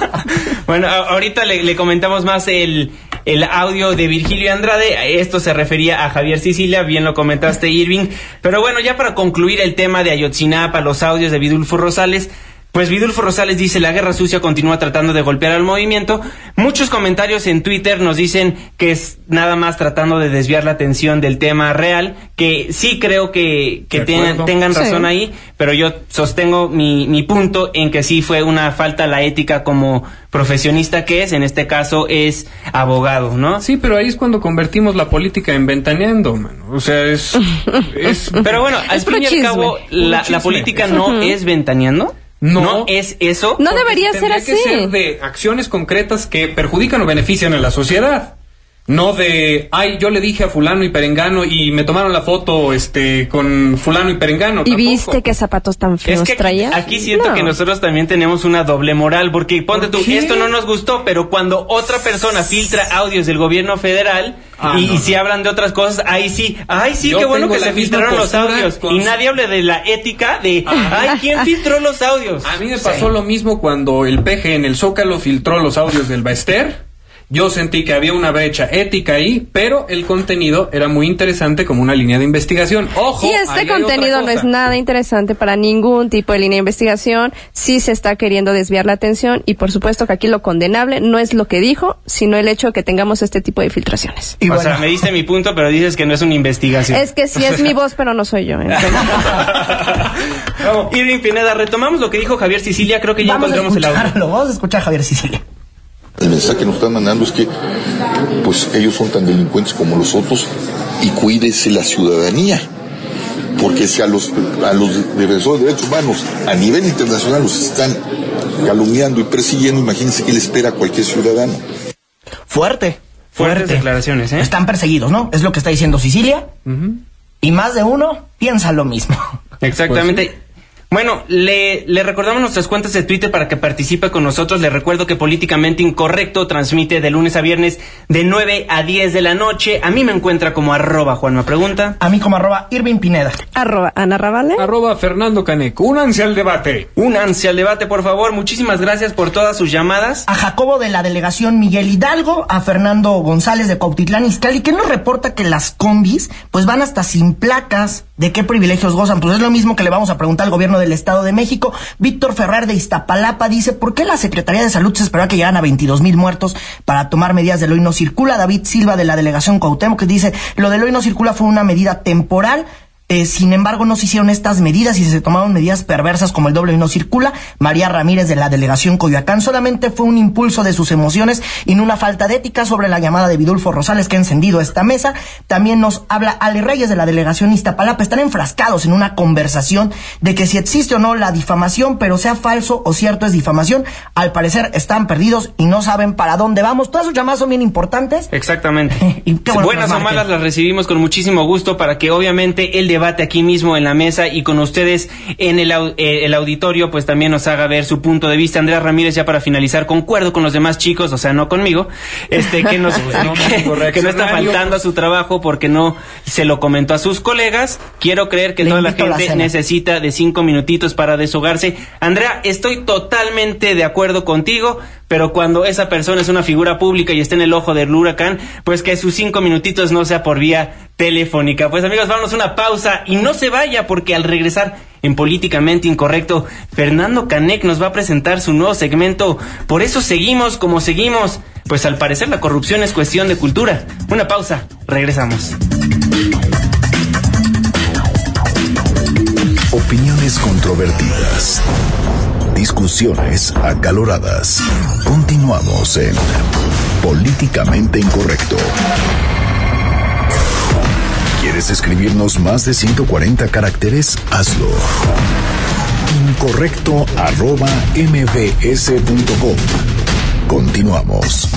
bueno, 0.66 0.88
ahorita 0.88 1.44
le, 1.44 1.74
comentamos 1.76 2.24
más 2.24 2.46
el, 2.48 2.92
el 3.24 3.44
audio 3.44 3.92
de 3.96 4.06
Virgilio 4.06 4.52
Andrade, 4.52 5.20
esto 5.20 5.40
se 5.40 5.52
refería 5.52 6.04
a 6.04 6.10
Javier 6.10 6.38
Sicilia, 6.38 6.82
bien 6.82 7.04
lo 7.04 7.14
comentaste 7.14 7.68
Irving, 7.68 8.08
pero 8.40 8.60
bueno, 8.60 8.80
ya 8.80 8.96
para 8.96 9.14
concluir 9.14 9.60
el 9.60 9.74
tema 9.74 10.04
de 10.04 10.10
Ayotzinapa, 10.10 10.80
los 10.80 11.02
audios 11.02 11.32
de 11.32 11.38
Vidulfo 11.38 11.76
Rosales, 11.76 12.30
pues 12.72 12.88
Vidulfo 12.88 13.22
Rosales 13.22 13.58
dice 13.58 13.80
la 13.80 13.92
guerra 13.92 14.12
sucia 14.12 14.40
continúa 14.40 14.78
tratando 14.78 15.12
de 15.12 15.22
golpear 15.22 15.52
al 15.52 15.62
movimiento. 15.62 16.20
Muchos 16.56 16.90
comentarios 16.90 17.46
en 17.46 17.62
Twitter 17.62 18.00
nos 18.00 18.16
dicen 18.16 18.56
que 18.76 18.92
es 18.92 19.18
nada 19.26 19.56
más 19.56 19.76
tratando 19.76 20.18
de 20.18 20.28
desviar 20.28 20.64
la 20.64 20.72
atención 20.72 21.20
del 21.20 21.38
tema 21.38 21.72
real, 21.72 22.16
que 22.36 22.68
sí 22.72 22.98
creo 22.98 23.32
que, 23.32 23.84
que 23.88 24.00
tengan, 24.00 24.74
razón 24.74 25.04
ahí, 25.04 25.32
pero 25.56 25.72
yo 25.72 25.92
sostengo 26.08 26.68
mi, 26.68 27.08
mi 27.08 27.22
punto 27.22 27.70
en 27.74 27.90
que 27.90 28.02
sí 28.02 28.22
fue 28.22 28.42
una 28.42 28.70
falta 28.72 29.04
a 29.04 29.06
la 29.06 29.22
ética 29.22 29.64
como 29.64 30.04
profesionista 30.30 31.04
que 31.04 31.22
es, 31.22 31.32
en 31.32 31.42
este 31.42 31.66
caso 31.66 32.06
es 32.08 32.46
abogado, 32.72 33.36
¿no? 33.36 33.60
Sí, 33.60 33.76
pero 33.76 33.96
ahí 33.96 34.06
es 34.06 34.16
cuando 34.16 34.40
convertimos 34.40 34.94
la 34.94 35.10
política 35.10 35.54
en 35.54 35.66
ventaneando, 35.66 36.36
mano. 36.36 36.66
O 36.70 36.80
sea, 36.80 37.04
es... 37.04 37.36
Pero 38.44 38.60
bueno, 38.60 38.78
al 38.88 39.00
fin 39.00 39.22
y 39.22 39.26
al 39.26 39.42
cabo, 39.42 39.76
la, 39.90 40.24
la 40.28 40.40
política 40.40 40.86
no 40.86 41.20
es 41.20 41.44
ventaneando. 41.44 42.14
No, 42.40 42.84
es 42.88 43.16
eso. 43.20 43.56
No 43.58 43.74
debería 43.74 44.12
ser 44.12 44.32
así. 44.32 44.52
que 44.52 44.56
ser 44.56 44.90
de 44.90 45.20
acciones 45.22 45.68
concretas 45.68 46.26
que 46.26 46.48
perjudican 46.48 47.02
o 47.02 47.06
benefician 47.06 47.52
a 47.52 47.60
la 47.60 47.70
sociedad. 47.70 48.34
No 48.90 49.12
de, 49.12 49.68
ay, 49.70 49.98
yo 50.00 50.10
le 50.10 50.20
dije 50.20 50.42
a 50.42 50.48
fulano 50.48 50.82
y 50.82 50.88
perengano 50.88 51.44
y 51.44 51.70
me 51.70 51.84
tomaron 51.84 52.12
la 52.12 52.22
foto 52.22 52.72
este 52.72 53.28
con 53.28 53.78
fulano 53.78 54.10
y 54.10 54.16
perengano. 54.16 54.64
¿Y 54.66 54.74
viste 54.74 55.22
qué 55.22 55.32
zapatos 55.32 55.78
tan 55.78 55.96
feos 55.96 56.28
es 56.28 56.36
traía? 56.36 56.76
Aquí, 56.76 56.98
siento 56.98 57.32
que 57.32 57.44
nosotros 57.44 57.80
también 57.80 58.08
tenemos 58.08 58.44
una 58.44 58.64
doble 58.64 58.94
moral, 58.94 59.30
porque 59.30 59.62
ponte 59.62 59.86
tú, 59.86 60.02
esto 60.08 60.34
no 60.34 60.48
nos 60.48 60.66
gustó, 60.66 61.04
pero 61.04 61.30
cuando 61.30 61.66
otra 61.68 61.98
persona 62.00 62.42
filtra 62.42 62.82
audios 62.90 63.26
del 63.26 63.38
gobierno 63.38 63.76
federal 63.76 64.38
ah, 64.58 64.76
y, 64.76 64.98
si 64.98 65.14
hablan 65.14 65.44
de 65.44 65.50
otras 65.50 65.70
cosas, 65.70 66.04
ahí 66.04 66.28
sí, 66.28 66.58
ay 66.66 66.96
sí, 66.96 67.14
qué 67.16 67.26
bueno 67.26 67.48
que 67.48 67.60
se 67.60 67.72
filtraron 67.72 68.16
los 68.16 68.34
audios. 68.34 68.80
Y 68.90 68.98
nadie 68.98 69.28
habla 69.28 69.46
de 69.46 69.62
la 69.62 69.84
ética 69.86 70.40
de, 70.42 70.64
ay, 70.66 71.10
¿quién 71.20 71.38
filtró 71.44 71.78
los 71.78 72.02
audios? 72.02 72.44
A 72.44 72.56
mí 72.56 72.66
me 72.66 72.78
pasó 72.78 73.08
lo 73.08 73.22
mismo 73.22 73.60
cuando 73.60 74.04
el 74.04 74.24
peje 74.24 74.56
en 74.56 74.64
el 74.64 74.74
Zócalo 74.74 75.20
filtró 75.20 75.60
los 75.60 75.78
audios 75.78 76.08
del 76.08 76.24
Baester 76.24 76.89
Yo 77.32 77.48
sentí 77.48 77.84
que 77.84 77.94
había 77.94 78.12
una 78.12 78.32
brecha 78.32 78.68
ética 78.72 79.12
ahí, 79.12 79.46
pero 79.52 79.86
el 79.88 80.04
contenido 80.04 80.68
era 80.72 80.88
muy 80.88 81.06
interesante 81.06 81.64
como 81.64 81.80
una 81.80 81.94
línea 81.94 82.18
de 82.18 82.24
investigación. 82.24 82.88
Ojo. 82.96 83.24
Y 83.24 83.30
este 83.30 83.68
contenido 83.68 84.20
no 84.22 84.30
es 84.30 84.42
nada 84.42 84.76
interesante 84.76 85.36
para 85.36 85.54
ningún 85.54 86.10
tipo 86.10 86.32
de 86.32 86.40
línea 86.40 86.56
de 86.56 86.58
investigación. 86.58 87.32
Sí 87.52 87.78
se 87.78 87.92
está 87.92 88.16
queriendo 88.16 88.52
desviar 88.52 88.84
la 88.84 88.94
atención 88.94 89.44
y 89.46 89.54
por 89.54 89.70
supuesto 89.70 90.08
que 90.08 90.12
aquí 90.12 90.26
lo 90.26 90.42
condenable 90.42 91.00
no 91.00 91.20
es 91.20 91.32
lo 91.32 91.46
que 91.46 91.60
dijo, 91.60 91.98
sino 92.04 92.36
el 92.36 92.48
hecho 92.48 92.66
de 92.66 92.72
que 92.72 92.82
tengamos 92.82 93.22
este 93.22 93.40
tipo 93.40 93.62
de 93.62 93.70
filtraciones. 93.70 94.36
Y 94.40 94.50
o 94.50 94.60
sea, 94.60 94.78
me 94.78 94.88
diste 94.88 95.12
mi 95.12 95.22
punto, 95.22 95.54
pero 95.54 95.68
dices 95.68 95.94
que 95.94 96.06
no 96.06 96.14
es 96.14 96.22
una 96.22 96.34
investigación. 96.34 96.98
Es 96.98 97.12
que 97.12 97.28
sí 97.28 97.44
es 97.44 97.60
mi 97.60 97.74
voz, 97.74 97.94
pero 97.94 98.12
no 98.12 98.24
soy 98.24 98.46
yo. 98.46 98.58
Irving 100.92 101.20
Pineda, 101.20 101.54
retomamos 101.54 102.00
lo 102.00 102.10
que 102.10 102.18
dijo 102.18 102.38
Javier 102.38 102.60
Sicilia, 102.60 103.00
creo 103.00 103.14
que 103.14 103.24
ya 103.24 103.36
encontramos 103.36 103.76
el 103.76 103.84
audio. 103.84 104.26
Vamos 104.26 104.48
a 104.48 104.52
escuchar 104.52 104.80
a 104.80 104.84
Javier 104.86 105.04
Sicilia. 105.04 105.40
El 106.18 106.28
mensaje 106.28 106.58
que 106.58 106.64
nos 106.66 106.76
están 106.76 106.92
mandando 106.92 107.24
es 107.24 107.32
que 107.32 107.48
pues 108.44 108.68
ellos 108.74 108.94
son 108.94 109.08
tan 109.08 109.26
delincuentes 109.26 109.72
como 109.74 109.96
los 109.96 110.14
otros 110.14 110.46
y 111.02 111.08
cuídese 111.08 111.70
la 111.70 111.82
ciudadanía. 111.82 112.60
Porque 113.60 113.86
si 113.88 114.02
a 114.02 114.06
los, 114.06 114.32
a 114.64 114.72
los 114.72 115.16
defensores 115.16 115.60
de 115.60 115.66
derechos 115.66 115.88
humanos 115.88 116.24
a 116.46 116.54
nivel 116.54 116.84
internacional 116.84 117.42
los 117.42 117.60
están 117.60 117.96
calumniando 118.66 119.20
y 119.20 119.24
persiguiendo, 119.24 119.80
imagínense 119.80 120.24
qué 120.24 120.32
le 120.32 120.38
espera 120.38 120.70
a 120.70 120.72
cualquier 120.72 121.06
ciudadano. 121.06 121.54
Fuerte. 122.46 122.98
Fuertes 123.32 123.68
declaraciones, 123.68 124.32
¿eh? 124.32 124.40
Están 124.40 124.66
perseguidos, 124.66 125.10
¿no? 125.10 125.30
Es 125.32 125.42
lo 125.42 125.52
que 125.52 125.60
está 125.60 125.70
diciendo 125.70 125.98
Sicilia. 125.98 126.46
Y 127.40 127.52
más 127.52 127.74
de 127.74 127.82
uno 127.82 128.26
piensa 128.38 128.72
lo 128.72 128.84
mismo. 128.84 129.16
Exactamente. 129.60 130.38
Bueno, 130.92 131.22
le, 131.28 131.84
le, 131.86 132.02
recordamos 132.02 132.40
nuestras 132.40 132.66
cuentas 132.66 132.92
de 132.92 133.04
Twitter 133.04 133.30
para 133.30 133.46
que 133.46 133.56
participe 133.56 134.10
con 134.10 134.24
nosotros. 134.24 134.60
Le 134.60 134.70
recuerdo 134.70 135.06
que 135.06 135.14
Políticamente 135.14 135.84
Incorrecto 135.84 136.48
transmite 136.48 137.00
de 137.00 137.10
lunes 137.10 137.36
a 137.36 137.42
viernes 137.42 137.78
de 138.08 138.24
9 138.24 138.66
a 138.68 138.82
10 138.82 139.12
de 139.12 139.20
la 139.20 139.34
noche. 139.34 139.80
A 139.84 139.92
mí 139.92 140.02
me 140.02 140.10
encuentra 140.10 140.52
como 140.52 140.74
arroba 140.74 141.14
Juanma 141.14 141.44
Pregunta. 141.44 141.96
A 142.00 142.08
mí 142.08 142.18
como 142.18 142.34
arroba 142.34 142.66
Irving 142.72 142.98
Pineda. 142.98 143.30
Arroba 143.54 143.92
Ana 143.94 144.18
Ravale. 144.18 144.56
Arroba 144.58 144.96
Fernando 144.96 145.44
Caneco. 145.44 145.84
Únanse 145.84 146.24
al 146.24 146.34
debate. 146.34 146.88
Únanse 146.96 147.48
al 147.48 147.54
debate, 147.54 147.86
por 147.86 148.02
favor. 148.02 148.32
Muchísimas 148.32 148.80
gracias 148.80 149.12
por 149.12 149.30
todas 149.30 149.56
sus 149.56 149.70
llamadas. 149.70 150.24
A 150.26 150.34
Jacobo 150.34 150.80
de 150.80 150.88
la 150.88 151.04
delegación 151.04 151.60
Miguel 151.60 151.88
Hidalgo, 151.88 152.46
a 152.48 152.60
Fernando 152.62 153.12
González 153.12 153.68
de 153.68 153.78
Cautitlán 153.78 154.24
Izcalli, 154.24 154.60
que 154.60 154.72
nos 154.72 154.88
reporta 154.88 155.36
que 155.36 155.44
las 155.44 155.70
combis 155.70 156.32
pues 156.50 156.66
van 156.66 156.82
hasta 156.82 157.04
sin 157.04 157.34
placas. 157.34 158.06
¿De 158.16 158.32
qué 158.32 158.42
privilegios 158.42 158.94
gozan? 158.94 159.20
Pues 159.20 159.36
es 159.36 159.40
lo 159.40 159.50
mismo 159.52 159.76
que 159.76 159.84
le 159.84 159.88
vamos 159.88 160.10
a 160.10 160.18
preguntar 160.18 160.46
al 160.46 160.50
gobierno 160.50 160.79
del 160.80 160.92
Estado 160.92 161.22
de 161.22 161.32
México. 161.32 161.72
Víctor 161.98 162.34
Ferrer 162.34 162.66
de 162.66 162.74
Iztapalapa 162.74 163.48
dice, 163.48 163.72
¿por 163.72 163.94
qué 163.94 164.04
la 164.04 164.16
Secretaría 164.16 164.62
de 164.62 164.70
Salud 164.70 164.94
se 164.96 165.04
esperaba 165.04 165.28
que 165.28 165.36
llegaran 165.36 165.56
a 165.56 165.60
22 165.60 166.00
mil 166.00 166.16
muertos 166.16 166.56
para 166.84 167.08
tomar 167.08 167.34
medidas 167.34 167.60
del 167.60 167.72
hoy 167.72 167.80
no 167.80 167.92
circula? 167.92 168.36
David 168.36 168.64
Silva 168.64 168.96
de 168.96 169.04
la 169.04 169.16
delegación 169.16 169.60
Cuauhtémoc 169.60 170.00
que 170.00 170.06
dice, 170.06 170.32
lo 170.56 170.70
del 170.70 170.82
hoy 170.82 170.92
no 170.92 171.02
circula 171.02 171.34
fue 171.34 171.46
una 171.46 171.62
medida 171.62 172.02
temporal. 172.02 172.66
Eh, 173.10 173.26
sin 173.26 173.52
embargo, 173.52 173.84
no 173.84 173.96
se 173.96 174.04
hicieron 174.06 174.30
estas 174.30 174.60
medidas 174.60 174.96
y 175.00 175.04
se 175.04 175.20
tomaron 175.20 175.52
medidas 175.52 175.82
perversas 175.82 176.30
como 176.30 176.46
el 176.46 176.54
doble 176.54 176.74
y 176.74 176.76
no 176.76 176.86
circula. 176.86 177.32
María 177.58 177.88
Ramírez 177.88 178.28
de 178.28 178.36
la 178.36 178.48
delegación 178.48 178.98
Coyoacán 178.98 179.40
solamente 179.40 179.90
fue 179.90 180.06
un 180.06 180.16
impulso 180.16 180.62
de 180.62 180.72
sus 180.72 180.92
emociones 180.92 181.42
y 181.64 181.74
no 181.74 181.82
una 181.82 181.96
falta 181.96 182.28
de 182.28 182.36
ética 182.36 182.64
sobre 182.64 182.88
la 182.88 183.00
llamada 183.00 183.26
de 183.26 183.36
Vidulfo 183.36 183.72
Rosales 183.72 184.06
que 184.06 184.14
ha 184.14 184.20
encendido 184.20 184.60
esta 184.60 184.84
mesa. 184.84 185.14
También 185.48 185.80
nos 185.80 186.04
habla 186.08 186.30
Ale 186.30 186.60
Reyes 186.60 186.88
de 186.88 186.94
la 186.94 187.04
delegación 187.04 187.52
Iztapalapa. 187.52 188.00
Están 188.00 188.20
enfrascados 188.20 188.86
en 188.86 188.92
una 188.92 189.16
conversación 189.16 189.92
de 190.20 190.36
que 190.36 190.46
si 190.46 190.56
existe 190.56 190.94
o 190.94 191.00
no 191.00 191.16
la 191.16 191.32
difamación, 191.32 191.98
pero 191.98 192.16
sea 192.16 192.36
falso 192.36 192.80
o 192.84 192.92
cierto 192.92 193.26
es 193.26 193.32
difamación. 193.32 193.82
Al 194.14 194.30
parecer 194.30 194.70
están 194.72 195.08
perdidos 195.08 195.50
y 195.56 195.66
no 195.66 195.82
saben 195.82 196.14
para 196.14 196.36
dónde 196.36 196.62
vamos. 196.62 196.92
Todas 196.92 197.06
sus 197.06 197.14
llamadas 197.14 197.40
son 197.40 197.48
bien 197.48 197.62
importantes. 197.62 198.28
Exactamente. 198.30 199.22
y 199.24 199.34
qué 199.38 199.50
bueno 199.50 199.66
Buenas 199.66 199.90
o 199.90 199.98
malas 199.98 200.28
las 200.28 200.40
recibimos 200.40 200.86
con 200.86 200.98
muchísimo 200.98 201.42
gusto 201.44 201.76
para 201.76 201.98
que 201.98 202.12
obviamente 202.12 202.78
el 202.78 202.86
debate 202.86 202.99
aquí 203.08 203.42
mismo 203.42 203.76
en 203.76 203.84
la 203.84 203.94
mesa 203.94 204.28
y 204.28 204.42
con 204.42 204.58
ustedes 204.58 205.10
en 205.38 205.58
el, 205.58 205.70
au- 205.72 205.94
eh, 205.96 206.24
el 206.24 206.34
auditorio 206.34 206.90
pues 206.90 207.06
también 207.06 207.32
nos 207.32 207.46
haga 207.46 207.66
ver 207.66 207.84
su 207.84 208.00
punto 208.00 208.28
de 208.28 208.36
vista. 208.36 208.58
Andrea 208.58 208.80
Ramírez 208.80 209.14
ya 209.14 209.24
para 209.24 209.40
finalizar, 209.40 209.86
concuerdo 209.86 210.32
con 210.32 210.42
los 210.42 210.52
demás 210.52 210.78
chicos, 210.78 211.12
o 211.12 211.18
sea, 211.18 211.32
no 211.32 211.48
conmigo, 211.48 211.88
este 212.30 212.62
que 212.64 212.78
nos 212.78 212.94
no, 213.24 213.32
que, 213.92 214.02
no 214.02 214.08
está 214.10 214.28
faltando 214.28 214.76
a 214.76 214.80
su 214.80 214.92
trabajo 214.92 215.40
porque 215.40 215.68
no 215.68 215.96
se 216.24 216.44
lo 216.44 216.60
comentó 216.60 216.94
a 216.94 216.98
sus 216.98 217.20
colegas. 217.20 217.80
Quiero 217.98 218.28
creer 218.28 218.54
que 218.54 218.64
Le 218.64 218.70
toda 218.70 218.82
la 218.82 218.92
gente 218.92 219.36
necesita 219.36 220.00
de 220.00 220.12
cinco 220.12 220.42
minutitos 220.42 220.94
para 220.94 221.16
deshogarse. 221.16 221.76
Andrea, 222.00 222.40
estoy 222.44 222.84
totalmente 222.84 223.74
de 223.74 223.84
acuerdo 223.84 224.24
contigo, 224.24 224.78
pero 225.08 225.32
cuando 225.32 225.64
esa 225.64 225.88
persona 225.88 226.20
es 226.20 226.28
una 226.28 226.42
figura 226.42 226.78
pública 226.78 227.12
y 227.12 227.20
está 227.20 227.34
en 227.34 227.42
el 227.42 227.52
ojo 227.52 227.74
del 227.74 227.94
huracán, 227.94 228.38
pues 228.64 228.82
que 228.82 228.96
sus 228.96 229.14
cinco 229.14 229.40
minutitos 229.40 229.90
no 229.92 230.04
sea 230.04 230.22
por 230.22 230.38
vía 230.38 230.89
telefónica. 231.00 231.70
Pues 231.70 231.82
amigos, 231.82 232.08
vamos 232.08 232.30
a 232.30 232.36
una 232.36 232.54
pausa 232.54 233.04
y 233.06 233.16
no 233.16 233.32
se 233.32 233.48
vaya 233.48 233.86
porque 233.86 234.14
al 234.14 234.22
regresar 234.22 234.76
en 235.00 235.16
Políticamente 235.16 235.88
Incorrecto, 235.88 236.44
Fernando 236.74 237.26
Canek 237.26 237.64
nos 237.64 237.80
va 237.80 237.86
a 237.86 237.92
presentar 237.92 238.42
su 238.42 238.52
nuevo 238.52 238.74
segmento. 238.74 239.38
Por 239.66 239.80
eso 239.80 240.02
seguimos 240.02 240.58
como 240.58 240.78
seguimos. 240.82 241.40
Pues 241.66 241.86
al 241.86 241.96
parecer 241.96 242.28
la 242.28 242.38
corrupción 242.38 242.82
es 242.82 242.92
cuestión 242.92 243.28
de 243.28 243.36
cultura. 243.36 243.86
Una 244.10 244.28
pausa, 244.28 244.66
regresamos. 244.86 245.52
Opiniones 249.72 250.38
controvertidas. 250.38 251.62
Discusiones 252.54 253.54
acaloradas. 253.56 254.62
Continuamos 255.06 255.96
en 255.96 256.14
Políticamente 257.02 258.00
Incorrecto. 258.00 258.58
¿Quieres 261.50 261.70
escribirnos 261.70 262.38
más 262.38 262.64
de 262.64 262.74
140 262.74 263.48
caracteres? 263.48 264.16
Hazlo. 264.30 264.68
Incorrecto 266.28 267.04
arroba 267.16 267.66
mbs.com. 267.96 269.56
Continuamos. 270.46 271.48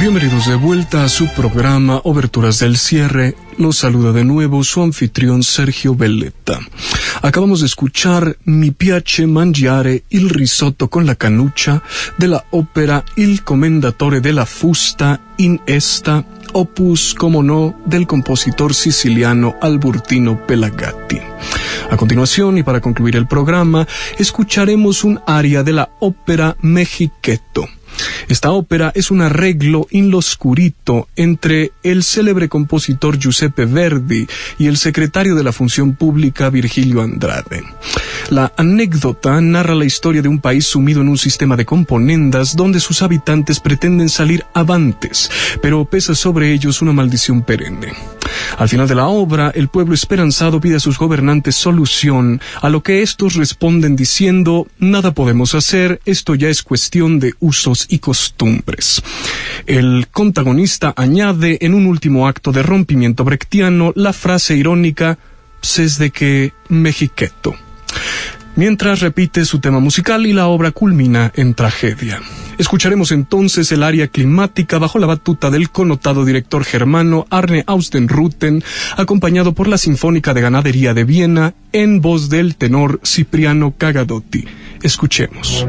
Bienvenidos 0.00 0.46
de 0.46 0.54
vuelta 0.54 1.02
a 1.02 1.08
su 1.08 1.26
programa 1.34 2.00
Oberturas 2.04 2.60
del 2.60 2.76
Cierre. 2.76 3.34
Los 3.56 3.78
saluda 3.78 4.12
de 4.12 4.24
nuevo 4.24 4.62
su 4.62 4.80
anfitrión 4.80 5.42
Sergio 5.42 5.96
Belletta. 5.96 6.60
Acabamos 7.20 7.60
de 7.60 7.66
escuchar 7.66 8.36
Mi 8.44 8.70
piace 8.70 9.26
mangiare 9.26 10.04
il 10.10 10.30
risotto 10.30 10.88
con 10.88 11.04
la 11.04 11.16
canuccia 11.16 11.82
de 12.16 12.28
la 12.28 12.44
ópera 12.50 13.04
Il 13.16 13.42
Commendatore 13.42 14.20
della 14.20 14.46
Fusta 14.46 15.20
in 15.38 15.60
Esta, 15.66 16.24
opus, 16.52 17.12
como 17.14 17.42
no, 17.42 17.74
del 17.84 18.06
compositor 18.06 18.74
siciliano 18.74 19.56
Albertino 19.60 20.46
Pelagatti. 20.46 21.20
A 21.90 21.96
continuación, 21.96 22.56
y 22.56 22.62
para 22.62 22.80
concluir 22.80 23.16
el 23.16 23.26
programa, 23.26 23.86
escucharemos 24.16 25.02
un 25.02 25.20
aria 25.26 25.64
de 25.64 25.72
la 25.72 25.90
ópera 25.98 26.56
Mexichetto. 26.60 27.66
Esta 28.28 28.50
ópera 28.50 28.92
es 28.94 29.10
un 29.10 29.22
arreglo 29.22 29.86
in 29.90 30.10
lo 30.10 30.20
entre 31.16 31.72
el 31.82 32.02
célebre 32.02 32.48
compositor 32.48 33.18
Giuseppe 33.18 33.64
Verdi 33.64 34.26
y 34.58 34.66
el 34.66 34.76
secretario 34.76 35.34
de 35.34 35.44
la 35.44 35.52
Función 35.52 35.94
Pública 35.94 36.50
Virgilio 36.50 37.02
Andrade. 37.02 37.62
La 38.30 38.52
anécdota 38.56 39.40
narra 39.40 39.74
la 39.74 39.84
historia 39.84 40.22
de 40.22 40.28
un 40.28 40.40
país 40.40 40.66
sumido 40.66 41.00
en 41.00 41.08
un 41.08 41.18
sistema 41.18 41.56
de 41.56 41.64
componendas 41.64 42.56
donde 42.56 42.80
sus 42.80 43.02
habitantes 43.02 43.60
pretenden 43.60 44.08
salir 44.08 44.44
avantes, 44.54 45.30
pero 45.62 45.84
pesa 45.84 46.14
sobre 46.14 46.52
ellos 46.52 46.82
una 46.82 46.92
maldición 46.92 47.42
perenne. 47.42 48.17
Al 48.56 48.68
final 48.68 48.88
de 48.88 48.94
la 48.94 49.06
obra, 49.06 49.52
el 49.54 49.68
pueblo 49.68 49.94
esperanzado 49.94 50.60
pide 50.60 50.76
a 50.76 50.80
sus 50.80 50.98
gobernantes 50.98 51.56
solución, 51.56 52.40
a 52.60 52.68
lo 52.68 52.82
que 52.82 53.02
estos 53.02 53.34
responden 53.34 53.96
diciendo, 53.96 54.66
nada 54.78 55.14
podemos 55.14 55.54
hacer, 55.54 56.00
esto 56.04 56.34
ya 56.34 56.48
es 56.48 56.62
cuestión 56.62 57.18
de 57.18 57.34
usos 57.40 57.86
y 57.88 57.98
costumbres. 57.98 59.02
El 59.66 60.08
contagonista 60.10 60.92
añade 60.96 61.58
en 61.60 61.74
un 61.74 61.86
último 61.86 62.26
acto 62.26 62.52
de 62.52 62.62
rompimiento 62.62 63.24
brechtiano 63.24 63.92
la 63.94 64.12
frase 64.12 64.56
irónica, 64.56 65.18
"Pues 65.60 65.78
es 65.78 65.98
de 65.98 66.10
que 66.10 66.52
Mexiqueto 66.68 67.54
mientras 68.56 69.00
repite 69.00 69.44
su 69.44 69.60
tema 69.60 69.80
musical 69.80 70.26
y 70.26 70.32
la 70.32 70.48
obra 70.48 70.70
culmina 70.70 71.32
en 71.34 71.54
tragedia. 71.54 72.20
Escucharemos 72.58 73.12
entonces 73.12 73.70
el 73.70 73.82
área 73.82 74.08
climática 74.08 74.78
bajo 74.78 74.98
la 74.98 75.06
batuta 75.06 75.50
del 75.50 75.70
connotado 75.70 76.24
director 76.24 76.64
germano 76.64 77.26
Arne 77.30 77.62
Austenruten, 77.66 78.64
acompañado 78.96 79.54
por 79.54 79.68
la 79.68 79.78
Sinfónica 79.78 80.34
de 80.34 80.40
Ganadería 80.40 80.92
de 80.92 81.04
Viena 81.04 81.54
en 81.72 82.00
voz 82.00 82.28
del 82.28 82.56
tenor 82.56 83.00
Cipriano 83.04 83.74
Cagadotti. 83.76 84.44
Escuchemos. 84.82 85.66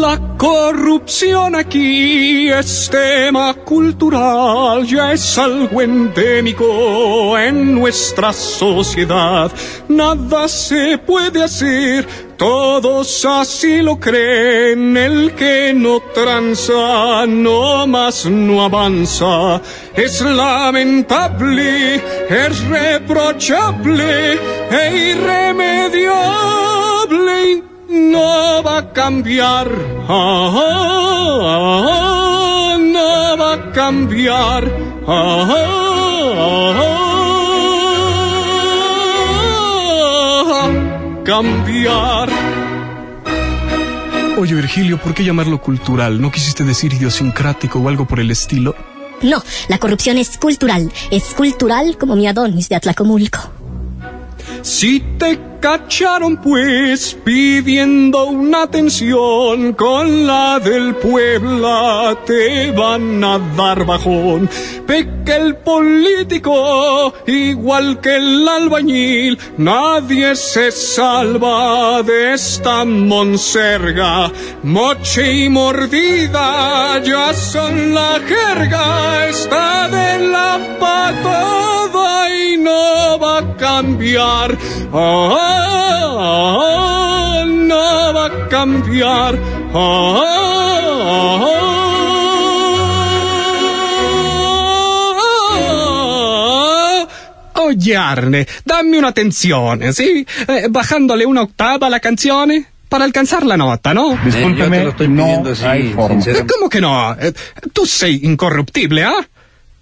La 0.00 0.18
corrupción 0.38 1.54
aquí 1.54 2.48
es 2.48 2.88
tema 2.90 3.52
cultural, 3.52 4.86
ya 4.86 5.12
es 5.12 5.36
algo 5.36 5.82
endémico 5.82 7.38
en 7.38 7.74
nuestra 7.74 8.32
sociedad. 8.32 9.52
Nada 9.88 10.48
se 10.48 10.96
puede 10.96 11.44
hacer, 11.44 12.06
todos 12.38 13.26
así 13.26 13.82
lo 13.82 14.00
creen. 14.00 14.96
El 14.96 15.34
que 15.34 15.74
no 15.74 16.00
tranza, 16.14 17.26
no 17.26 17.86
más 17.86 18.24
no 18.24 18.64
avanza. 18.64 19.60
Es 19.94 20.22
lamentable, 20.22 21.96
es 21.96 22.64
reprochable 22.70 24.38
e 24.70 25.10
irremediable 25.10 27.69
no 27.90 28.62
va 28.62 28.78
a 28.78 28.92
cambiar, 28.92 29.68
ah, 30.08 30.52
ah, 31.82 32.78
no 32.78 33.36
va 33.36 33.54
a 33.54 33.72
cambiar, 33.72 34.72
ah, 35.06 35.56
cambiar. 41.24 42.30
Oye, 44.38 44.54
Virgilio, 44.54 44.98
¿por 44.98 45.12
qué 45.12 45.24
llamarlo 45.24 45.60
cultural? 45.60 46.20
¿No 46.20 46.30
quisiste 46.30 46.64
decir 46.64 46.94
idiosincrático 46.94 47.80
o 47.80 47.88
algo 47.88 48.06
por 48.06 48.20
el 48.20 48.30
estilo? 48.30 48.74
No, 49.22 49.42
la 49.68 49.78
corrupción 49.78 50.16
es 50.16 50.38
cultural. 50.38 50.90
Es 51.10 51.24
cultural 51.34 51.98
como 51.98 52.16
mi 52.16 52.26
Adonis 52.26 52.68
de 52.68 52.76
Atlacomulco. 52.76 53.38
Si 54.62 55.00
te 55.18 55.49
cacharon 55.60 56.38
pues 56.38 57.16
pidiendo 57.22 58.24
una 58.26 58.62
atención 58.62 59.74
con 59.74 60.26
la 60.26 60.58
del 60.58 60.94
Puebla 60.94 62.18
te 62.26 62.70
van 62.72 63.22
a 63.22 63.38
dar 63.56 63.84
bajón. 63.84 64.48
Peque 64.86 65.36
el 65.36 65.56
político 65.56 67.12
igual 67.26 68.00
que 68.00 68.16
el 68.16 68.48
albañil, 68.48 69.38
nadie 69.58 70.34
se 70.34 70.72
salva 70.72 72.02
de 72.02 72.34
esta 72.34 72.84
monserga. 72.84 74.32
Moche 74.62 75.44
y 75.44 75.48
mordida 75.48 77.02
ya 77.02 77.34
son 77.34 77.94
la 77.94 78.18
jerga, 78.26 79.28
está 79.28 79.88
de 79.88 80.28
la 80.28 80.58
patada 80.80 82.30
y 82.34 82.56
no 82.56 83.18
va 83.18 83.38
a 83.38 83.56
cambiar. 83.56 84.56
Ah, 86.22 87.44
no 87.46 88.12
va 88.14 88.26
a 88.26 88.48
cambiar. 88.48 89.38
Oye, 97.54 97.96
Arne, 97.96 98.46
dammi 98.64 98.96
una 98.98 99.12
tensione, 99.12 99.92
¿sí? 99.92 100.26
Eh, 100.48 100.66
bajándole 100.68 101.24
una 101.24 101.42
octava 101.42 101.86
a 101.86 101.90
la 101.90 102.00
canción 102.00 102.66
para 102.88 103.04
alcanzar 103.04 103.46
la 103.46 103.56
nota, 103.56 103.94
¿no? 103.94 104.18
Discúlpeme, 104.24 104.92
no 105.08 105.44
hay 105.64 105.92
forma. 105.92 106.22
¿Cómo 106.52 106.68
que 106.68 106.80
no? 106.80 107.12
Eh, 107.12 107.32
tú 107.72 107.86
sei 107.86 108.20
incorruptible, 108.24 109.04
¿ah? 109.04 109.24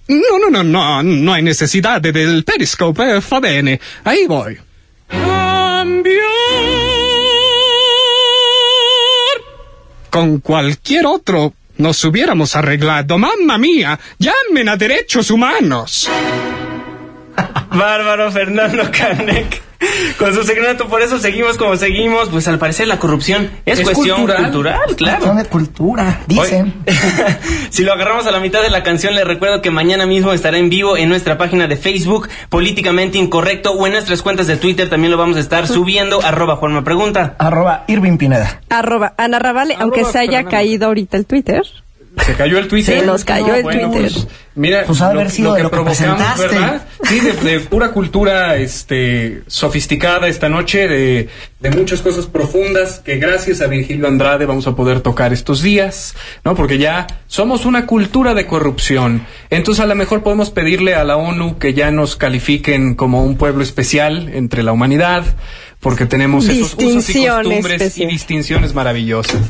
No, 0.08 0.38
no, 0.38 0.50
no, 0.50 0.62
no, 0.62 1.02
no 1.02 1.32
hay 1.32 1.42
necesidad 1.42 2.00
del 2.00 2.44
periscope, 2.44 3.16
eh, 3.16 3.20
fa 3.20 3.40
bene. 3.40 3.80
Ahí 4.04 4.26
voy. 4.26 4.58
Con 10.18 10.40
cualquier 10.40 11.06
otro 11.06 11.54
nos 11.76 12.04
hubiéramos 12.04 12.56
arreglado. 12.56 13.18
Mamma 13.18 13.56
mía, 13.56 13.96
llamen 14.18 14.68
a 14.68 14.76
derechos 14.76 15.30
humanos. 15.30 16.10
Bárbaro 17.70 18.32
Fernando 18.32 18.90
Canek. 18.90 19.67
Con 20.18 20.34
su 20.34 20.42
secreto, 20.42 20.88
por 20.88 21.02
eso 21.02 21.18
seguimos 21.18 21.56
como 21.56 21.76
seguimos. 21.76 22.28
Pues 22.30 22.48
al 22.48 22.58
parecer 22.58 22.88
la 22.88 22.98
corrupción 22.98 23.50
es, 23.64 23.80
cuestión 23.80 24.26
cultural, 24.26 24.96
claro. 24.96 25.18
Cuestión 25.18 25.36
de 25.36 25.44
cultura, 25.44 26.20
dicen. 26.26 26.74
si 27.70 27.84
lo 27.84 27.92
agarramos 27.92 28.26
a 28.26 28.32
la 28.32 28.40
mitad 28.40 28.62
de 28.62 28.70
la 28.70 28.82
canción, 28.82 29.14
les 29.14 29.24
recuerdo 29.24 29.62
que 29.62 29.70
mañana 29.70 30.06
mismo 30.06 30.32
estará 30.32 30.58
en 30.58 30.68
vivo 30.68 30.96
en 30.96 31.08
nuestra 31.08 31.38
página 31.38 31.68
de 31.68 31.76
Facebook, 31.76 32.28
Políticamente 32.48 33.18
Incorrecto, 33.18 33.72
o 33.72 33.86
en 33.86 33.92
nuestras 33.92 34.22
cuentas 34.22 34.46
de 34.46 34.56
Twitter 34.56 34.88
también 34.88 35.12
lo 35.12 35.16
vamos 35.16 35.36
a 35.36 35.40
estar 35.40 35.68
subiendo. 35.68 36.20
Arroba 36.24 36.56
Juanma 36.56 36.82
Pregunta. 36.82 37.36
Arroba 37.38 37.84
Irving 37.86 38.18
Pineda. 38.18 38.60
Arroba 38.70 39.14
Ana 39.16 39.38
Ravale, 39.38 39.76
aunque 39.78 40.04
se 40.04 40.18
haya 40.18 40.44
caído 40.44 40.86
ahorita 40.86 41.16
el 41.16 41.26
Twitter. 41.26 41.62
Se 42.24 42.34
cayó 42.34 42.58
el 42.58 42.68
Twitter. 42.68 43.00
Se 43.00 43.06
nos 43.06 43.24
cayó 43.24 43.54
el 43.54 43.62
Twitter. 43.62 43.88
Pues, 43.90 44.26
mira, 44.54 44.84
pues 44.86 45.00
ha 45.00 45.08
de 45.08 45.14
haber 45.14 45.30
sido 45.30 45.58
lo 45.58 45.70
que 45.70 45.80
presentaste. 45.80 46.48
¿verdad? 46.48 46.86
Sí, 47.04 47.20
de, 47.20 47.32
de, 47.32 47.60
pura 47.60 47.90
cultura 47.92 48.56
este, 48.56 49.42
sofisticada 49.46 50.28
esta 50.28 50.48
noche, 50.48 50.88
de, 50.88 51.28
de, 51.60 51.70
muchas 51.70 52.00
cosas 52.02 52.26
profundas 52.26 53.00
que 53.00 53.16
gracias 53.18 53.60
a 53.60 53.66
Virgilio 53.66 54.06
Andrade 54.06 54.46
vamos 54.46 54.66
a 54.66 54.74
poder 54.74 55.00
tocar 55.00 55.32
estos 55.32 55.62
días, 55.62 56.14
¿no? 56.44 56.54
Porque 56.54 56.78
ya 56.78 57.06
somos 57.26 57.64
una 57.64 57.86
cultura 57.86 58.34
de 58.34 58.46
corrupción. 58.46 59.26
Entonces 59.50 59.82
a 59.82 59.86
lo 59.86 59.94
mejor 59.94 60.22
podemos 60.22 60.50
pedirle 60.50 60.94
a 60.94 61.04
la 61.04 61.16
ONU 61.16 61.58
que 61.58 61.74
ya 61.74 61.90
nos 61.90 62.16
califiquen 62.16 62.94
como 62.94 63.24
un 63.24 63.36
pueblo 63.36 63.62
especial 63.62 64.30
entre 64.32 64.62
la 64.62 64.72
humanidad, 64.72 65.24
porque 65.80 66.06
tenemos 66.06 66.48
esos 66.48 66.74
usos 66.74 67.10
y 67.10 67.26
costumbres 67.26 67.80
especial. 67.80 68.08
y 68.08 68.12
distinciones 68.12 68.74
maravillosas. 68.74 69.40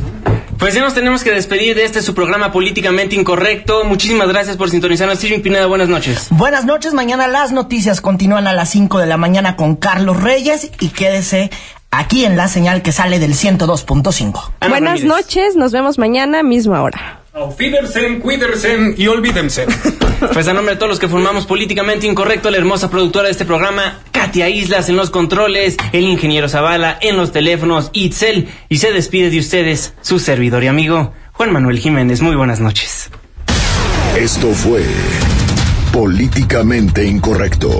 Pues 0.59 0.75
ya 0.75 0.81
nos 0.81 0.93
tenemos 0.93 1.23
que 1.23 1.31
despedir 1.31 1.77
de 1.77 1.85
este 1.85 2.03
su 2.03 2.15
programa 2.15 2.51
políticamente 2.51 3.15
incorrecto. 3.15 3.85
Muchísimas 3.85 4.29
gracias 4.29 4.57
por 4.57 4.71
sintonizarnos. 4.71 5.19
Silvin 5.19 5.41
Pineda, 5.41 5.67
buenas 5.67 5.89
noches. 5.89 6.27
Buenas 6.31 6.65
noches. 6.65 6.95
Mañana 6.95 7.29
las 7.29 7.53
noticias 7.53 8.01
continúan 8.01 8.49
a 8.49 8.53
las 8.53 8.71
5 8.71 8.99
de 8.99 9.07
la 9.07 9.17
mañana 9.17 9.55
con 9.55 9.77
Carlos 9.77 10.21
Reyes 10.21 10.73
y 10.81 10.89
quédese 10.89 11.51
aquí 11.93 12.25
en 12.25 12.37
la 12.37 12.49
señal 12.49 12.83
que 12.83 12.91
sale 12.91 13.21
del 13.21 13.35
102.5. 13.35 14.69
Buenas 14.69 15.05
noches. 15.05 15.55
Nos 15.55 15.71
vemos 15.71 15.97
mañana, 15.97 16.43
misma 16.43 16.83
hora. 16.83 17.21
Aufídersen, 17.39 18.19
cuídersen 18.21 18.95
y 18.97 19.07
olvídense. 19.07 19.67
Pues 20.33 20.49
a 20.49 20.53
nombre 20.53 20.75
de 20.75 20.79
todos 20.81 20.91
los 20.91 20.99
que 20.99 21.07
formamos 21.07 21.47
Políticamente 21.47 22.09
Incorrecto, 22.09 22.51
la 22.51 22.57
hermosa 22.57 22.91
productora 22.91 23.27
de 23.27 23.31
este 23.31 23.45
programa, 23.45 24.01
Katia 24.11 24.49
Islas 24.49 24.89
en 24.89 24.97
los 24.97 25.11
controles, 25.11 25.77
el 25.93 26.03
ingeniero 26.03 26.49
Zavala 26.49 26.99
en 27.01 27.17
los 27.17 27.31
teléfonos, 27.31 27.91
Itzel, 27.93 28.49
y 28.69 28.79
se 28.79 28.91
despide 28.91 29.31
de 29.31 29.39
ustedes 29.39 29.95
su 30.03 30.19
servidor 30.19 30.65
y 30.65 30.67
amigo, 30.67 31.13
Juan 31.35 31.53
Manuel 31.53 31.79
Jiménez. 31.79 32.21
Muy 32.21 32.35
buenas 32.35 32.59
noches. 32.59 33.11
Esto 34.17 34.49
fue 34.49 34.83
Políticamente 35.93 37.05
Incorrecto. 37.05 37.79